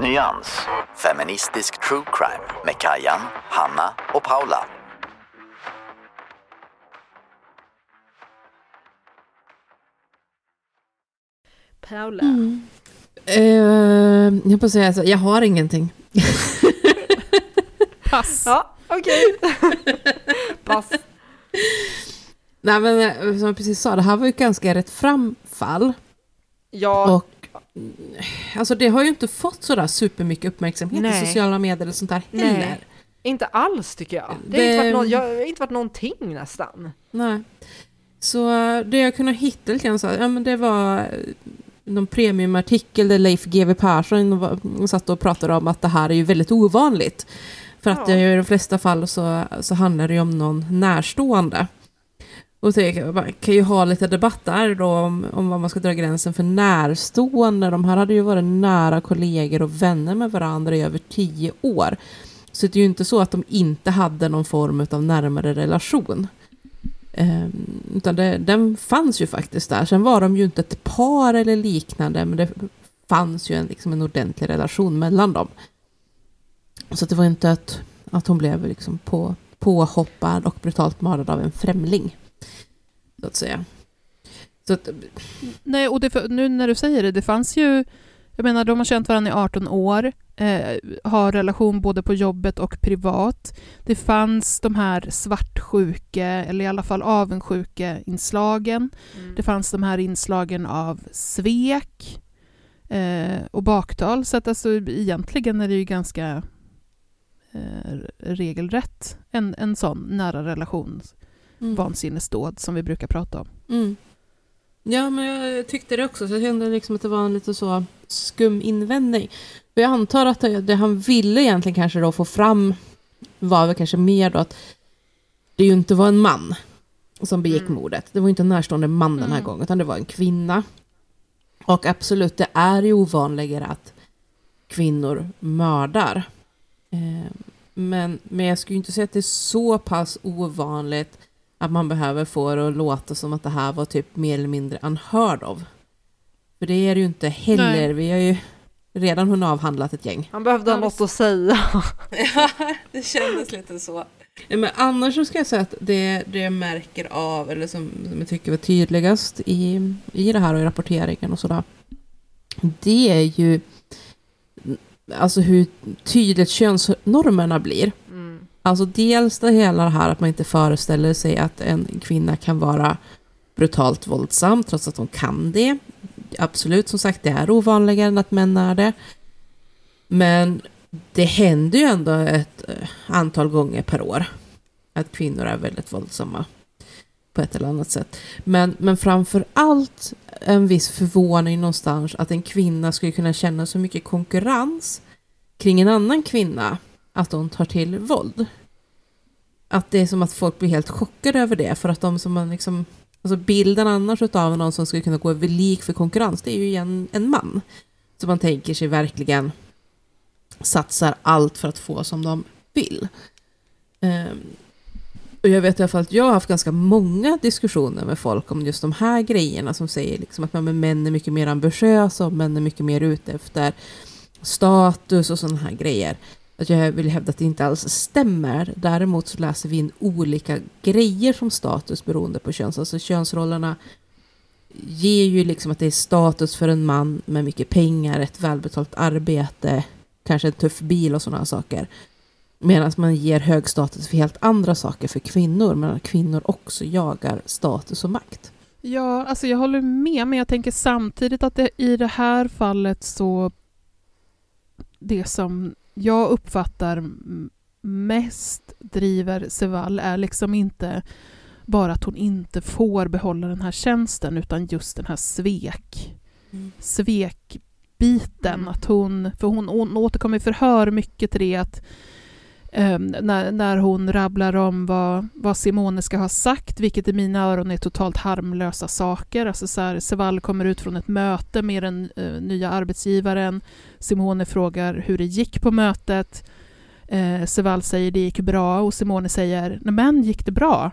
Nyans. 0.00 0.48
Feministisk 0.96 1.80
true 1.88 2.04
crime 2.12 2.44
med 2.64 2.78
Kajan, 2.78 3.20
Hanna 3.50 3.94
och 4.14 4.22
Paula. 4.22 4.64
Paula. 11.80 12.22
Mm. 12.22 12.66
Eh, 13.24 14.50
jag 14.50 14.60
får 14.60 14.68
säga 14.68 14.92
så, 14.92 15.02
jag 15.04 15.18
har 15.18 15.42
ingenting. 15.42 15.92
Pass. 18.10 18.42
Ja, 18.46 18.74
okej. 18.88 19.22
Pass. 20.64 20.90
Nej 22.60 22.80
men 22.80 23.00
eh, 23.00 23.38
som 23.38 23.46
jag 23.46 23.56
precis 23.56 23.80
sa, 23.80 23.96
det 23.96 24.02
här 24.02 24.16
var 24.16 24.26
ju 24.26 24.30
ett 24.30 24.36
ganska 24.36 24.74
rätt 24.74 24.90
framfall. 24.90 25.92
Ja. 26.70 27.14
Och 27.14 27.39
alltså 28.56 28.74
det 28.74 28.88
har 28.88 29.02
ju 29.02 29.08
inte 29.08 29.28
fått 29.28 29.62
sådär 29.62 29.86
supermycket 29.86 30.48
uppmärksamhet 30.54 31.02
Nej. 31.02 31.22
i 31.22 31.26
sociala 31.26 31.58
medier 31.58 31.88
och 31.88 31.94
sånt 31.94 32.10
där 32.10 32.22
heller. 32.32 32.52
Nej, 32.58 32.78
inte 33.22 33.46
alls 33.46 33.94
tycker 33.96 34.16
jag. 34.16 34.36
Det 34.46 34.56
har 34.58 34.64
Det- 34.66 34.72
inte 34.76 34.92
varit, 34.96 35.08
nå- 35.10 35.16
jag, 35.16 35.20
har 35.36 35.46
inte 35.48 35.60
varit 35.60 35.70
någonting 35.70 36.12
nästan. 36.20 36.90
Nej. 37.10 37.42
Så 38.20 38.50
eh, 38.50 38.80
det 38.86 38.98
jag 38.98 39.16
kunde 39.16 39.32
hitta 39.32 39.72
lite 39.72 39.86
grann 39.88 39.98
så, 39.98 40.06
ja 40.18 40.28
men 40.28 40.44
det 40.44 40.56
var 40.56 40.98
eh, 40.98 41.04
någon 41.84 42.06
premiumartikel 42.06 43.08
där 43.08 43.18
Leif 43.18 43.44
GW 43.44 43.74
Persson 43.74 44.38
var- 44.38 44.86
satt 44.86 45.10
och 45.10 45.20
pratade 45.20 45.54
om 45.54 45.68
att 45.68 45.82
det 45.82 45.88
här 45.88 46.10
är 46.10 46.14
ju 46.14 46.22
väldigt 46.22 46.52
ovanligt. 46.52 47.26
För 47.82 47.90
att 47.90 48.08
Ja. 48.08 48.14
i 48.16 48.36
de 48.36 48.44
flesta 48.44 48.78
fall 48.78 49.06
så, 49.06 49.42
så 49.60 49.74
handlar 49.74 50.08
det 50.08 50.14
ju 50.14 50.20
om 50.20 50.38
någon 50.38 50.64
närstående. 50.80 51.66
Och 52.60 52.74
så 52.74 52.80
man 53.14 53.32
kan 53.40 53.54
ju 53.54 53.62
ha 53.62 53.84
lite 53.84 54.06
debatt 54.06 54.44
där 54.44 54.74
då 54.74 54.86
om, 54.86 55.26
om 55.32 55.48
vad 55.48 55.60
man 55.60 55.70
ska 55.70 55.80
dra 55.80 55.92
gränsen 55.92 56.32
för 56.32 56.42
närstående. 56.42 57.70
De 57.70 57.84
här 57.84 57.96
hade 57.96 58.14
ju 58.14 58.20
varit 58.20 58.44
nära 58.44 59.00
kollegor 59.00 59.62
och 59.62 59.82
vänner 59.82 60.14
med 60.14 60.30
varandra 60.30 60.76
i 60.76 60.82
över 60.82 61.00
tio 61.08 61.52
år. 61.60 61.96
Så 62.52 62.66
det 62.66 62.76
är 62.76 62.80
ju 62.80 62.86
inte 62.86 63.04
så 63.04 63.20
att 63.20 63.30
de 63.30 63.44
inte 63.48 63.90
hade 63.90 64.28
någon 64.28 64.44
form 64.44 64.86
av 64.90 65.02
närmare 65.02 65.54
relation. 65.54 66.28
Ehm, 67.12 67.52
utan 67.94 68.16
det, 68.16 68.38
den 68.38 68.76
fanns 68.76 69.22
ju 69.22 69.26
faktiskt 69.26 69.70
där. 69.70 69.84
Sen 69.84 70.02
var 70.02 70.20
de 70.20 70.36
ju 70.36 70.44
inte 70.44 70.60
ett 70.60 70.84
par 70.84 71.34
eller 71.34 71.56
liknande, 71.56 72.24
men 72.24 72.36
det 72.36 72.48
fanns 73.08 73.50
ju 73.50 73.54
en, 73.54 73.66
liksom 73.66 73.92
en 73.92 74.02
ordentlig 74.02 74.48
relation 74.48 74.98
mellan 74.98 75.32
dem. 75.32 75.48
Så 76.90 77.06
det 77.06 77.14
var 77.14 77.24
inte 77.24 77.50
att, 77.50 77.80
att 78.10 78.26
hon 78.26 78.38
blev 78.38 78.66
liksom 78.66 78.98
på, 78.98 79.34
påhoppad 79.58 80.46
och 80.46 80.56
brutalt 80.62 81.00
mördad 81.00 81.30
av 81.30 81.40
en 81.40 81.52
främling. 81.52 82.16
Så 83.20 83.26
att 83.26 83.36
säga. 83.36 83.64
Så 84.66 84.72
att, 84.72 84.88
Nej, 85.62 85.88
och 85.88 86.00
det, 86.00 86.28
nu 86.28 86.48
när 86.48 86.68
du 86.68 86.74
säger 86.74 87.02
det, 87.02 87.12
det 87.12 87.22
fanns 87.22 87.56
ju... 87.56 87.84
Jag 88.36 88.44
menar, 88.44 88.64
de 88.64 88.78
har 88.78 88.84
känt 88.84 89.08
varandra 89.08 89.30
i 89.30 89.34
18 89.34 89.68
år, 89.68 90.12
eh, 90.36 90.76
har 91.04 91.32
relation 91.32 91.80
både 91.80 92.02
på 92.02 92.14
jobbet 92.14 92.58
och 92.58 92.80
privat. 92.80 93.60
Det 93.86 93.94
fanns 93.94 94.60
de 94.60 94.74
här 94.74 95.06
svartsjuke, 95.10 96.24
eller 96.24 96.64
i 96.64 96.68
alla 96.68 96.82
fall 96.82 97.02
avundsjuke 97.02 98.02
inslagen. 98.06 98.90
Mm. 99.18 99.34
Det 99.34 99.42
fanns 99.42 99.70
de 99.70 99.82
här 99.82 99.98
inslagen 99.98 100.66
av 100.66 101.00
svek 101.12 102.22
eh, 102.88 103.38
och 103.50 103.62
baktal. 103.62 104.24
Så 104.24 104.36
att 104.36 104.48
alltså, 104.48 104.70
egentligen 104.74 105.60
är 105.60 105.68
det 105.68 105.74
ju 105.74 105.84
ganska 105.84 106.42
eh, 107.52 107.98
regelrätt 108.18 109.18
en, 109.30 109.54
en 109.58 109.76
sån 109.76 110.06
nära 110.10 110.44
relation 110.44 111.02
Mm. 111.60 111.74
vansinnesdåd 111.74 112.58
som 112.60 112.74
vi 112.74 112.82
brukar 112.82 113.06
prata 113.06 113.40
om. 113.40 113.48
mm. 113.68 113.96
Ja, 114.82 115.10
men 115.10 115.24
jag 115.24 115.66
tyckte 115.66 115.96
det 115.96 116.04
också. 116.04 116.28
Så 116.28 116.34
jag 116.34 116.42
kände 116.42 116.68
liksom 116.68 116.96
att 116.96 117.02
det 117.02 117.08
var 117.08 117.24
en 117.24 117.34
lite 117.34 117.54
så 117.54 117.84
skum 118.06 118.62
invändning. 118.62 119.30
För 119.74 119.80
jag 119.80 119.90
antar 119.90 120.26
att 120.26 120.40
det, 120.40 120.60
det 120.60 120.74
han 120.74 120.98
ville 120.98 121.40
egentligen 121.42 121.74
kanske 121.74 122.00
då 122.00 122.12
få 122.12 122.24
fram 122.24 122.74
var 123.38 123.66
väl 123.66 123.74
kanske 123.74 123.96
mer 123.96 124.30
då 124.30 124.38
att 124.38 124.56
det 125.56 125.64
ju 125.64 125.72
inte 125.72 125.94
var 125.94 126.08
en 126.08 126.18
man 126.18 126.54
som 127.22 127.42
begick 127.42 127.68
mordet. 127.68 128.06
Det 128.12 128.20
var 128.20 128.28
inte 128.28 128.42
en 128.42 128.48
närstående 128.48 128.88
man 128.88 129.16
den 129.16 129.24
här 129.30 129.38
Mm. 129.38 129.44
gången, 129.44 129.62
utan 129.62 129.78
det 129.78 129.84
var 129.84 129.96
en 129.96 130.04
kvinna. 130.04 130.62
Och 131.64 131.86
absolut, 131.86 132.36
det 132.36 132.46
är 132.52 132.82
ju 132.82 132.92
ovanligare 132.92 133.64
att 133.66 133.92
kvinnor 134.66 135.28
mördar. 135.40 136.22
Eh, 136.90 137.32
men, 137.74 138.18
men 138.22 138.46
jag 138.46 138.58
skulle 138.58 138.74
ju 138.74 138.78
inte 138.78 138.92
säga 138.92 139.04
att 139.04 139.12
det 139.12 139.18
är 139.20 139.22
så 139.22 139.78
pass 139.78 140.18
ovanligt 140.22 141.18
att 141.60 141.70
man 141.70 141.88
behöver 141.88 142.24
få 142.24 142.54
det 142.54 142.68
att 142.68 142.76
låta 142.76 143.14
som 143.14 143.32
att 143.32 143.42
det 143.42 143.50
här 143.50 143.72
var 143.72 143.84
typ 143.84 144.16
mer 144.16 144.34
eller 144.34 144.48
mindre 144.48 144.78
unheard 144.82 145.42
of. 145.42 145.58
För 146.58 146.66
det 146.66 146.74
är 146.74 146.94
det 146.94 147.00
ju 147.00 147.06
inte 147.06 147.28
heller. 147.28 147.72
Nej. 147.72 147.92
Vi 147.92 148.10
har 148.10 148.18
ju 148.18 148.36
redan 148.92 149.28
hunnit 149.28 149.46
avhandlat 149.46 149.92
ett 149.92 150.04
gäng. 150.04 150.28
Han 150.32 150.44
behövde 150.44 150.70
ha 150.70 150.78
något 150.78 151.00
att 151.00 151.10
säga. 151.10 151.58
Ja, 152.34 152.50
det 152.92 153.02
kändes 153.02 153.52
lite 153.52 153.80
så. 153.80 154.04
Men 154.48 154.70
annars 154.74 155.14
så 155.14 155.24
ska 155.24 155.38
jag 155.38 155.46
säga 155.46 155.62
att 155.62 155.74
det, 155.80 156.22
det 156.26 156.38
jag 156.38 156.52
märker 156.52 157.12
av, 157.12 157.50
eller 157.50 157.66
som, 157.66 157.90
som 158.10 158.18
jag 158.18 158.28
tycker 158.28 158.50
var 158.50 158.58
tydligast 158.58 159.40
i, 159.46 159.94
i 160.12 160.32
det 160.32 160.38
här 160.38 160.54
och 160.54 160.60
i 160.60 160.64
rapporteringen 160.64 161.32
och 161.32 161.38
sådär. 161.38 161.62
Det 162.80 163.10
är 163.10 163.40
ju 163.40 163.60
alltså 165.14 165.40
hur 165.40 165.66
tydligt 166.04 166.50
könsnormerna 166.50 167.58
blir. 167.58 167.92
Alltså 168.62 168.84
dels 168.84 169.38
det 169.38 169.50
hela 169.50 169.84
det 169.84 169.90
här 169.90 170.10
att 170.10 170.20
man 170.20 170.28
inte 170.28 170.44
föreställer 170.44 171.14
sig 171.14 171.36
att 171.36 171.60
en 171.60 172.00
kvinna 172.02 172.36
kan 172.36 172.58
vara 172.58 172.96
brutalt 173.56 174.06
våldsam 174.06 174.64
trots 174.64 174.88
att 174.88 174.96
hon 174.96 175.06
kan 175.06 175.52
det. 175.52 175.78
Absolut, 176.38 176.88
som 176.88 176.98
sagt, 176.98 177.22
det 177.22 177.30
är 177.30 177.50
ovanligare 177.50 178.08
än 178.08 178.18
att 178.18 178.30
män 178.30 178.56
är 178.56 178.74
det. 178.74 178.92
Men 180.08 180.62
det 181.12 181.24
händer 181.24 181.78
ju 181.78 181.84
ändå 181.84 182.12
ett 182.12 182.68
eh, 182.68 182.88
antal 183.06 183.48
gånger 183.48 183.82
per 183.82 184.02
år 184.02 184.24
att 184.92 185.12
kvinnor 185.12 185.44
är 185.44 185.56
väldigt 185.56 185.92
våldsamma 185.92 186.44
på 187.32 187.40
ett 187.40 187.56
eller 187.56 187.68
annat 187.68 187.90
sätt. 187.90 188.16
Men, 188.44 188.76
men 188.78 188.96
framför 188.96 189.44
allt 189.52 190.12
en 190.40 190.66
viss 190.66 190.88
förvåning 190.88 191.60
någonstans 191.60 192.14
att 192.14 192.30
en 192.30 192.42
kvinna 192.42 192.92
skulle 192.92 193.12
kunna 193.12 193.32
känna 193.32 193.66
så 193.66 193.78
mycket 193.78 194.04
konkurrens 194.04 195.00
kring 195.56 195.80
en 195.80 195.88
annan 195.88 196.22
kvinna 196.22 196.78
att 197.20 197.32
hon 197.32 197.48
tar 197.48 197.64
till 197.64 197.98
våld. 197.98 198.46
Att 199.68 199.90
det 199.90 199.98
är 199.98 200.06
som 200.06 200.22
att 200.22 200.32
folk 200.32 200.58
blir 200.58 200.68
helt 200.68 200.90
chockade 200.90 201.38
över 201.38 201.56
det 201.56 201.74
för 201.74 201.88
att 201.88 202.00
de 202.00 202.18
som 202.18 202.32
man 202.32 202.50
liksom 202.50 202.84
Alltså 203.22 203.36
bilden 203.36 203.86
annars 203.86 204.22
av 204.22 204.58
någon 204.58 204.72
som 204.72 204.86
skulle 204.86 205.02
kunna 205.02 205.16
gå 205.16 205.30
över 205.30 205.48
lik 205.48 205.82
för 205.82 205.92
konkurrens, 205.92 206.42
det 206.42 206.50
är 206.50 206.58
ju 206.58 206.66
igen 206.66 207.08
en 207.12 207.30
man. 207.30 207.60
Så 208.18 208.26
man 208.26 208.38
tänker 208.38 208.74
sig 208.74 208.88
verkligen 208.88 209.52
satsar 210.60 211.14
allt 211.22 211.58
för 211.58 211.68
att 211.68 211.78
få 211.78 212.04
som 212.04 212.24
de 212.24 212.44
vill. 212.72 213.08
Ehm, 214.00 214.40
och 215.42 215.48
jag 215.48 215.60
vet 215.60 215.80
i 215.80 215.82
alla 215.82 215.88
fall 215.88 216.00
att 216.00 216.12
jag 216.12 216.24
har 216.24 216.32
haft 216.32 216.48
ganska 216.48 216.72
många 216.72 217.38
diskussioner 217.42 218.04
med 218.04 218.18
folk 218.18 218.50
om 218.50 218.66
just 218.66 218.82
de 218.82 218.92
här 218.92 219.22
grejerna 219.22 219.74
som 219.74 219.88
säger 219.88 220.18
liksom 220.18 220.44
att 220.44 220.52
men 220.52 220.80
män 220.80 221.06
är 221.06 221.10
mycket 221.10 221.32
mer 221.32 221.46
ambitiösa 221.46 222.26
och 222.26 222.32
män 222.32 222.56
är 222.56 222.60
mycket 222.60 222.84
mer 222.84 223.00
ute 223.00 223.32
efter 223.32 223.72
status 224.42 225.30
och 225.30 225.38
sådana 225.38 225.58
här 225.58 225.72
grejer. 225.72 226.16
Att 226.60 226.70
jag 226.70 226.92
vill 226.92 227.08
hävda 227.08 227.30
att 227.30 227.38
det 227.38 227.44
inte 227.44 227.66
alls 227.66 227.88
stämmer. 227.88 228.72
Däremot 228.76 229.28
så 229.28 229.38
läser 229.38 229.68
vi 229.68 229.76
in 229.76 229.92
olika 229.98 230.58
grejer 230.82 231.32
som 231.32 231.50
status 231.50 232.04
beroende 232.04 232.38
på 232.38 232.52
köns. 232.52 232.78
Alltså 232.78 232.98
könsrollerna 232.98 233.76
ger 234.86 235.24
ju 235.24 235.44
liksom 235.44 235.72
att 235.72 235.78
det 235.78 235.86
är 235.86 235.90
status 235.90 236.56
för 236.56 236.68
en 236.68 236.84
man 236.84 237.22
med 237.24 237.44
mycket 237.44 237.68
pengar, 237.68 238.20
ett 238.20 238.40
välbetalt 238.40 238.94
arbete, 238.96 239.84
kanske 240.22 240.48
en 240.48 240.52
tuff 240.52 240.80
bil 240.80 241.14
och 241.14 241.22
sådana 241.22 241.44
saker. 241.44 241.88
Medan 242.58 242.92
man 242.96 243.14
ger 243.14 243.40
hög 243.40 243.68
status 243.68 244.08
för 244.08 244.16
helt 244.16 244.36
andra 244.40 244.74
saker 244.74 245.08
för 245.08 245.20
kvinnor, 245.20 245.74
men 245.74 246.00
kvinnor 246.00 246.42
också 246.44 246.84
jagar 246.84 247.42
status 247.46 248.04
och 248.04 248.10
makt. 248.10 248.52
Ja, 248.80 249.26
alltså 249.26 249.46
jag 249.46 249.58
håller 249.58 249.80
med, 249.80 250.26
men 250.26 250.38
jag 250.38 250.48
tänker 250.48 250.70
samtidigt 250.70 251.42
att 251.42 251.54
det, 251.54 251.70
i 251.76 251.96
det 251.96 252.06
här 252.06 252.48
fallet 252.48 253.04
så... 253.04 253.52
Det 254.98 255.28
som 255.28 255.74
jag 255.94 256.30
uppfattar 256.30 257.04
mest 257.82 258.72
driver 258.78 259.46
Sevall 259.48 259.98
är 259.98 260.16
liksom 260.16 260.54
inte 260.54 261.02
bara 261.66 261.92
att 261.92 262.04
hon 262.04 262.16
inte 262.16 262.60
får 262.60 263.08
behålla 263.08 263.46
den 263.46 263.60
här 263.60 263.72
tjänsten 263.72 264.36
utan 264.36 264.66
just 264.66 264.96
den 264.96 265.06
här 265.06 265.16
svek, 265.16 266.16
svekbiten. 266.78 268.68
Att 268.68 268.84
hon, 268.84 269.30
för 269.40 269.46
hon, 269.46 269.68
hon 269.68 269.96
återkommer 269.96 270.36
i 270.36 270.40
förhör 270.40 270.90
mycket 270.90 271.30
till 271.30 271.40
det 271.40 271.56
att 271.56 271.82
Ehm, 272.72 273.06
när, 273.06 273.52
när 273.52 273.76
hon 273.76 274.12
rabblar 274.12 274.56
om 274.56 274.86
vad, 274.86 275.28
vad 275.34 275.56
Simone 275.56 276.02
ska 276.02 276.18
ha 276.18 276.28
sagt, 276.28 276.80
vilket 276.80 277.08
i 277.08 277.12
mina 277.12 277.44
öron 277.44 277.70
är 277.70 277.76
totalt 277.76 278.16
harmlösa 278.16 278.88
saker. 278.88 279.46
Alltså 279.46 279.66
så 279.66 279.80
här, 279.80 280.00
Sevall 280.00 280.40
kommer 280.40 280.64
ut 280.64 280.80
från 280.80 280.96
ett 280.96 281.08
möte 281.08 281.62
med 281.62 281.82
den 281.82 282.10
eh, 282.16 282.40
nya 282.40 282.70
arbetsgivaren. 282.70 283.60
Simone 283.98 284.44
frågar 284.44 284.94
hur 284.94 285.18
det 285.18 285.24
gick 285.24 285.62
på 285.62 285.70
mötet. 285.70 286.48
Eh, 287.08 287.44
Sevall 287.44 287.82
säger 287.82 288.10
det 288.10 288.20
gick 288.20 288.40
bra 288.40 288.80
och 288.80 288.94
Simone 288.94 289.28
säger 289.28 289.78
men 289.82 290.22
gick 290.22 290.46
det 290.46 290.52
bra? 290.52 290.90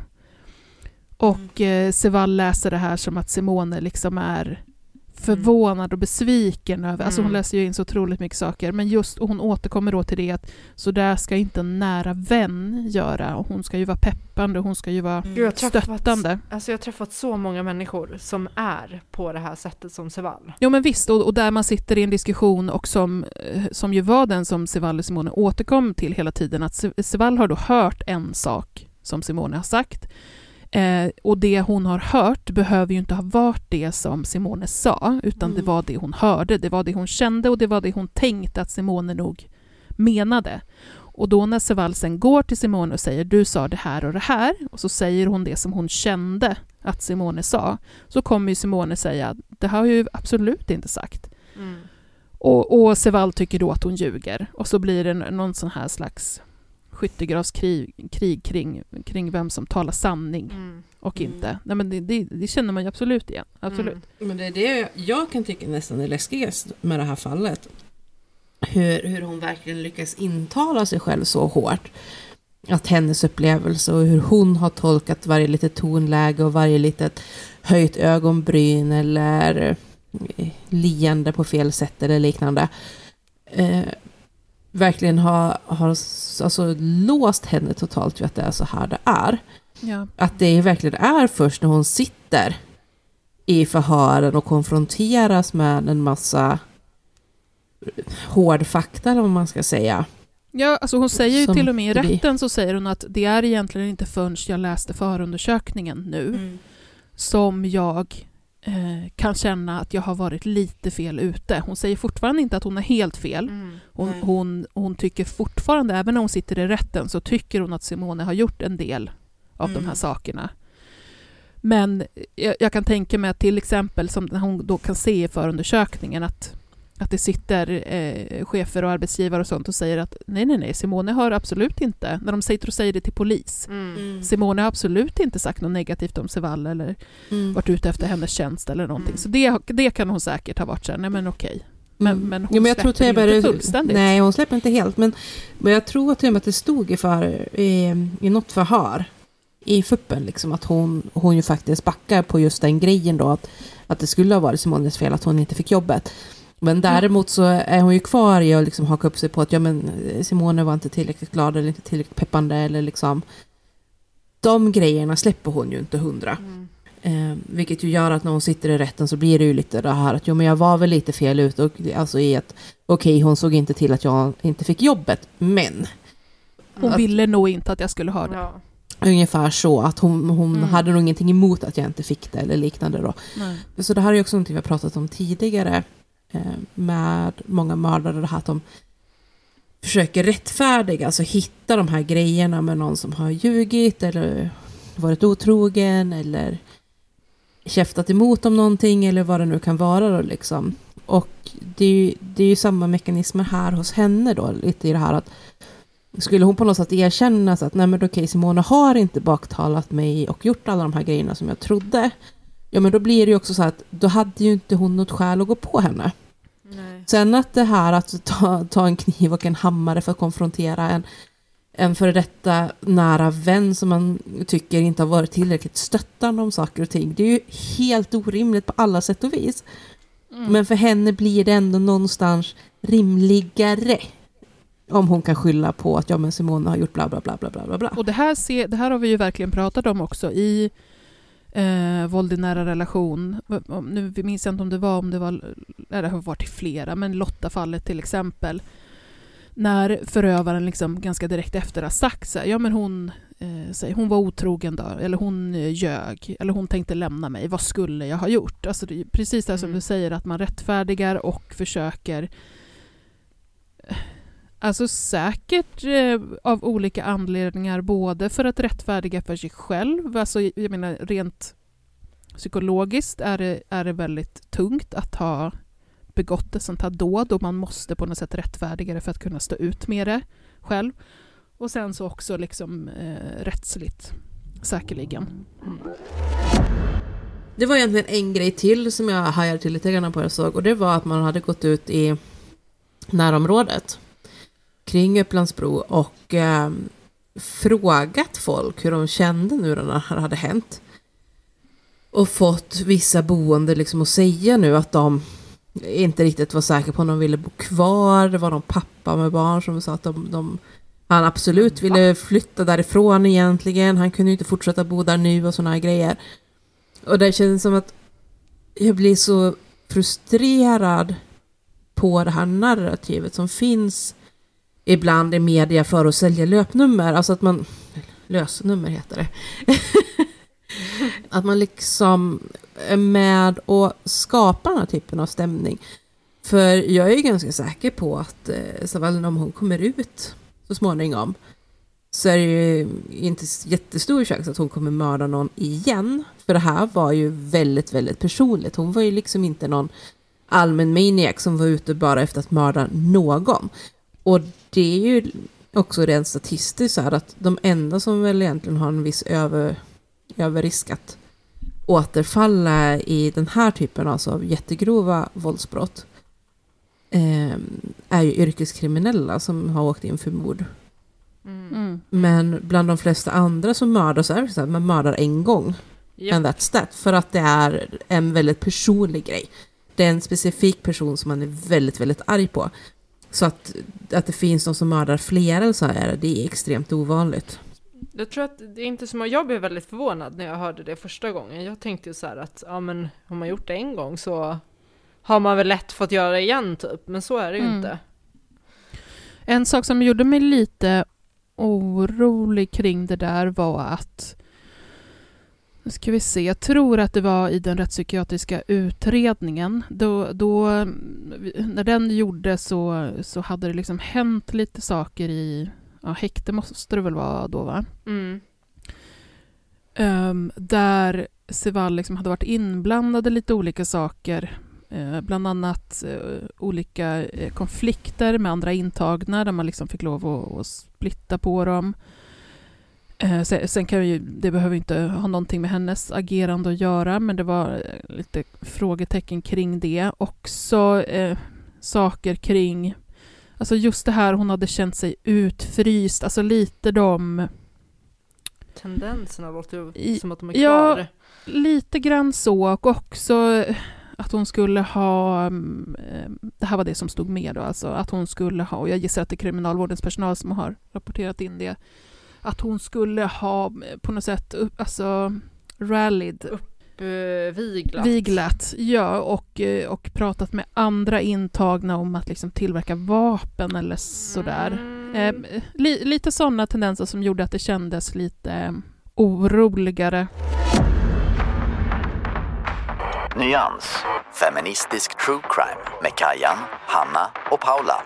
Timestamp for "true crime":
485.25-485.99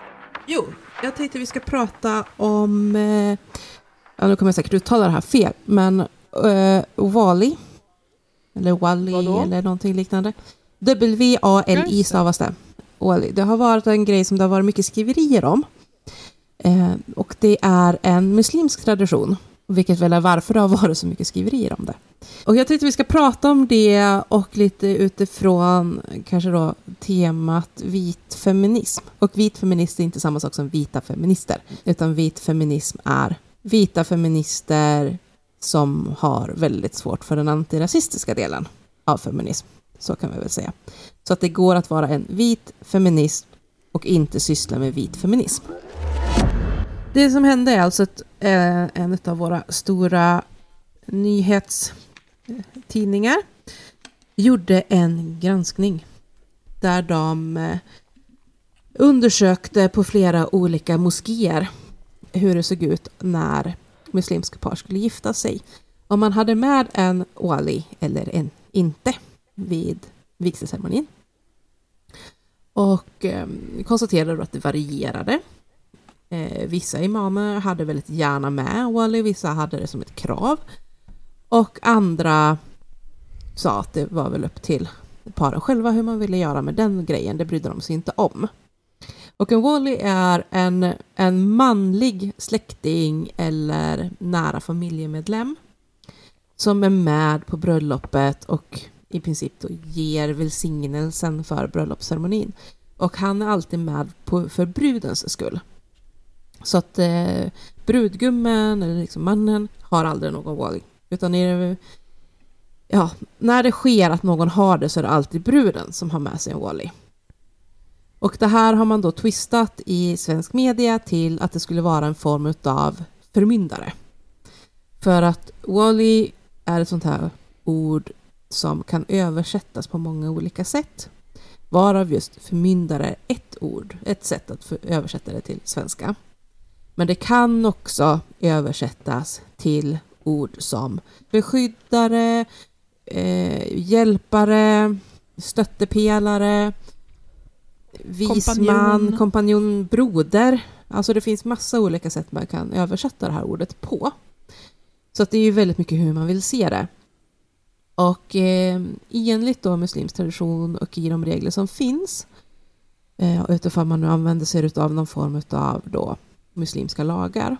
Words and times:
Jo, 0.46 0.64
jag 1.02 1.16
tänkte 1.16 1.38
vi 1.38 1.46
ska 1.46 1.60
prata 1.60 2.24
om, 2.36 2.96
eh, 2.96 3.38
ja 4.22 4.28
nu 4.28 4.36
kommer 4.36 4.48
jag 4.48 4.54
säkert 4.54 4.74
uttala 4.74 5.04
det 5.04 5.10
här 5.10 5.20
fel, 5.20 5.52
men 5.64 6.00
eh, 6.44 6.84
Wally, 6.94 7.56
eller 8.54 8.72
Wally 8.72 9.12
Vadå? 9.12 9.40
eller 9.42 9.62
någonting 9.62 9.94
liknande. 9.94 10.32
W-A-L-I 10.78 12.04
stavas 12.04 12.38
det. 12.38 12.54
Wally. 12.98 13.30
Det 13.30 13.42
har 13.42 13.56
varit 13.56 13.86
en 13.86 14.04
grej 14.04 14.24
som 14.24 14.38
det 14.38 14.44
har 14.44 14.48
varit 14.48 14.64
mycket 14.64 14.86
skriverier 14.86 15.44
om. 15.44 15.64
Eh, 16.58 16.92
och 17.16 17.36
det 17.40 17.58
är 17.62 17.98
en 18.02 18.34
muslimsk 18.34 18.84
tradition, 18.84 19.36
vilket 19.66 19.98
väl 19.98 20.12
är 20.12 20.20
varför 20.20 20.54
det 20.54 20.60
har 20.60 20.68
varit 20.82 20.98
så 20.98 21.06
mycket 21.06 21.26
skriverier 21.26 21.72
om 21.78 21.84
det. 21.84 21.94
Och 22.44 22.56
jag 22.56 22.66
tänkte 22.66 22.86
vi 22.86 22.92
ska 22.92 23.04
prata 23.04 23.50
om 23.50 23.66
det 23.66 24.22
och 24.28 24.56
lite 24.56 24.86
utifrån 24.86 26.00
kanske 26.28 26.50
då 26.50 26.74
temat 27.00 27.70
vit 27.84 28.34
feminism. 28.34 29.04
Och 29.18 29.30
vit 29.34 29.58
feminist 29.58 30.00
är 30.00 30.04
inte 30.04 30.20
samma 30.20 30.40
sak 30.40 30.54
som 30.54 30.68
vita 30.68 31.00
feminister, 31.00 31.62
utan 31.84 32.14
vit 32.14 32.40
feminism 32.40 32.98
är 33.04 33.36
vita 33.62 34.04
feminister 34.04 35.18
som 35.60 36.14
har 36.18 36.52
väldigt 36.56 36.94
svårt 36.94 37.24
för 37.24 37.36
den 37.36 37.48
antirasistiska 37.48 38.34
delen 38.34 38.68
av 39.04 39.18
feminism. 39.18 39.66
Så 39.98 40.16
kan 40.16 40.32
vi 40.32 40.38
väl 40.38 40.50
säga. 40.50 40.72
Så 41.24 41.32
att 41.32 41.40
det 41.40 41.48
går 41.48 41.74
att 41.74 41.90
vara 41.90 42.08
en 42.08 42.26
vit 42.28 42.72
feminist 42.80 43.46
och 43.92 44.06
inte 44.06 44.40
syssla 44.40 44.78
med 44.78 44.94
vit 44.94 45.16
feminism. 45.16 45.64
Det 47.12 47.30
som 47.30 47.44
hände 47.44 47.72
är 47.72 47.80
alltså 47.80 48.02
att 48.02 48.22
eh, 48.40 48.84
en 48.94 49.18
av 49.24 49.38
våra 49.38 49.62
stora 49.68 50.42
nyhetstidningar 51.06 53.36
gjorde 54.36 54.80
en 54.80 55.40
granskning 55.40 56.06
där 56.80 57.02
de 57.02 57.56
eh, 57.56 57.76
undersökte 58.94 59.88
på 59.88 60.04
flera 60.04 60.54
olika 60.54 60.98
moskéer 60.98 61.68
hur 62.32 62.54
det 62.54 62.62
såg 62.62 62.82
ut 62.82 63.08
när 63.18 63.76
muslimska 64.10 64.58
par 64.58 64.74
skulle 64.74 64.98
gifta 64.98 65.32
sig. 65.32 65.60
Om 66.06 66.20
man 66.20 66.32
hade 66.32 66.54
med 66.54 66.88
en 66.92 67.24
wali 67.34 67.86
eller 68.00 68.34
en 68.34 68.50
inte 68.72 69.14
vid 69.54 69.98
vigselceremonin. 70.38 71.06
Och 72.72 73.24
eh, 73.24 73.46
konstaterade 73.86 74.36
då 74.36 74.42
att 74.42 74.52
det 74.52 74.64
varierade. 74.64 75.40
Eh, 76.28 76.68
vissa 76.68 77.02
imamer 77.02 77.60
hade 77.60 77.84
väldigt 77.84 78.10
gärna 78.10 78.50
med 78.50 78.92
wali, 78.92 79.22
vissa 79.22 79.48
hade 79.48 79.76
det 79.76 79.86
som 79.86 80.00
ett 80.00 80.14
krav. 80.14 80.58
Och 81.48 81.78
andra 81.82 82.58
sa 83.54 83.80
att 83.80 83.92
det 83.92 84.12
var 84.12 84.30
väl 84.30 84.44
upp 84.44 84.62
till 84.62 84.88
paren 85.34 85.60
själva 85.60 85.90
hur 85.90 86.02
man 86.02 86.18
ville 86.18 86.36
göra 86.36 86.62
med 86.62 86.74
den 86.74 87.04
grejen. 87.04 87.36
Det 87.36 87.44
brydde 87.44 87.68
de 87.68 87.80
sig 87.80 87.94
inte 87.94 88.12
om. 88.16 88.48
Och 89.42 89.52
en 89.52 89.62
Wally 89.62 89.96
är 90.00 90.44
en, 90.50 90.92
en 91.14 91.50
manlig 91.50 92.32
släkting 92.38 93.30
eller 93.36 94.10
nära 94.18 94.60
familjemedlem 94.60 95.56
som 96.56 96.84
är 96.84 96.90
med 96.90 97.46
på 97.46 97.56
bröllopet 97.56 98.44
och 98.44 98.80
i 99.08 99.20
princip 99.20 99.52
då 99.60 99.68
ger 99.84 100.28
välsignelsen 100.28 101.44
för 101.44 101.66
bröllopsceremonin. 101.66 102.52
Och 102.96 103.16
han 103.16 103.42
är 103.42 103.48
alltid 103.48 103.78
med 103.78 104.12
på, 104.24 104.48
för 104.48 104.66
brudens 104.66 105.30
skull. 105.30 105.60
Så 106.62 106.78
att 106.78 106.98
eh, 106.98 107.44
brudgummen 107.86 108.82
eller 108.82 109.00
liksom 109.00 109.24
mannen 109.24 109.68
har 109.80 110.04
aldrig 110.04 110.32
någon 110.32 110.56
Wally. 110.56 110.80
Utan 111.10 111.34
är 111.34 111.58
det, 111.58 111.76
ja, 112.88 113.10
när 113.38 113.62
det 113.62 113.72
sker 113.72 114.10
att 114.10 114.22
någon 114.22 114.48
har 114.48 114.78
det 114.78 114.88
så 114.88 115.00
är 115.00 115.04
det 115.04 115.10
alltid 115.10 115.42
bruden 115.42 115.92
som 115.92 116.10
har 116.10 116.20
med 116.20 116.40
sig 116.40 116.52
en 116.52 116.60
wali. 116.60 116.90
Och 118.22 118.36
det 118.38 118.46
här 118.46 118.74
har 118.74 118.84
man 118.84 119.00
då 119.00 119.12
twistat 119.12 119.80
i 119.86 120.16
svensk 120.16 120.52
media 120.52 120.98
till 120.98 121.42
att 121.42 121.52
det 121.52 121.60
skulle 121.60 121.80
vara 121.80 122.06
en 122.06 122.14
form 122.14 122.54
av 122.62 123.04
förmyndare. 123.34 123.92
För 125.00 125.22
att 125.22 125.50
wally 125.60 126.30
är 126.64 126.80
ett 126.80 126.88
sånt 126.88 127.04
här 127.04 127.30
ord 127.64 128.10
som 128.48 128.82
kan 128.82 129.04
översättas 129.08 129.86
på 129.86 129.98
många 129.98 130.30
olika 130.30 130.64
sätt. 130.64 131.08
Varav 131.68 132.12
just 132.12 132.42
förmyndare 132.42 133.06
är 133.06 133.16
ett 133.28 133.56
ord, 133.60 133.96
ett 134.06 134.24
sätt 134.24 134.50
att 134.50 134.72
översätta 134.82 135.32
det 135.32 135.40
till 135.40 135.60
svenska. 135.64 136.14
Men 136.94 137.06
det 137.06 137.14
kan 137.14 137.66
också 137.66 138.20
översättas 138.40 139.40
till 139.56 139.98
ord 140.22 140.50
som 140.58 141.00
beskyddare, 141.30 142.44
eh, 143.04 143.78
hjälpare, 143.78 144.96
stöttepelare, 145.36 146.72
visman, 148.04 149.16
Kompanjon. 149.18 149.86
broder. 149.86 150.66
Alltså 150.88 151.12
det 151.12 151.20
finns 151.20 151.44
massa 151.44 151.80
olika 151.80 152.10
sätt 152.10 152.32
man 152.32 152.46
kan 152.46 152.72
översätta 152.72 153.26
det 153.26 153.32
här 153.32 153.44
ordet 153.44 153.80
på. 153.80 154.10
Så 155.12 155.22
att 155.22 155.30
det 155.30 155.38
är 155.38 155.42
ju 155.42 155.50
väldigt 155.50 155.78
mycket 155.78 155.98
hur 155.98 156.12
man 156.12 156.26
vill 156.26 156.42
se 156.42 156.68
det. 156.68 156.86
Och 157.94 158.36
eh, 158.36 158.82
enligt 159.10 159.62
då 159.62 159.76
muslimsk 159.76 160.16
tradition 160.16 160.76
och 160.76 160.98
i 160.98 161.08
de 161.08 161.24
regler 161.24 161.50
som 161.50 161.68
finns 161.68 162.26
eh, 163.16 163.50
utifrån 163.50 163.88
man 163.88 164.00
nu 164.00 164.06
använder 164.06 164.46
sig 164.46 164.70
av 164.76 164.94
någon 164.94 165.06
form 165.06 165.42
av 165.50 165.82
då 165.84 166.16
muslimska 166.52 167.02
lagar 167.02 167.56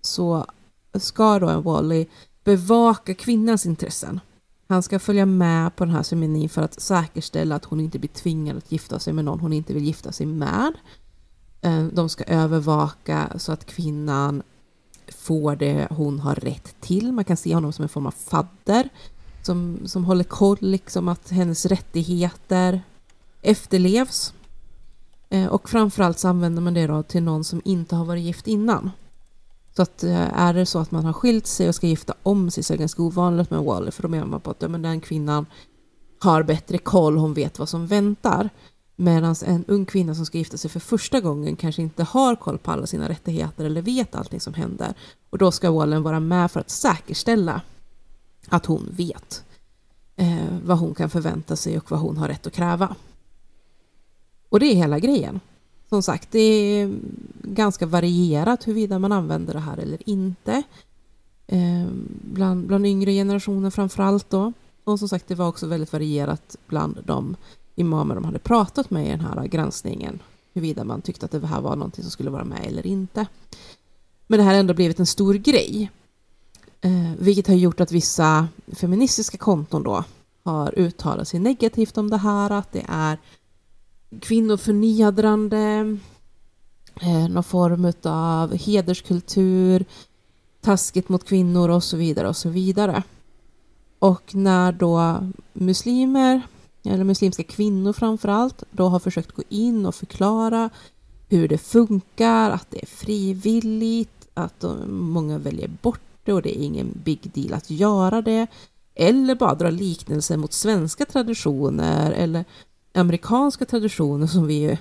så 0.00 0.46
ska 0.94 1.38
då 1.38 1.48
en 1.48 1.62
wali 1.62 2.06
bevaka 2.44 3.14
kvinnans 3.14 3.66
intressen. 3.66 4.20
Han 4.70 4.82
ska 4.82 4.98
följa 4.98 5.26
med 5.26 5.76
på 5.76 5.84
den 5.84 5.94
här 5.94 6.02
ceremonin 6.02 6.48
för 6.48 6.62
att 6.62 6.80
säkerställa 6.80 7.54
att 7.54 7.64
hon 7.64 7.80
inte 7.80 7.98
blir 7.98 8.10
tvingad 8.10 8.56
att 8.56 8.72
gifta 8.72 8.98
sig 8.98 9.12
med 9.12 9.24
någon 9.24 9.40
hon 9.40 9.52
inte 9.52 9.74
vill 9.74 9.84
gifta 9.84 10.12
sig 10.12 10.26
med. 10.26 10.72
Eh, 11.60 11.84
de 11.84 12.08
ska 12.08 12.24
övervaka 12.24 13.28
så 13.36 13.52
att 13.52 13.66
kvinnan 13.66 14.42
får 15.08 15.56
det 15.56 15.88
hon 15.90 16.20
har 16.20 16.34
rätt 16.34 16.80
till. 16.80 17.12
Man 17.12 17.24
kan 17.24 17.36
se 17.36 17.54
honom 17.54 17.72
som 17.72 17.82
en 17.82 17.88
form 17.88 18.06
av 18.06 18.10
fadder 18.10 18.88
som, 19.42 19.78
som 19.84 20.04
håller 20.04 20.24
koll 20.24 20.58
liksom 20.60 21.08
att 21.08 21.30
hennes 21.30 21.66
rättigheter 21.66 22.82
efterlevs. 23.42 24.34
Eh, 25.30 25.46
och 25.46 25.68
framförallt 25.70 26.18
så 26.18 26.28
använder 26.28 26.62
man 26.62 26.74
det 26.74 26.86
då 26.86 27.02
till 27.02 27.22
någon 27.22 27.44
som 27.44 27.62
inte 27.64 27.96
har 27.96 28.04
varit 28.04 28.22
gift 28.22 28.46
innan. 28.46 28.90
Så 29.80 29.84
att 29.84 30.04
eh, 30.04 30.38
är 30.38 30.54
det 30.54 30.66
så 30.66 30.78
att 30.78 30.90
man 30.90 31.04
har 31.04 31.12
skilt 31.12 31.46
sig 31.46 31.68
och 31.68 31.74
ska 31.74 31.86
gifta 31.86 32.14
om 32.22 32.50
sig 32.50 32.62
så 32.62 32.72
är 32.72 32.76
det 32.76 32.82
ganska 32.82 33.02
ovanligt 33.02 33.50
med 33.50 33.64
Wally 33.64 33.90
för 33.90 34.02
då 34.02 34.08
menar 34.08 34.26
man 34.26 34.40
på 34.40 34.50
att 34.50 34.62
ja, 34.62 34.68
men 34.68 34.82
den 34.82 35.00
kvinnan 35.00 35.46
har 36.18 36.42
bättre 36.42 36.78
koll, 36.78 37.16
hon 37.16 37.34
vet 37.34 37.58
vad 37.58 37.68
som 37.68 37.86
väntar. 37.86 38.50
Medan 38.96 39.34
en 39.46 39.64
ung 39.64 39.86
kvinna 39.86 40.14
som 40.14 40.26
ska 40.26 40.38
gifta 40.38 40.56
sig 40.56 40.70
för 40.70 40.80
första 40.80 41.20
gången 41.20 41.56
kanske 41.56 41.82
inte 41.82 42.02
har 42.02 42.36
koll 42.36 42.58
på 42.58 42.70
alla 42.70 42.86
sina 42.86 43.08
rättigheter 43.08 43.64
eller 43.64 43.82
vet 43.82 44.14
allting 44.14 44.40
som 44.40 44.54
händer. 44.54 44.94
Och 45.30 45.38
då 45.38 45.50
ska 45.50 45.70
wallen 45.70 46.02
vara 46.02 46.20
med 46.20 46.50
för 46.50 46.60
att 46.60 46.70
säkerställa 46.70 47.62
att 48.48 48.66
hon 48.66 48.88
vet 48.92 49.44
eh, 50.16 50.58
vad 50.64 50.78
hon 50.78 50.94
kan 50.94 51.10
förvänta 51.10 51.56
sig 51.56 51.78
och 51.78 51.90
vad 51.90 52.00
hon 52.00 52.16
har 52.16 52.28
rätt 52.28 52.46
att 52.46 52.52
kräva. 52.52 52.96
Och 54.48 54.60
det 54.60 54.66
är 54.66 54.74
hela 54.74 54.98
grejen. 54.98 55.40
Som 55.90 56.02
sagt, 56.02 56.30
det 56.30 56.40
är 56.40 56.98
ganska 57.42 57.86
varierat 57.86 58.68
huruvida 58.68 58.98
man 58.98 59.12
använder 59.12 59.54
det 59.54 59.60
här 59.60 59.76
eller 59.76 60.08
inte. 60.08 60.62
eh, 61.46 61.86
bland, 62.22 62.66
bland 62.66 62.86
yngre 62.86 63.12
generationer 63.12 63.70
framför 63.70 64.02
allt 64.02 64.30
då. 64.30 64.52
Och 64.84 64.98
som 64.98 65.08
sagt, 65.08 65.28
det 65.28 65.34
var 65.34 65.48
också 65.48 65.66
väldigt 65.66 65.92
varierat 65.92 66.56
bland 66.66 66.98
de 67.04 67.36
imamer 67.76 68.14
de 68.14 68.24
hade 68.24 68.38
pratat 68.38 68.90
med 68.90 69.06
i 69.06 69.10
den 69.10 69.20
här 69.20 69.46
granskningen, 69.46 70.18
huruvida 70.54 70.84
man 70.84 71.02
tyckte 71.02 71.26
att 71.26 71.32
det 71.32 71.46
här 71.46 71.60
var 71.60 71.76
någonting 71.76 72.04
som 72.04 72.10
skulle 72.10 72.30
vara 72.30 72.44
med 72.44 72.66
eller 72.66 72.86
inte. 72.86 73.26
Men 74.26 74.38
det 74.38 74.44
här 74.44 74.52
har 74.52 74.60
ändå 74.60 74.74
blivit 74.74 75.00
en 75.00 75.06
stor 75.06 75.34
grej, 75.34 75.90
eh, 76.80 77.12
vilket 77.18 77.46
har 77.46 77.54
gjort 77.54 77.80
att 77.80 77.92
vissa 77.92 78.48
feministiska 78.72 79.38
konton 79.38 79.82
då 79.82 80.04
har 80.44 80.78
uttalat 80.78 81.28
sig 81.28 81.40
negativt 81.40 81.98
om 81.98 82.10
det 82.10 82.16
här, 82.16 82.50
att 82.50 82.72
det 82.72 82.84
är 82.88 83.18
kvinnoförnedrande, 84.20 85.96
eh, 87.00 87.28
någon 87.28 87.44
form 87.44 87.92
av 88.02 88.54
hederskultur, 88.54 89.84
taskigt 90.60 91.08
mot 91.08 91.24
kvinnor 91.24 91.68
och 91.68 91.84
så 91.84 91.96
vidare 91.96 92.28
och 92.28 92.36
så 92.36 92.48
vidare. 92.48 93.02
Och 93.98 94.34
när 94.34 94.72
då 94.72 95.16
muslimer, 95.52 96.42
eller 96.84 97.04
muslimska 97.04 97.42
kvinnor 97.42 97.92
framför 97.92 98.28
allt, 98.28 98.64
då 98.70 98.88
har 98.88 98.98
försökt 98.98 99.32
gå 99.32 99.42
in 99.48 99.86
och 99.86 99.94
förklara 99.94 100.70
hur 101.28 101.48
det 101.48 101.58
funkar, 101.58 102.50
att 102.50 102.70
det 102.70 102.82
är 102.82 102.86
frivilligt, 102.86 104.28
att 104.34 104.60
de, 104.60 104.94
många 104.94 105.38
väljer 105.38 105.68
bort 105.68 106.00
det 106.24 106.32
och 106.32 106.42
det 106.42 106.58
är 106.58 106.62
ingen 106.62 107.00
big 107.04 107.30
deal 107.34 107.52
att 107.52 107.70
göra 107.70 108.22
det. 108.22 108.46
Eller 108.94 109.34
bara 109.34 109.54
dra 109.54 109.70
liknelser 109.70 110.36
mot 110.36 110.52
svenska 110.52 111.04
traditioner 111.04 112.10
eller 112.10 112.44
amerikanska 112.92 113.64
traditioner 113.64 114.26
som 114.26 114.46
vi 114.46 114.78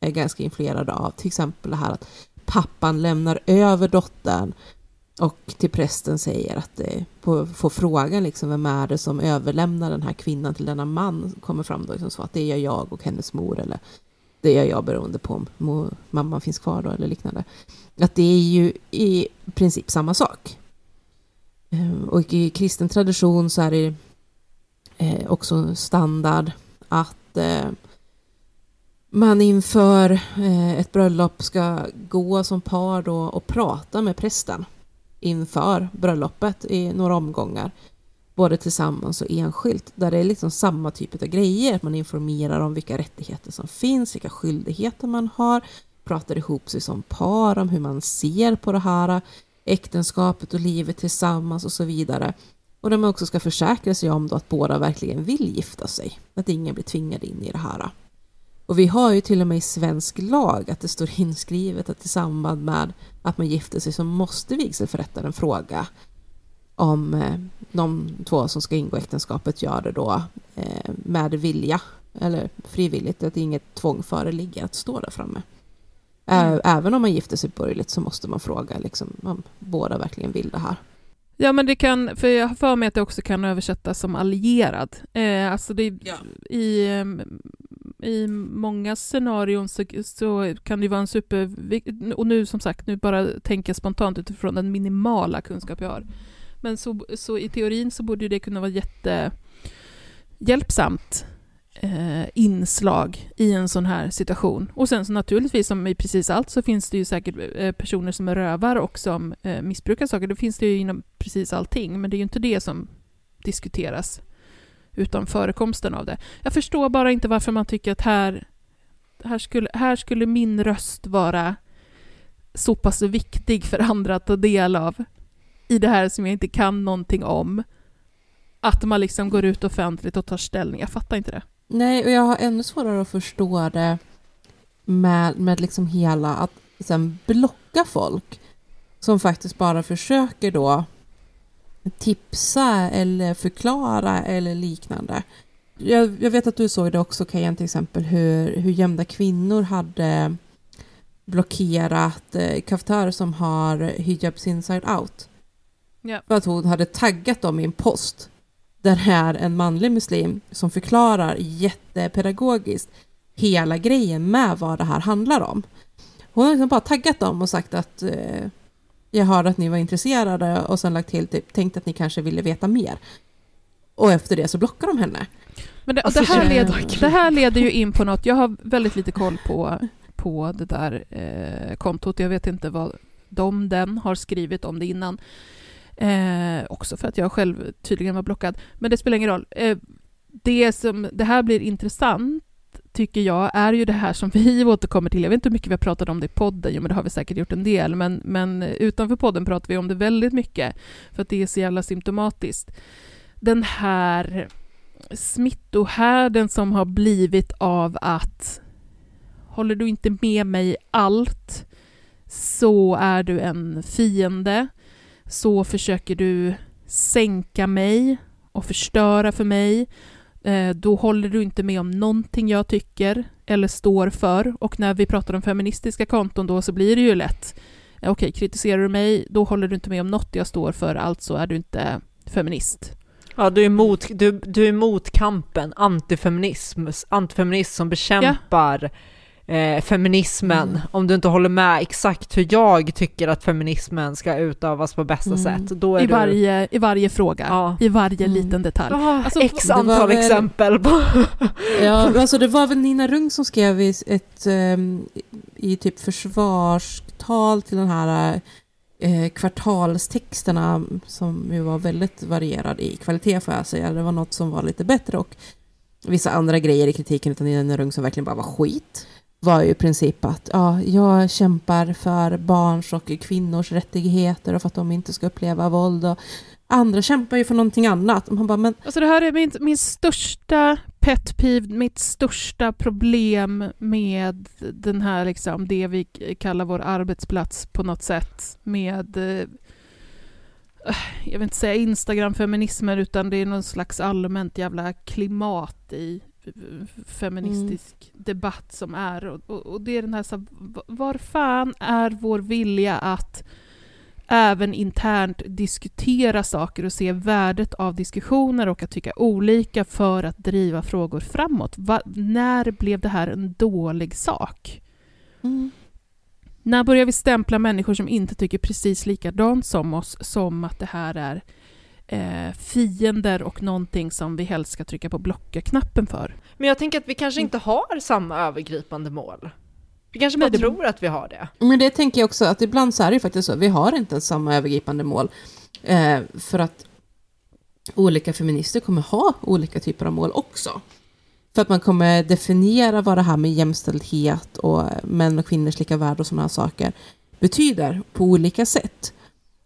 är 0.00 0.10
ganska 0.10 0.42
influerade 0.42 0.92
av. 0.92 1.10
Till 1.10 1.26
exempel 1.26 1.70
det 1.70 1.76
här 1.76 1.92
att 1.92 2.08
pappan 2.44 3.02
lämnar 3.02 3.38
över 3.46 3.88
dottern 3.88 4.52
och 5.20 5.38
till 5.58 5.70
prästen 5.70 6.18
säger 6.18 6.56
att 6.56 6.70
det, 6.76 7.04
på, 7.20 7.46
får 7.46 7.70
frågan 7.70 8.22
liksom 8.22 8.48
vem 8.48 8.66
är 8.66 8.86
det 8.86 8.98
som 8.98 9.20
överlämnar 9.20 9.90
den 9.90 10.02
här 10.02 10.12
kvinnan 10.12 10.54
till 10.54 10.66
denna 10.66 10.84
man 10.84 11.34
kommer 11.40 11.62
fram 11.62 11.86
då 11.86 11.92
liksom 11.92 12.10
så 12.10 12.22
att 12.22 12.32
det 12.32 12.52
är 12.52 12.56
jag 12.56 12.92
och 12.92 13.04
hennes 13.04 13.32
mor 13.32 13.60
eller 13.60 13.78
det 14.40 14.58
är 14.58 14.64
jag 14.64 14.84
beroende 14.84 15.18
på 15.18 15.34
om 15.34 15.46
mor, 15.58 15.94
mamman 16.10 16.40
finns 16.40 16.58
kvar 16.58 16.82
då 16.82 16.90
eller 16.90 17.06
liknande. 17.06 17.44
Att 18.00 18.14
det 18.14 18.22
är 18.22 18.38
ju 18.38 18.72
i 18.90 19.28
princip 19.54 19.90
samma 19.90 20.14
sak. 20.14 20.58
Ehm, 21.70 22.08
och 22.08 22.32
i 22.32 22.50
kristen 22.50 22.88
tradition 22.88 23.50
så 23.50 23.62
är 23.62 23.70
det 23.70 23.94
eh, 24.96 25.30
också 25.30 25.74
standard 25.74 26.52
att 26.88 27.16
eh, 27.36 27.70
man 29.10 29.40
inför 29.40 30.10
eh, 30.36 30.78
ett 30.80 30.92
bröllop 30.92 31.42
ska 31.42 31.80
gå 32.08 32.44
som 32.44 32.60
par 32.60 33.02
då 33.02 33.16
och 33.16 33.46
prata 33.46 34.02
med 34.02 34.16
prästen 34.16 34.64
inför 35.20 35.88
bröllopet 35.92 36.64
i 36.64 36.92
några 36.92 37.16
omgångar. 37.16 37.70
Både 38.34 38.56
tillsammans 38.56 39.22
och 39.22 39.30
enskilt. 39.30 39.92
Där 39.94 40.10
det 40.10 40.18
är 40.18 40.24
liksom 40.24 40.50
samma 40.50 40.90
typ 40.90 41.22
av 41.22 41.28
grejer. 41.28 41.80
Man 41.82 41.94
informerar 41.94 42.60
om 42.60 42.74
vilka 42.74 42.98
rättigheter 42.98 43.52
som 43.52 43.68
finns, 43.68 44.14
vilka 44.14 44.30
skyldigheter 44.30 45.06
man 45.06 45.28
har. 45.34 45.60
Pratar 46.04 46.38
ihop 46.38 46.70
sig 46.70 46.80
som 46.80 47.02
par 47.02 47.58
om 47.58 47.68
hur 47.68 47.80
man 47.80 48.00
ser 48.00 48.56
på 48.56 48.72
det 48.72 48.78
här 48.78 49.20
äktenskapet 49.64 50.54
och 50.54 50.60
livet 50.60 50.96
tillsammans 50.96 51.64
och 51.64 51.72
så 51.72 51.84
vidare. 51.84 52.34
Och 52.86 52.90
där 52.90 52.96
man 52.96 53.10
också 53.10 53.26
ska 53.26 53.40
försäkra 53.40 53.94
sig 53.94 54.10
om 54.10 54.28
att 54.32 54.48
båda 54.48 54.78
verkligen 54.78 55.24
vill 55.24 55.56
gifta 55.56 55.86
sig. 55.86 56.20
Att 56.34 56.48
ingen 56.48 56.74
blir 56.74 56.84
tvingad 56.84 57.24
in 57.24 57.42
i 57.42 57.50
det 57.52 57.58
här. 57.58 57.90
Och 58.66 58.78
vi 58.78 58.86
har 58.86 59.12
ju 59.12 59.20
till 59.20 59.40
och 59.40 59.46
med 59.46 59.58
i 59.58 59.60
svensk 59.60 60.18
lag 60.18 60.70
att 60.70 60.80
det 60.80 60.88
står 60.88 61.10
inskrivet 61.16 61.90
att 61.90 62.04
i 62.04 62.08
samband 62.08 62.64
med 62.64 62.92
att 63.22 63.38
man 63.38 63.46
gifter 63.46 63.80
sig 63.80 63.92
så 63.92 64.04
måste 64.04 64.56
vigselförrättaren 64.56 65.32
fråga 65.32 65.86
om 66.74 67.14
eh, 67.14 67.34
de 67.72 68.10
två 68.24 68.48
som 68.48 68.62
ska 68.62 68.76
ingå 68.76 68.96
äktenskapet 68.96 69.62
gör 69.62 69.80
det 69.82 69.92
då 69.92 70.22
eh, 70.54 70.90
med 70.96 71.30
vilja 71.30 71.80
eller 72.20 72.48
frivilligt, 72.64 73.22
att 73.22 73.36
inget 73.36 73.74
tvång 73.74 74.02
föreligger 74.02 74.64
att 74.64 74.74
stå 74.74 75.00
där 75.00 75.10
framme. 75.10 75.42
Mm. 76.26 76.60
Även 76.64 76.94
om 76.94 77.02
man 77.02 77.12
gifter 77.12 77.36
sig 77.36 77.50
borgerligt 77.56 77.90
så 77.90 78.00
måste 78.00 78.28
man 78.28 78.40
fråga 78.40 78.78
liksom, 78.78 79.08
om 79.22 79.42
båda 79.58 79.98
verkligen 79.98 80.32
vill 80.32 80.48
det 80.48 80.58
här. 80.58 80.76
Ja, 81.36 81.52
men 81.52 81.66
det 81.66 81.76
kan, 81.76 82.16
för 82.16 82.28
jag 82.28 82.48
har 82.48 82.54
för 82.54 82.76
mig 82.76 82.86
att 82.86 82.94
det 82.94 83.00
också 83.00 83.22
kan 83.22 83.44
översättas 83.44 84.00
som 84.00 84.14
allierad. 84.14 84.96
Eh, 85.12 85.52
alltså 85.52 85.74
det, 85.74 85.94
ja. 86.00 86.16
i, 86.50 86.86
I 88.02 88.26
många 88.50 88.96
scenarion 88.96 89.68
så, 89.68 89.84
så, 90.04 90.54
kan 90.62 90.80
det 90.80 90.88
vara 90.88 91.00
en 91.00 91.06
super... 91.06 91.50
Och 92.14 92.26
nu 92.26 92.46
som 92.46 92.60
sagt, 92.60 92.86
nu 92.86 92.96
bara 92.96 93.40
tänker 93.40 93.70
jag 93.70 93.76
spontant 93.76 94.18
utifrån 94.18 94.54
den 94.54 94.72
minimala 94.72 95.40
kunskap 95.40 95.80
jag 95.80 95.88
har. 95.88 96.06
Men 96.60 96.76
så, 96.76 97.06
så 97.14 97.38
i 97.38 97.48
teorin 97.48 97.90
så 97.90 98.02
borde 98.02 98.28
det 98.28 98.38
kunna 98.38 98.60
vara 98.60 98.70
jättehjälpsamt 98.70 101.26
eh, 101.80 102.28
inslag 102.34 103.30
i 103.36 103.52
en 103.52 103.68
sån 103.68 103.86
här 103.86 104.10
situation. 104.10 104.72
Och 104.74 104.88
sen 104.88 105.04
så 105.04 105.12
naturligtvis, 105.12 105.66
som 105.66 105.86
i 105.86 105.94
precis 105.94 106.30
allt, 106.30 106.50
så 106.50 106.62
finns 106.62 106.90
det 106.90 106.98
ju 106.98 107.04
säkert 107.04 107.34
eh, 107.54 107.72
personer 107.72 108.12
som 108.12 108.28
är 108.28 108.34
rövar 108.34 108.76
och 108.76 108.98
som 108.98 109.34
eh, 109.42 109.62
missbrukar 109.62 110.06
saker. 110.06 110.26
Det 110.26 110.36
finns 110.36 110.58
det 110.58 110.66
ju 110.66 110.78
inom 110.78 111.02
precis 111.18 111.52
allting, 111.52 112.00
men 112.00 112.10
det 112.10 112.16
är 112.16 112.18
ju 112.18 112.22
inte 112.22 112.38
det 112.38 112.60
som 112.60 112.88
diskuteras, 113.44 114.20
utan 114.92 115.26
förekomsten 115.26 115.94
av 115.94 116.06
det. 116.06 116.18
Jag 116.42 116.52
förstår 116.52 116.88
bara 116.88 117.10
inte 117.12 117.28
varför 117.28 117.52
man 117.52 117.66
tycker 117.66 117.92
att 117.92 118.00
här, 118.00 118.48
här, 119.24 119.38
skulle, 119.38 119.68
här 119.74 119.96
skulle 119.96 120.26
min 120.26 120.64
röst 120.64 121.06
vara 121.06 121.56
så 122.54 122.74
pass 122.74 123.02
viktig 123.02 123.64
för 123.64 123.78
andra 123.78 124.14
att 124.14 124.26
ta 124.26 124.36
del 124.36 124.76
av 124.76 124.94
i 125.68 125.78
det 125.78 125.88
här 125.88 126.08
som 126.08 126.26
jag 126.26 126.32
inte 126.32 126.48
kan 126.48 126.84
någonting 126.84 127.24
om. 127.24 127.62
Att 128.60 128.84
man 128.84 129.00
liksom 129.00 129.28
går 129.28 129.44
ut 129.44 129.64
offentligt 129.64 130.16
och 130.16 130.26
tar 130.26 130.36
ställning. 130.36 130.80
Jag 130.80 130.90
fattar 130.90 131.16
inte 131.16 131.30
det. 131.30 131.42
Nej, 131.66 132.04
och 132.04 132.10
jag 132.10 132.22
har 132.22 132.36
ännu 132.36 132.62
svårare 132.62 133.00
att 133.00 133.08
förstå 133.08 133.68
det 133.68 133.98
med, 134.84 135.38
med 135.38 135.60
liksom 135.60 135.86
hela 135.86 136.34
att 136.34 136.52
sen 136.80 137.18
blocka 137.26 137.84
folk 137.84 138.40
som 139.00 139.20
faktiskt 139.20 139.58
bara 139.58 139.82
försöker 139.82 140.50
då 140.50 140.84
tipsa 141.98 142.90
eller 142.90 143.34
förklara 143.34 144.22
eller 144.22 144.54
liknande. 144.54 145.22
Jag, 145.78 146.16
jag 146.20 146.30
vet 146.30 146.46
att 146.46 146.56
du 146.56 146.68
såg 146.68 146.92
det 146.92 146.98
också 146.98 147.24
Kajan 147.24 147.56
till 147.56 147.64
exempel 147.64 148.02
hur, 148.02 148.56
hur 148.56 148.70
gömda 148.70 149.04
kvinnor 149.04 149.62
hade 149.62 150.36
blockerat 151.24 152.34
eh, 152.34 152.60
kaftar 152.60 153.10
som 153.10 153.32
har 153.34 153.78
hijabs 153.78 154.46
inside 154.46 154.88
out. 154.88 155.28
Ja. 156.02 156.22
För 156.28 156.34
att 156.34 156.44
hon 156.44 156.64
hade 156.64 156.84
taggat 156.84 157.42
dem 157.42 157.60
i 157.60 157.64
en 157.64 157.72
post 157.72 158.30
där 158.86 159.02
det 159.04 159.12
är 159.12 159.34
en 159.34 159.56
manlig 159.56 159.92
muslim 159.92 160.40
som 160.50 160.70
förklarar 160.70 161.36
jättepedagogiskt 161.38 162.90
hela 163.34 163.78
grejen 163.78 164.30
med 164.30 164.58
vad 164.58 164.78
det 164.78 164.84
här 164.84 165.00
handlar 165.00 165.40
om. 165.40 165.62
Hon 166.32 166.44
har 166.44 166.52
liksom 166.52 166.68
bara 166.68 166.80
taggat 166.80 167.20
dem 167.20 167.42
och 167.42 167.48
sagt 167.48 167.74
att 167.74 168.02
eh, 168.02 168.46
jag 169.10 169.24
hörde 169.24 169.48
att 169.48 169.58
ni 169.58 169.68
var 169.68 169.76
intresserade 169.76 170.60
och 170.60 170.80
sen 170.80 170.94
lagt 170.94 171.08
till 171.08 171.26
typ 171.26 171.52
tänkt 171.52 171.76
att 171.76 171.86
ni 171.86 171.92
kanske 171.92 172.22
ville 172.22 172.42
veta 172.42 172.68
mer. 172.68 172.98
Och 173.94 174.12
efter 174.12 174.36
det 174.36 174.48
så 174.48 174.58
blockar 174.58 174.86
de 174.86 174.98
henne. 174.98 175.26
Men 175.84 175.94
det, 175.94 176.02
alltså, 176.02 176.20
det, 176.20 176.26
här 176.26 176.48
leder, 176.48 177.00
det 177.00 177.08
här 177.08 177.30
leder 177.30 177.60
ju 177.60 177.70
in 177.70 177.92
på 177.92 178.04
något, 178.04 178.26
jag 178.26 178.34
har 178.34 178.56
väldigt 178.62 178.96
lite 178.96 179.12
koll 179.12 179.38
på, 179.46 179.78
på 180.16 180.52
det 180.54 180.64
där 180.64 181.04
eh, 181.10 181.76
kontot, 181.76 182.18
jag 182.18 182.28
vet 182.28 182.46
inte 182.46 182.70
vad 182.70 182.96
de, 183.28 183.68
den 183.68 183.98
har 183.98 184.14
skrivit 184.14 184.64
om 184.64 184.78
det 184.78 184.86
innan. 184.86 185.18
Eh, 185.96 186.64
också 186.70 186.96
för 186.96 187.08
att 187.08 187.18
jag 187.18 187.32
själv 187.32 187.72
tydligen 187.82 188.14
var 188.14 188.22
blockad. 188.22 188.58
Men 188.74 188.90
det 188.90 188.96
spelar 188.96 189.16
ingen 189.16 189.30
roll. 189.30 189.46
Eh, 189.50 189.78
det 190.26 190.72
som 190.72 191.08
det 191.12 191.24
här 191.24 191.42
blir 191.42 191.60
intressant 191.60 192.44
tycker 192.92 193.20
jag 193.20 193.50
är 193.54 193.72
ju 193.72 193.84
det 193.84 193.92
här 193.92 194.12
som 194.12 194.30
vi 194.30 194.64
återkommer 194.66 195.10
till. 195.10 195.22
Jag 195.22 195.30
vet 195.30 195.34
inte 195.36 195.48
hur 195.48 195.52
mycket 195.52 195.68
vi 195.68 195.72
har 195.72 195.78
pratat 195.78 196.08
om 196.08 196.20
det 196.20 196.26
i 196.26 196.28
podden, 196.28 196.74
jo, 196.74 196.82
men 196.82 196.88
det 196.88 196.94
har 196.94 197.02
vi 197.02 197.10
säkert 197.10 197.36
gjort 197.36 197.52
en 197.52 197.64
del, 197.64 197.94
men, 197.94 198.20
men 198.24 198.62
utanför 198.62 199.16
podden 199.16 199.44
pratar 199.44 199.68
vi 199.68 199.76
om 199.76 199.88
det 199.88 199.94
väldigt 199.94 200.32
mycket, 200.32 200.76
för 201.12 201.22
att 201.22 201.28
det 201.28 201.42
är 201.42 201.46
så 201.46 201.60
jävla 201.60 201.82
symptomatiskt. 201.82 202.70
Den 203.40 203.62
här 203.62 204.48
smittohärden 205.10 206.48
som 206.48 206.72
har 206.72 206.84
blivit 206.84 207.52
av 207.58 207.98
att 208.00 208.60
håller 209.46 209.74
du 209.74 209.88
inte 209.88 210.16
med 210.20 210.46
mig 210.46 210.68
i 210.68 210.76
allt 210.90 211.66
så 212.28 212.94
är 212.94 213.22
du 213.22 213.40
en 213.40 213.82
fiende 213.82 214.68
så 215.28 215.64
försöker 215.64 216.14
du 216.14 216.54
sänka 216.86 217.66
mig 217.66 218.16
och 218.52 218.64
förstöra 218.64 219.32
för 219.32 219.44
mig. 219.44 219.86
Eh, 220.44 220.70
då 220.70 220.94
håller 220.94 221.28
du 221.28 221.42
inte 221.42 221.62
med 221.62 221.80
om 221.80 221.90
någonting 221.90 222.48
jag 222.48 222.68
tycker 222.68 223.24
eller 223.46 223.68
står 223.68 224.10
för. 224.10 224.54
Och 224.60 224.80
när 224.80 224.94
vi 224.94 225.06
pratar 225.06 225.34
om 225.34 225.42
feministiska 225.42 226.06
konton 226.06 226.46
då 226.46 226.62
så 226.62 226.72
blir 226.72 226.96
det 226.96 227.02
ju 227.02 227.14
lätt 227.14 227.54
okej, 227.96 228.10
okay, 228.10 228.32
kritiserar 228.32 228.82
du 228.82 228.88
mig, 228.88 229.26
då 229.30 229.44
håller 229.44 229.68
du 229.68 229.74
inte 229.74 229.90
med 229.90 230.00
om 230.00 230.06
något 230.06 230.28
jag 230.32 230.46
står 230.46 230.72
för, 230.72 230.94
alltså 230.94 231.34
är 231.34 231.46
du 231.46 231.56
inte 231.56 232.00
feminist. 232.26 232.92
Ja, 233.36 233.50
du 233.50 233.60
är 233.60 233.66
emot, 233.66 234.06
du, 234.10 234.32
du 234.32 234.64
är 234.64 234.68
emot 234.68 235.10
kampen, 235.10 235.72
antifeminism, 235.76 236.86
antifeminism 237.08 237.76
som 237.76 237.88
bekämpar 237.88 238.78
ja 238.82 238.88
eh, 239.46 239.80
feminismen, 239.82 240.68
Mm. 240.68 240.80
om 240.90 241.06
du 241.06 241.14
inte 241.14 241.28
håller 241.28 241.48
med 241.48 241.82
exakt 241.82 242.36
hur 242.36 242.46
jag 242.50 242.94
tycker 242.94 243.28
att 243.28 243.44
feminismen 243.44 244.16
ska 244.16 244.36
utövas 244.36 244.94
på 244.94 245.04
bästa 245.04 245.30
Mm. 245.30 245.42
sätt, 245.42 245.80
då 245.80 245.96
är 245.96 246.02
I 246.02 246.06
du... 246.06 246.12
varje, 246.12 246.68
I 246.70 246.78
varje 246.78 247.08
fråga, 247.08 247.76
i 247.80 247.88
varje 247.88 248.26
liten 248.26 248.62
detalj. 248.62 248.88
Ja, 248.94 249.22
Alltså, 249.24 249.40
x 249.40 249.70
antal 249.70 250.08
väl- 250.08 250.18
exempel. 250.18 250.78
Ja, 251.82 252.20
alltså 252.20 252.38
det 252.38 252.48
var 252.48 252.66
väl 252.66 252.78
Nina 252.78 253.06
Rung 253.06 253.30
som 253.30 253.44
skrev 253.44 253.80
i 253.80 253.94
ett 254.06 254.46
ehm, 254.46 255.06
i 255.56 255.76
typ 255.76 256.00
försvarstal 256.00 257.62
till 257.62 257.76
den 257.76 257.88
här 257.88 258.40
eh, 259.00 259.28
kvartalstexterna 259.28 260.82
som 261.06 261.48
ju 261.52 261.60
var 261.62 261.78
väldigt 261.78 262.22
varierad 262.22 262.80
i 262.80 262.96
kvalitet 262.96 263.40
får 263.40 263.54
jag 263.54 263.66
säga. 263.66 263.92
Det 263.92 264.02
var 264.02 264.12
något 264.12 264.32
som 264.32 264.50
var 264.50 264.62
lite 264.62 264.84
bättre 264.84 265.18
och 265.18 265.36
vissa 266.06 266.30
andra 266.30 266.58
grejer 266.58 266.86
i 266.86 266.92
kritiken 266.92 267.32
utan 267.32 267.46
Nina 267.46 267.76
Rung 267.76 267.92
som 267.92 268.02
verkligen 268.04 268.24
bara 268.24 268.34
var 268.34 268.42
skit 268.42 269.06
var 269.46 269.62
ju 269.62 269.70
i 269.70 269.74
princip 269.74 270.24
att 270.24 270.50
ja, 270.52 270.80
jag 270.82 271.30
kämpar 271.30 271.92
för 271.92 272.36
barns 272.36 272.92
och 272.92 273.12
kvinnors 273.20 273.72
rättigheter 273.72 274.54
och 274.54 274.62
för 274.62 274.66
att 274.66 274.74
de 274.74 274.92
inte 274.92 275.12
ska 275.12 275.26
uppleva 275.26 275.68
våld 275.68 276.04
och 276.04 276.18
andra 276.66 277.02
kämpar 277.02 277.36
ju 277.36 277.44
för 277.44 277.54
någonting 277.54 277.86
annat. 277.86 278.30
Man 278.30 278.46
bara, 278.46 278.56
men 278.56 278.74
Alltså 278.84 279.00
det 279.00 279.06
här 279.06 279.22
är 279.22 279.32
min, 279.32 279.50
min 279.60 279.78
största 279.78 280.76
pet 281.00 281.36
peeve, 281.36 281.74
mitt 281.74 281.98
största 281.98 282.72
problem 282.72 283.64
med 283.78 284.48
den 284.72 285.02
här, 285.02 285.24
liksom, 285.24 285.68
det 285.68 285.86
vi 285.86 286.04
kallar 286.38 286.64
vår 286.64 286.80
arbetsplats 286.80 287.66
på 287.66 287.82
något 287.82 288.02
sätt 288.02 288.58
med, 288.62 289.16
eh, 289.16 289.48
jag 291.24 291.32
vill 291.38 291.42
inte 291.42 291.56
säga 291.56 291.74
Instagram-feminismer, 291.74 292.96
utan 292.96 293.30
det 293.30 293.36
är 293.36 293.46
någon 293.46 293.62
slags 293.62 294.00
allmänt 294.00 294.58
jävla 294.58 294.92
klimat 294.92 295.92
i 295.92 296.20
feministisk 297.06 298.12
debatt 298.12 298.72
som 298.72 298.94
är. 298.94 299.24
Och, 299.24 299.40
och, 299.46 299.66
och 299.66 299.80
det 299.80 299.92
är 299.98 300.02
den 300.02 300.14
här, 300.14 300.22
så 300.22 300.46
var 300.86 301.14
fan 301.14 301.74
är 301.80 302.10
vår 302.10 302.38
vilja 302.38 302.98
att 302.98 303.44
även 304.28 304.74
internt 304.74 305.42
diskutera 305.46 306.42
saker 306.42 306.84
och 306.84 306.92
se 306.92 307.12
värdet 307.12 307.74
av 307.74 307.94
diskussioner 307.94 308.68
och 308.68 308.82
att 308.82 308.90
tycka 308.90 309.12
olika 309.16 309.84
för 309.84 310.24
att 310.24 310.38
driva 310.38 310.82
frågor 310.82 311.20
framåt. 311.20 311.78
Va, 311.78 312.00
när 312.04 312.70
blev 312.70 313.00
det 313.00 313.08
här 313.08 313.28
en 313.28 313.54
dålig 313.58 314.14
sak? 314.14 314.82
När 316.62 316.84
börjar 316.84 317.06
vi 317.06 317.12
stämpla 317.12 317.58
människor 317.58 317.94
som 317.94 318.08
inte 318.08 318.34
tycker 318.34 318.58
precis 318.58 319.06
likadant 319.06 319.66
som 319.66 319.94
oss 319.94 320.16
som 320.20 320.64
att 320.64 320.78
det 320.78 320.86
här 320.86 321.14
är 321.14 321.42
eh, 322.06 322.52
fiender 322.58 323.42
och 323.42 323.62
någonting 323.62 324.10
som 324.10 324.36
vi 324.36 324.44
helst 324.44 324.72
ska 324.72 324.84
trycka 324.84 325.10
på 325.10 325.18
blocka-knappen 325.18 326.06
för? 326.06 326.36
Men 326.56 326.68
jag 326.68 326.78
tänker 326.78 326.98
att 326.98 327.08
vi 327.08 327.14
kanske 327.14 327.40
inte 327.40 327.58
har 327.58 328.00
samma 328.00 328.38
övergripande 328.38 329.10
mål. 329.10 329.50
Vi 330.12 330.20
kanske 330.20 330.38
bara 330.38 330.44
Nej, 330.44 330.50
det- 330.50 330.58
tror 330.58 330.84
att 330.84 331.02
vi 331.02 331.06
har 331.06 331.28
det. 331.28 331.48
Men 331.66 331.78
det 331.78 331.90
tänker 331.90 332.20
jag 332.20 332.24
också 332.28 332.44
att 332.44 332.62
ibland 332.62 332.94
så 332.94 333.02
är 333.02 333.10
det 333.10 333.14
ju 333.14 333.20
faktiskt 333.20 333.46
så. 333.46 333.56
Vi 333.56 333.68
har 333.68 333.96
inte 333.96 334.14
ens 334.14 334.26
samma 334.26 334.54
övergripande 334.56 335.04
mål. 335.04 335.28
Eh, 335.82 336.20
för 336.38 336.58
att 336.58 336.84
olika 337.94 338.32
feminister 338.32 338.80
kommer 338.80 339.02
ha 339.02 339.34
olika 339.40 339.80
typer 339.80 340.06
av 340.06 340.12
mål 340.12 340.30
också. 340.34 340.80
För 341.54 341.62
att 341.62 341.68
man 341.68 341.80
kommer 341.80 342.22
definiera 342.22 343.02
vad 343.02 343.18
det 343.18 343.22
här 343.22 343.36
med 343.36 343.52
jämställdhet 343.52 344.56
och 344.58 344.82
män 345.02 345.38
och 345.38 345.46
kvinnors 345.46 345.78
lika 345.78 345.96
värde 345.96 346.20
och 346.20 346.26
sådana 346.26 346.42
här 346.42 346.48
saker 346.48 346.92
betyder 347.40 348.02
på 348.12 348.24
olika 348.24 348.66
sätt. 348.66 349.12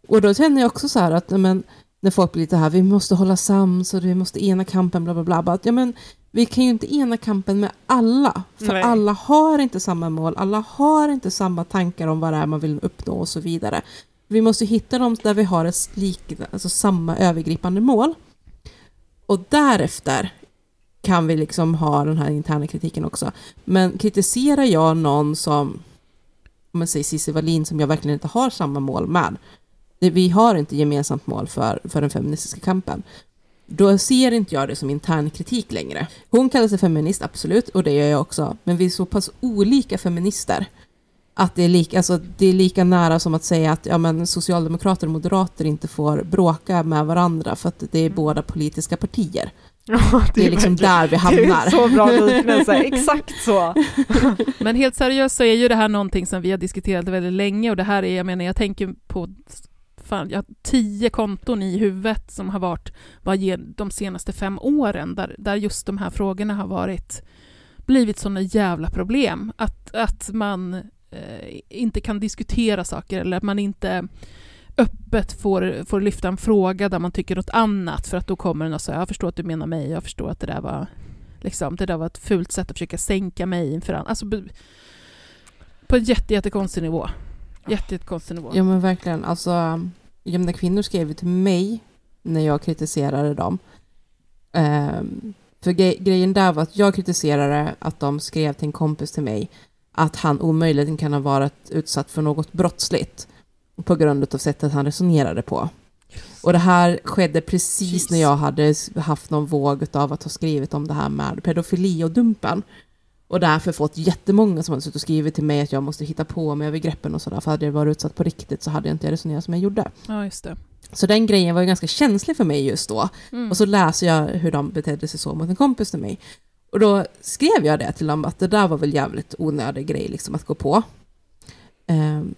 Och 0.09 0.21
då 0.21 0.35
känner 0.35 0.61
jag 0.61 0.67
också 0.69 0.89
så 0.89 0.99
här 0.99 1.11
att 1.11 1.31
men, 1.31 1.63
när 2.01 2.11
folk 2.11 2.33
blir 2.33 2.41
lite 2.41 2.57
här, 2.57 2.71
vi 2.71 2.83
måste 2.83 3.15
hålla 3.15 3.37
sams 3.37 3.95
och 3.95 4.05
vi 4.05 4.15
måste 4.15 4.45
ena 4.45 4.65
kampen, 4.65 5.05
bla 5.05 5.15
bla 5.15 5.25
bla. 5.25 5.43
Bara, 5.43 5.59
ja, 5.63 5.73
men, 5.73 5.93
vi 6.31 6.47
kan 6.47 6.65
ju 6.65 6.71
inte 6.71 6.95
ena 6.95 7.17
kampen 7.17 7.61
med 7.61 7.71
alla, 7.87 8.43
för 8.57 8.73
Nej. 8.73 8.83
alla 8.83 9.13
har 9.13 9.59
inte 9.59 9.81
samma 9.81 10.11
mål, 10.11 10.35
alla 10.37 10.65
har 10.69 11.09
inte 11.09 11.31
samma 11.31 11.65
tankar 11.65 12.07
om 12.07 12.21
vad 12.21 12.33
det 12.33 12.37
är 12.37 12.47
man 12.47 12.61
vill 12.61 12.79
uppnå 12.83 13.15
och 13.15 13.29
så 13.29 13.41
vidare. 13.41 13.83
Vi 14.29 14.41
måste 14.41 14.65
hitta 14.65 14.99
dem 14.99 15.17
där 15.23 15.35
vi 15.35 15.43
har 15.43 15.65
ett 15.65 15.91
lik, 15.95 16.33
alltså 16.53 16.69
samma 16.69 17.17
övergripande 17.17 17.81
mål. 17.81 18.15
Och 19.27 19.45
därefter 19.49 20.33
kan 21.01 21.27
vi 21.27 21.37
liksom 21.37 21.75
ha 21.75 22.05
den 22.05 22.19
här 22.19 22.31
interna 22.31 22.67
kritiken 22.67 23.05
också. 23.05 23.33
Men 23.65 23.99
kritiserar 23.99 24.65
jag 24.65 24.97
någon 24.97 25.37
som, 25.37 25.69
om 26.73 26.79
man 26.79 26.87
säger 26.87 27.05
Cissi 27.05 27.33
Wallin, 27.33 27.67
som 27.67 27.81
jag 27.81 27.87
verkligen 27.87 28.15
inte 28.15 28.29
har 28.29 28.51
samma 28.51 28.81
mål 28.81 29.07
med, 29.07 29.37
vi 30.09 30.29
har 30.29 30.55
inte 30.55 30.77
gemensamt 30.77 31.27
mål 31.27 31.47
för, 31.49 31.81
för 31.85 32.01
den 32.01 32.11
feministiska 32.11 32.61
kampen, 32.61 33.03
då 33.67 33.99
ser 33.99 34.33
inte 34.33 34.55
jag 34.55 34.69
det 34.69 34.77
som 34.77 34.91
intern 34.91 35.31
kritik 35.31 35.73
längre. 35.73 36.07
Hon 36.31 36.49
kallar 36.49 36.69
sig 36.69 36.79
feminist, 36.79 37.23
absolut, 37.23 37.69
och 37.69 37.83
det 37.83 37.93
gör 37.93 38.07
jag 38.07 38.21
också, 38.21 38.57
men 38.65 38.77
vi 38.77 38.85
är 38.87 38.91
så 38.91 39.07
pass 39.07 39.31
olika 39.41 39.99
feminister 39.99 40.67
att 41.35 41.55
det 41.55 41.63
är, 41.63 41.69
lika, 41.69 41.97
alltså, 41.97 42.21
det 42.39 42.47
är 42.47 42.53
lika 42.53 42.85
nära 42.85 43.19
som 43.19 43.35
att 43.35 43.45
säga 43.45 43.73
att 43.73 43.87
ja, 43.87 43.99
men 43.99 44.27
socialdemokrater 44.27 45.07
och 45.07 45.13
moderater 45.13 45.65
inte 45.65 45.89
får 45.89 46.23
bråka 46.23 46.83
med 46.83 47.07
varandra 47.07 47.57
för 47.57 47.69
att 47.69 47.83
det 47.91 47.99
är 47.99 48.11
båda 48.11 48.43
politiska 48.43 48.97
partier. 48.97 49.51
Ja, 49.85 50.23
Det 50.35 50.47
är 50.47 50.51
liksom 50.51 50.77
verkligen- 50.77 50.93
där 51.01 51.09
vi 51.09 51.11
Det 51.11 51.17
hamnar. 51.53 51.67
är 51.67 51.71
så 51.71 51.89
bra 51.89 52.11
liknelse, 52.27 52.73
exakt 52.85 53.33
så. 53.45 53.75
Men 54.59 54.77
helt 54.77 54.97
seriöst 54.97 55.37
så 55.37 55.45
är 55.45 55.55
ju 55.55 55.69
det 55.69 55.75
här 55.75 55.89
någonting 55.89 56.27
som 56.27 56.43
vi 56.43 56.51
har 56.51 56.59
diskuterat 56.59 57.05
väldigt 57.09 57.33
länge 57.33 57.71
och 57.71 57.77
det 57.77 57.83
här 57.83 58.03
är, 58.03 58.17
jag 58.17 58.27
menar, 58.27 58.45
jag 58.45 58.57
tänker 58.57 58.95
på 59.07 59.29
fan, 60.11 60.31
jag 60.31 60.39
har 60.39 60.45
tio 60.63 61.11
konton 61.11 61.63
i 61.63 61.79
huvudet 61.79 62.31
som 62.31 62.49
har 62.49 62.59
varit 62.59 62.93
vad 63.23 63.39
de 63.77 63.91
senaste 63.91 64.33
fem 64.33 64.59
åren 64.59 65.15
där, 65.15 65.35
där 65.39 65.57
just 65.57 65.87
de 65.87 65.99
här 65.99 66.11
frågorna 66.11 66.55
har 66.55 66.67
varit 66.67 67.23
blivit 67.77 68.19
sådana 68.19 68.41
jävla 68.41 68.91
problem. 68.91 69.53
Att, 69.57 69.95
att 69.95 70.31
man 70.33 70.75
eh, 71.11 71.61
inte 71.69 72.01
kan 72.01 72.21
diskutera 72.21 72.85
saker 72.85 73.21
eller 73.21 73.37
att 73.37 73.43
man 73.43 73.59
inte 73.59 74.09
öppet 74.77 75.33
får, 75.33 75.85
får 75.85 76.01
lyfta 76.01 76.29
en 76.29 76.37
fråga 76.37 76.89
där 76.89 76.99
man 76.99 77.13
tycker 77.13 77.37
något 77.37 77.51
annat 77.51 78.07
för 78.07 78.17
att 78.17 78.27
då 78.27 78.37
kommer 78.37 78.65
den 78.65 78.75
och 78.75 78.81
säger 78.81 78.99
jag 78.99 79.09
förstår 79.09 79.29
att 79.29 79.37
du 79.37 79.43
menar 79.43 79.67
mig, 79.67 79.91
jag 79.91 80.03
förstår 80.03 80.31
att 80.31 80.41
det 80.41 80.47
där 80.47 80.61
var 80.61 80.87
liksom, 81.41 81.77
det 81.77 81.87
där 81.87 81.97
var 81.97 82.07
ett 82.07 82.19
fult 82.19 82.53
sätt 82.53 82.71
att 82.71 82.77
försöka 82.77 82.99
sänka 82.99 83.47
mig 83.47 83.73
inför 83.73 83.93
andra. 83.93 84.11
Alltså, 84.11 84.27
på 85.87 85.97
en 85.97 86.05
jätte, 86.05 86.35
jättekonstig 86.35 86.83
nivå. 86.83 87.09
Jätte, 87.67 87.95
jättekonstig 87.95 88.35
nivå. 88.35 88.51
Ja 88.55 88.63
men 88.63 88.81
verkligen, 88.81 89.25
alltså 89.25 89.81
Jämna 90.25 90.53
kvinnor 90.53 90.83
skrev 90.83 91.09
ju 91.09 91.15
till 91.15 91.29
mig 91.29 91.81
när 92.23 92.41
jag 92.41 92.63
kritiserade 92.63 93.35
dem. 93.35 93.59
Ehm, 94.53 95.35
för 95.61 95.71
gre- 95.71 96.03
grejen 96.03 96.33
där 96.33 96.53
var 96.53 96.63
att 96.63 96.77
jag 96.77 96.95
kritiserade 96.95 97.75
att 97.79 98.01
de 98.01 98.21
skrev 98.21 98.53
till 98.53 98.67
en 98.67 98.73
kompis 98.73 99.13
till 99.13 99.23
mig 99.23 99.51
att 99.93 100.17
han 100.17 100.41
omöjligen 100.41 100.97
kan 100.97 101.13
ha 101.13 101.21
varit 101.21 101.71
utsatt 101.71 102.11
för 102.11 102.23
något 102.23 102.53
brottsligt 102.53 103.29
på 103.85 103.97
grund 103.97 104.35
av 104.35 104.39
sättet 104.39 104.73
han 104.73 104.85
resonerade 104.85 105.43
på. 105.43 105.69
Och 106.43 106.53
det 106.53 106.59
här 106.59 107.01
skedde 107.05 107.41
precis 107.41 108.11
när 108.11 108.19
jag 108.19 108.37
hade 108.37 108.75
haft 108.97 109.31
någon 109.31 109.47
våg 109.47 109.87
av 109.93 110.13
att 110.13 110.23
ha 110.23 110.31
skrivit 110.31 110.75
om 110.75 110.89
det 110.89 110.95
här 110.95 111.09
med 111.09 111.45
pedofili 111.45 112.05
och 112.05 112.11
dumpen. 112.11 112.63
Och 113.31 113.41
därför 113.41 113.73
fått 113.73 113.99
jättemånga 113.99 114.63
som 114.63 114.73
hade 114.73 114.83
suttit 114.83 114.95
och 114.95 115.01
skrivit 115.01 115.35
till 115.35 115.45
mig 115.45 115.61
att 115.61 115.73
jag 115.73 115.83
måste 115.83 116.05
hitta 116.05 116.25
på 116.25 116.55
med 116.55 116.69
övergreppen 116.69 117.15
och 117.15 117.23
sådär. 117.23 117.41
För 117.41 117.51
hade 117.51 117.65
jag 117.65 117.73
varit 117.73 117.91
utsatt 117.91 118.15
på 118.15 118.23
riktigt 118.23 118.63
så 118.63 118.71
hade 118.71 118.89
jag 118.89 118.95
inte 118.95 119.11
resonerat 119.11 119.45
som 119.45 119.55
jag 119.55 119.63
gjorde. 119.63 119.91
Ja, 120.07 120.25
just 120.25 120.45
det. 120.45 120.57
Så 120.93 121.07
den 121.07 121.27
grejen 121.27 121.55
var 121.55 121.63
ju 121.63 121.67
ganska 121.67 121.87
känslig 121.87 122.37
för 122.37 122.45
mig 122.45 122.67
just 122.67 122.89
då. 122.89 123.09
Mm. 123.33 123.51
Och 123.51 123.57
så 123.57 123.65
läser 123.65 124.07
jag 124.07 124.27
hur 124.27 124.51
de 124.51 124.71
betedde 124.71 125.09
sig 125.09 125.21
så 125.21 125.35
mot 125.35 125.49
en 125.49 125.57
kompis 125.57 125.91
till 125.91 126.01
mig. 126.01 126.19
Och 126.73 126.81
då 126.81 127.05
skrev 127.21 127.65
jag 127.65 127.79
det 127.79 127.93
till 127.93 128.07
dem 128.07 128.25
att 128.25 128.39
det 128.39 128.47
där 128.47 128.69
var 128.69 128.79
väl 128.79 128.95
jävligt 128.95 129.35
onödig 129.39 129.87
grej 129.87 130.09
liksom 130.09 130.35
att 130.35 130.45
gå 130.45 130.55
på. 130.55 130.83
Ehm, 131.87 132.35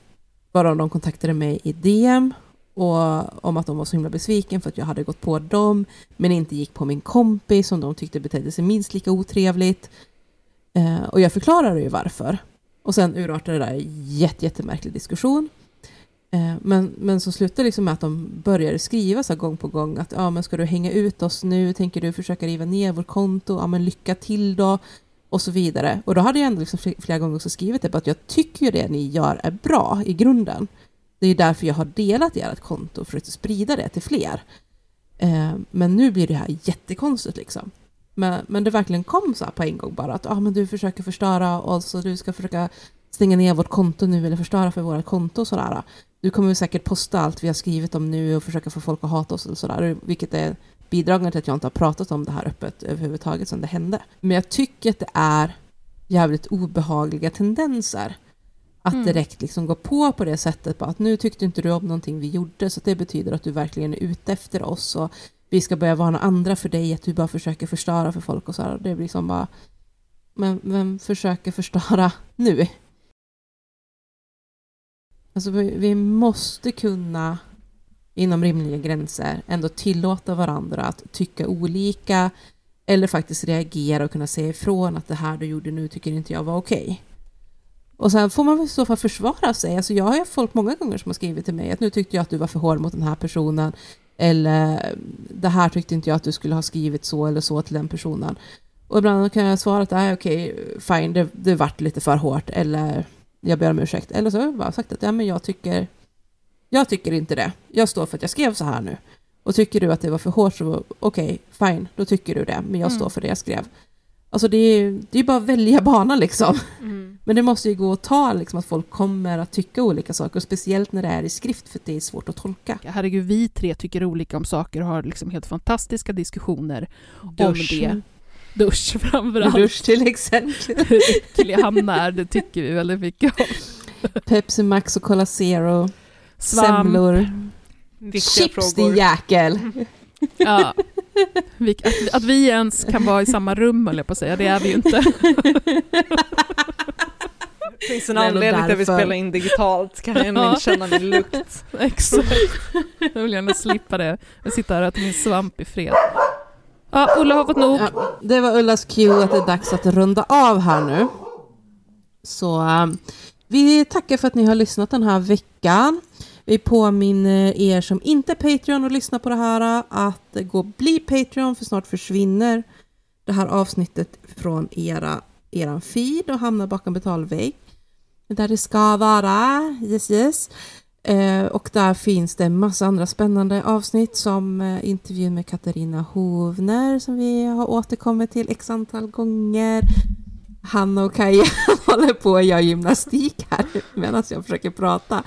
bara 0.53 0.75
de 0.75 0.91
kontaktade 0.91 1.33
mig 1.33 1.61
i 1.63 1.73
DM 1.73 2.35
och 2.75 3.45
om 3.45 3.57
att 3.57 3.67
de 3.67 3.77
var 3.77 3.85
så 3.85 3.97
himla 3.97 4.11
besviken 4.11 4.61
för 4.61 4.69
att 4.69 4.79
jag 4.79 4.85
hade 4.85 5.03
gått 5.03 5.21
på 5.21 5.39
dem 5.39 5.85
men 6.17 6.33
inte 6.33 6.57
gick 6.57 6.75
på 6.75 6.85
min 6.85 7.01
kompis 7.01 7.69
som 7.69 7.81
de 7.81 7.95
tyckte 7.95 8.21
betedde 8.21 8.53
sig 8.53 8.65
minst 8.65 8.95
lika 8.95 9.13
otrevligt. 9.13 9.91
Eh, 10.75 11.03
och 11.03 11.21
jag 11.21 11.33
förklarade 11.33 11.81
ju 11.81 11.89
varför. 11.89 12.39
Och 12.83 12.95
sen 12.95 13.17
urartade 13.17 13.59
det 13.59 13.65
där 13.65 13.75
i 13.75 13.89
jätte, 14.07 14.45
jättemärklig 14.45 14.93
diskussion. 14.93 15.49
Eh, 16.31 16.55
men, 16.61 16.95
men 16.99 17.21
så 17.21 17.33
slutade 17.33 17.63
det 17.63 17.65
liksom 17.65 17.85
med 17.85 17.95
att 17.95 18.01
de 18.01 18.31
började 18.45 18.79
skriva 18.79 19.23
så 19.23 19.37
gång 19.37 19.57
på 19.57 19.69
gång 19.69 19.99
att 19.99 20.13
ja, 20.17 20.31
men 20.31 20.43
ska 20.43 20.57
du 20.57 20.65
hänga 20.65 20.91
ut 20.91 21.23
oss 21.23 21.45
nu? 21.45 21.73
Tänker 21.73 22.01
du 22.01 22.13
försöka 22.13 22.47
riva 22.47 22.65
ner 22.65 22.93
vårt 22.93 23.07
konto? 23.07 23.59
Ja, 23.59 23.67
men 23.67 23.85
lycka 23.85 24.15
till 24.15 24.57
då. 24.57 24.79
Och 25.29 25.43
så 25.43 25.51
vidare. 25.51 26.03
Och 26.05 26.15
då 26.15 26.21
hade 26.21 26.39
jag 26.39 26.47
ändå 26.47 26.61
liksom 26.61 26.79
flera 26.99 27.19
gånger 27.19 27.37
också 27.37 27.51
skrivit 27.51 27.83
det 27.83 27.89
på 27.89 27.99
att 27.99 28.07
jag 28.07 28.27
tycker 28.27 28.65
ju 28.67 28.71
det 28.73 28.89
ni 28.89 29.07
gör 29.07 29.41
är 29.43 29.51
bra 29.51 30.03
i 30.07 30.13
grunden. 30.13 30.69
Det 31.19 31.27
är 31.27 31.35
därför 31.35 31.67
jag 31.67 31.75
har 31.75 31.85
delat 31.85 32.37
ert 32.37 32.61
konto 32.61 33.01
och 33.01 33.07
försökt 33.07 33.27
sprida 33.27 33.77
det 33.77 33.89
till 33.89 34.03
fler. 34.03 34.43
Eh, 35.19 35.53
men 35.71 35.97
nu 35.97 36.11
blir 36.11 36.27
det 36.27 36.35
här 36.35 36.57
jättekonstigt 36.63 37.37
liksom. 37.37 37.71
Men, 38.15 38.45
men 38.49 38.65
det 38.65 38.71
verkligen 38.71 39.05
kom 39.05 39.35
så 39.35 39.45
här 39.45 39.53
på 39.53 39.63
en 39.63 39.79
gång 39.79 39.95
bara 39.95 40.15
att 40.15 40.27
ah, 40.27 40.41
men 40.41 40.53
du 40.53 40.67
försöker 40.67 41.03
förstöra 41.03 41.61
oss 41.61 41.95
och 41.95 42.03
du 42.03 42.17
ska 42.17 42.33
försöka 42.33 42.69
stänga 43.11 43.37
ner 43.37 43.55
vårt 43.55 43.69
konto 43.69 44.07
nu 44.07 44.27
eller 44.27 44.37
förstöra 44.37 44.73
för 44.73 44.83
vårt 44.83 45.05
konto 45.05 45.41
och 45.41 45.49
sådär. 45.49 45.83
Du 46.21 46.31
kommer 46.31 46.55
säkert 46.55 46.85
posta 46.85 47.21
allt 47.21 47.43
vi 47.45 47.47
har 47.47 47.55
skrivit 47.55 47.95
om 47.95 48.11
nu 48.11 48.37
och 48.37 48.43
försöka 48.43 48.71
få 48.71 48.81
folk 48.81 49.05
att 49.05 49.11
hata 49.11 49.35
oss 49.35 49.47
och 49.47 49.59
sådär, 49.59 49.97
vilket 50.03 50.35
är 50.35 50.57
bidragande 50.91 51.31
till 51.31 51.39
att 51.39 51.47
jag 51.47 51.57
inte 51.57 51.67
har 51.67 51.71
pratat 51.71 52.13
om 52.13 52.25
det 52.25 52.33
här 52.33 52.49
öppet 52.49 52.83
överhuvudtaget 52.83 53.49
sedan 53.49 53.61
det 53.61 53.67
hände. 53.67 54.03
Men 54.21 54.35
jag 54.35 54.49
tycker 54.49 54.91
att 54.91 54.99
det 54.99 55.11
är 55.15 55.57
jävligt 56.09 56.47
obehagliga 56.47 57.31
tendenser. 57.31 58.17
Att 58.83 58.95
Mm. 58.95 59.07
direkt 59.07 59.43
liksom 59.43 59.67
gå 59.67 59.75
på 59.75 60.13
på 60.13 60.25
det 60.25 60.37
sättet, 60.37 60.79
bara 60.79 60.91
att 60.91 60.99
nu 60.99 61.17
tyckte 61.17 61.45
inte 61.45 61.63
du 61.63 61.71
om 61.71 61.83
någonting 61.83 62.21
vi 62.21 62.29
gjorde, 62.29 62.71
så 62.71 62.81
det 62.85 62.95
betyder 62.95 63.33
att 63.33 63.43
du 63.43 63.51
verkligen 63.51 63.95
är 63.95 63.99
ute 64.03 64.33
efter 64.33 64.63
oss 64.63 64.97
och 64.97 65.13
vi 65.53 65.61
ska 65.61 65.77
börja 65.77 65.95
varna 65.95 66.19
andra 66.19 66.57
för 66.57 66.69
dig, 66.69 66.95
att 66.95 67.03
du 67.03 67.15
bara 67.15 67.29
försöker 67.29 67.67
förstöra 67.67 68.13
för 68.13 68.21
folk 68.21 68.49
och 68.49 68.55
så 68.55 68.63
här. 68.63 68.79
Det 68.79 68.95
blir 68.95 69.09
som 69.09 69.29
bara, 69.29 69.47
men 70.35 70.61
vem 70.63 70.99
försöker 70.99 71.53
förstöra 71.53 72.13
nu? 72.37 72.67
Alltså 75.33 75.51
vi, 75.51 75.79
vi 75.79 75.95
måste 75.95 76.73
kunna 76.73 77.39
inom 78.15 78.43
rimliga 78.43 78.79
gränser 78.79 79.43
ändå 79.47 79.69
tillåta 79.69 80.35
varandra 80.35 80.83
att 80.83 81.13
tycka 81.13 81.47
olika 81.47 82.31
eller 82.87 83.07
faktiskt 83.07 83.45
reagera 83.45 84.05
och 84.05 84.11
kunna 84.11 84.27
säga 84.27 84.49
ifrån 84.49 84.97
att 84.97 85.09
det 85.09 85.15
här 85.15 85.37
du 85.37 85.47
gjorde 85.47 85.71
nu 85.71 85.89
tycker 85.89 86.13
inte 86.13 86.33
jag 86.33 86.45
var 86.45 86.57
okej. 86.57 87.03
Och 87.97 88.13
sen 88.13 88.31
får 88.31 88.45
man 88.45 88.57
väl 88.57 88.67
i 88.67 88.69
så 88.69 88.87
fall 88.87 88.97
försvara 88.97 89.55
sig. 89.55 89.77
Alltså 89.77 89.95
jag 89.95 90.05
har 90.05 90.17
ju 90.17 90.25
folk 90.25 90.55
många 90.55 90.75
gånger 90.75 90.99
som 90.99 91.09
har 91.09 91.15
skrivit 91.15 91.45
till 91.45 91.55
mig 91.55 91.71
att 91.71 91.81
nu 91.81 91.91
tyckte 91.91 92.17
jag 92.17 92.23
att 92.23 92.31
du 92.31 92.37
var 92.37 92.47
för 92.47 92.59
hård 92.59 92.81
mot 92.81 92.93
den 92.93 93.03
här 93.03 93.15
personen 93.15 93.73
eller 94.17 94.95
det 95.31 95.49
här 95.49 95.69
tyckte 95.69 95.95
inte 95.95 96.11
jag 96.11 96.17
att 96.17 96.23
du 96.23 96.33
skulle 96.33 96.55
ha 96.55 96.63
skrivit 96.63 97.05
så 97.05 97.27
eller 97.27 97.41
så 97.41 97.63
till 97.63 97.75
den 97.75 97.89
personen. 97.89 98.37
Och 98.89 98.99
ibland 98.99 99.33
kan 99.33 99.45
jag 99.45 99.59
svara 99.59 99.83
att 99.83 99.91
nej 99.91 100.13
okej, 100.13 100.57
fine, 100.81 101.13
det, 101.13 101.29
det 101.33 101.55
vart 101.55 101.81
lite 101.81 102.01
för 102.01 102.17
hårt 102.17 102.51
eller 102.51 103.05
jag 103.41 103.59
ber 103.59 103.71
om 103.71 103.79
ursäkt. 103.79 104.11
Eller 104.11 104.31
så 104.31 104.39
har 104.39 104.45
jag 104.45 104.57
bara 104.57 104.73
sagt 104.73 104.93
att 104.93 105.03
ja, 105.03 105.13
men 105.13 105.27
jag 105.27 105.43
tycker 105.43 105.87
jag 106.71 106.89
tycker 106.89 107.13
inte 107.13 107.35
det. 107.35 107.53
Jag 107.69 107.89
står 107.89 108.07
för 108.07 108.17
att 108.19 108.23
jag 108.23 108.31
skrev 108.31 108.55
så 108.55 108.65
här 108.65 108.81
nu. 108.81 108.97
Och 109.43 109.55
tycker 109.55 109.81
du 109.81 109.93
att 109.93 110.01
det 110.01 110.11
var 110.11 110.19
för 110.19 110.31
hårt 110.31 110.55
så 110.55 110.83
okej, 110.99 111.39
fine, 111.51 111.89
då 111.97 112.05
tycker 112.05 112.35
du 112.35 112.45
det. 112.45 112.63
Men 112.69 112.81
jag 112.81 112.91
Mm. 112.91 112.99
står 113.01 113.09
för 113.11 113.21
det 113.21 113.29
jag 113.29 113.39
skrev. 113.39 113.65
Alltså 114.33 114.49
det 114.49 114.57
är 114.57 115.01
det 115.11 115.19
är 115.19 115.25
bara 115.25 115.37
att 115.37 115.43
välja 115.43 115.81
bana 115.81 116.17
liksom. 116.17 116.59
Mm. 116.81 117.19
Men 117.25 117.37
det 117.37 117.43
måste 117.43 117.69
ju 117.69 117.75
gå 117.75 117.93
att 117.93 118.03
ta 118.03 118.33
liksom 118.33 118.59
att 118.59 118.67
folk 118.67 118.91
kommer 118.91 119.39
att 119.39 119.51
tycka 119.51 119.83
olika 119.83 120.13
saker. 120.13 120.37
Och 120.37 120.43
speciellt 120.43 120.93
när 120.93 121.03
det 121.03 121.09
är 121.09 121.23
i 121.23 121.29
skrift 121.29 121.69
för 121.69 121.81
det 121.85 121.97
är 121.97 122.01
svårt 122.01 122.29
att 122.29 122.37
tolka. 122.37 122.79
Herregud, 122.85 123.25
vi 123.25 123.49
tre 123.49 123.75
tycker 123.75 124.05
olika 124.05 124.37
om 124.37 124.45
saker 124.45 124.81
och 124.81 124.87
har 124.87 125.03
liksom 125.03 125.31
helt 125.31 125.47
fantastiska 125.47 126.13
diskussioner 126.13 126.89
Dusch. 127.23 127.39
om 127.47 127.55
det. 127.55 128.01
Dusch 128.55 128.97
framförallt. 129.01 129.55
Dusch 129.57 129.83
till 129.83 130.07
exempel. 130.07 130.87
Hur 130.89 131.01
äcklig 131.17 131.51
är, 131.51 132.11
det 132.11 132.25
tycker 132.25 132.63
vi 132.63 132.71
väldigt 132.71 133.01
mycket 133.01 133.41
om. 133.41 133.47
Pepsi 134.27 134.63
Max 134.63 134.97
och 134.97 135.03
Cola 135.03 135.27
Zero. 135.27 135.89
Svamp. 136.39 136.67
Semlor. 136.67 137.27
Viktiga 137.99 138.21
Chips 138.21 138.75
din 138.75 138.85
frågor. 138.85 138.97
jäkel. 138.97 139.59
Ja. 140.37 140.75
Vi, 141.57 141.77
att, 141.85 142.15
att 142.15 142.23
vi 142.25 142.49
ens 142.49 142.85
kan 142.85 143.05
vara 143.05 143.23
i 143.23 143.27
samma 143.27 143.55
rum, 143.55 143.87
höll 143.87 143.97
jag 143.97 144.07
på 144.07 144.13
att 144.13 144.19
säga, 144.19 144.37
det 144.37 144.47
är 144.47 144.61
vi 144.61 144.69
ju 144.69 144.75
inte. 144.75 145.03
Det 147.81 147.87
finns 147.89 148.11
en 148.11 148.19
anledning 148.19 148.65
till 148.65 148.73
att 148.73 148.79
vi 148.79 148.85
spelar 148.85 149.13
in 149.13 149.31
digitalt, 149.31 150.01
kan 150.03 150.15
jag 150.17 150.27
Ja. 150.37 150.51
inte 150.51 150.61
känna 150.63 150.87
min 150.87 151.11
lukt. 151.11 151.65
Exakt. 151.81 152.33
Jag 153.15 153.23
vill 153.23 153.33
gärna 153.33 153.55
slippa 153.55 153.99
det. 153.99 154.19
Jag 154.45 154.53
sitter 154.53 154.75
här 154.75 154.83
och 154.83 154.89
äter 154.89 155.01
min 155.01 155.13
svamp 155.15 155.61
i 155.61 155.65
fred. 155.65 155.95
Ja, 156.91 157.09
Ulla 157.19 157.35
har 157.35 157.45
fått 157.45 157.57
nog. 157.57 157.81
Ja, 157.81 158.19
det 158.23 158.41
var 158.41 158.59
Ullas 158.59 158.85
cue 158.85 159.25
att 159.25 159.31
det 159.31 159.37
är 159.37 159.47
dags 159.47 159.73
att 159.73 159.87
runda 159.87 160.25
av 160.29 160.59
här 160.59 160.81
nu. 160.81 161.07
Så 162.23 162.61
um, 162.61 162.99
vi 163.49 163.85
tackar 163.85 164.17
för 164.17 164.29
att 164.29 164.35
ni 164.35 164.45
har 164.45 164.55
lyssnat 164.55 164.91
den 164.91 165.03
här 165.03 165.19
veckan. 165.19 166.01
Vi 166.45 166.59
påminner 166.59 167.53
er 167.57 167.81
som 167.81 168.01
inte 168.05 168.33
är 168.33 168.37
Patreon 168.37 168.85
och 168.85 168.91
lyssnar 168.93 169.19
på 169.19 169.29
det 169.29 169.35
här 169.35 169.85
att 169.89 170.37
gå 170.53 170.59
och 170.59 170.67
bli 170.77 170.99
Patreon 170.99 171.55
för 171.55 171.65
snart 171.65 171.87
försvinner 171.87 172.63
det 173.25 173.33
här 173.33 173.47
avsnittet 173.47 174.19
från 174.37 174.69
era, 174.71 175.21
eran 175.51 175.81
feed 175.81 176.31
och 176.31 176.39
hamnar 176.39 176.67
bakom 176.67 176.93
betalvägg. 176.93 177.57
Där 178.29 178.49
det 178.49 178.57
ska 178.57 178.97
vara. 178.97 179.77
Yes, 179.83 180.11
yes. 180.11 180.51
Eh, 181.03 181.45
och 181.45 181.71
där 181.73 181.95
finns 181.95 182.35
det 182.35 182.45
en 182.45 182.59
massa 182.59 182.87
andra 182.87 183.07
spännande 183.07 183.63
avsnitt 183.65 184.17
som 184.17 184.61
eh, 184.61 184.89
intervjun 184.89 185.35
med 185.35 185.47
Katarina 185.47 186.03
Hovner 186.13 186.99
som 186.99 187.17
vi 187.17 187.45
har 187.45 187.71
återkommit 187.71 188.31
till 188.31 188.51
x 188.51 188.71
antal 188.71 189.07
gånger. 189.07 189.83
Hanna 190.63 191.05
och 191.05 191.15
Kaja 191.15 191.45
håller 191.87 192.15
på 192.15 192.31
och 192.31 192.43
gör 192.43 192.59
gymnastik 192.59 193.47
här 193.51 193.67
medan 193.95 194.23
jag 194.29 194.43
försöker 194.43 194.71
prata. 194.71 195.23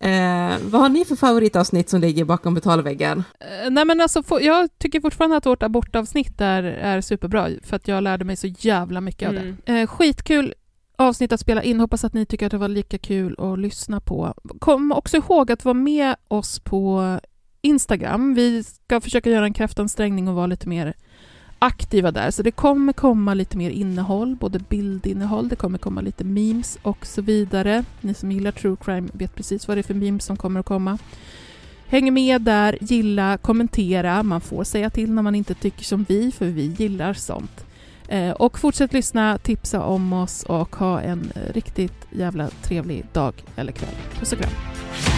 Eh, 0.00 0.56
vad 0.62 0.80
har 0.80 0.88
ni 0.88 1.04
för 1.04 1.16
favoritavsnitt 1.16 1.88
som 1.88 2.00
ligger 2.00 2.24
bakom 2.24 2.54
betalväggen? 2.54 3.24
Eh, 3.40 3.70
Nej 3.70 3.84
men 3.84 4.00
alltså, 4.00 4.22
jag 4.40 4.68
tycker 4.78 5.00
fortfarande 5.00 5.36
att 5.36 5.46
vårt 5.46 5.62
abortavsnitt 5.62 6.40
är, 6.40 6.62
är 6.62 7.00
superbra, 7.00 7.48
för 7.62 7.76
att 7.76 7.88
jag 7.88 8.02
lärde 8.02 8.24
mig 8.24 8.36
så 8.36 8.46
jävla 8.46 9.00
mycket 9.00 9.28
av 9.28 9.34
Mm. 9.34 9.56
det. 9.64 9.80
Eh, 9.80 9.86
skitkul 9.86 10.54
avsnitt 10.96 11.32
att 11.32 11.40
spela 11.40 11.62
in, 11.62 11.80
hoppas 11.80 12.04
att 12.04 12.14
ni 12.14 12.26
tycker 12.26 12.46
att 12.46 12.52
det 12.52 12.58
var 12.58 12.68
lika 12.68 12.98
kul 12.98 13.36
att 13.38 13.58
lyssna 13.58 14.00
på. 14.00 14.34
Kom 14.58 14.92
också 14.92 15.16
ihåg 15.16 15.52
att 15.52 15.64
vara 15.64 15.74
med 15.74 16.16
oss 16.28 16.60
på 16.60 17.18
Instagram. 17.62 18.34
Vi 18.34 18.64
ska 18.64 19.00
försöka 19.00 19.30
göra 19.30 19.44
en 19.44 19.52
kraftansträngning 19.52 20.28
och 20.28 20.34
vara 20.34 20.46
lite 20.46 20.68
mer 20.68 20.94
aktiva 21.58 22.10
där, 22.10 22.30
så 22.30 22.42
det 22.42 22.50
kommer 22.50 22.92
komma 22.92 23.34
lite 23.34 23.56
mer 23.56 23.70
innehåll, 23.70 24.36
både 24.36 24.58
bildinnehåll, 24.58 25.48
det 25.48 25.56
kommer 25.56 25.78
komma 25.78 26.00
lite 26.00 26.24
memes 26.24 26.78
och 26.82 27.06
så 27.06 27.22
vidare. 27.22 27.84
Ni 28.00 28.14
som 28.14 28.32
gillar 28.32 28.52
true 28.52 28.76
crime 28.80 29.08
vet 29.12 29.34
precis 29.34 29.68
vad 29.68 29.76
det 29.76 29.80
är 29.80 29.82
för 29.82 29.94
memes 29.94 30.24
som 30.24 30.36
kommer 30.36 30.60
att 30.60 30.66
komma. 30.66 30.98
Häng 31.86 32.14
med 32.14 32.42
där, 32.42 32.78
gilla, 32.80 33.38
kommentera. 33.38 34.22
Man 34.22 34.40
får 34.40 34.64
säga 34.64 34.90
till 34.90 35.12
när 35.12 35.22
man 35.22 35.34
inte 35.34 35.54
tycker 35.54 35.84
som 35.84 36.06
vi, 36.08 36.32
för 36.32 36.46
vi 36.46 36.66
gillar 36.66 37.14
sånt. 37.14 37.66
Eh, 38.08 38.30
och 38.30 38.58
fortsätt 38.58 38.92
lyssna, 38.92 39.38
tipsa 39.38 39.82
om 39.82 40.12
oss 40.12 40.42
och 40.42 40.76
ha 40.76 41.00
en 41.00 41.32
eh, 41.34 41.52
riktigt 41.52 42.06
jävla 42.10 42.48
trevlig 42.48 43.06
dag 43.12 43.34
eller 43.56 43.72
kväll. 43.72 43.94
Puss 44.18 44.32
och 44.32 44.38
kram. 44.38 45.17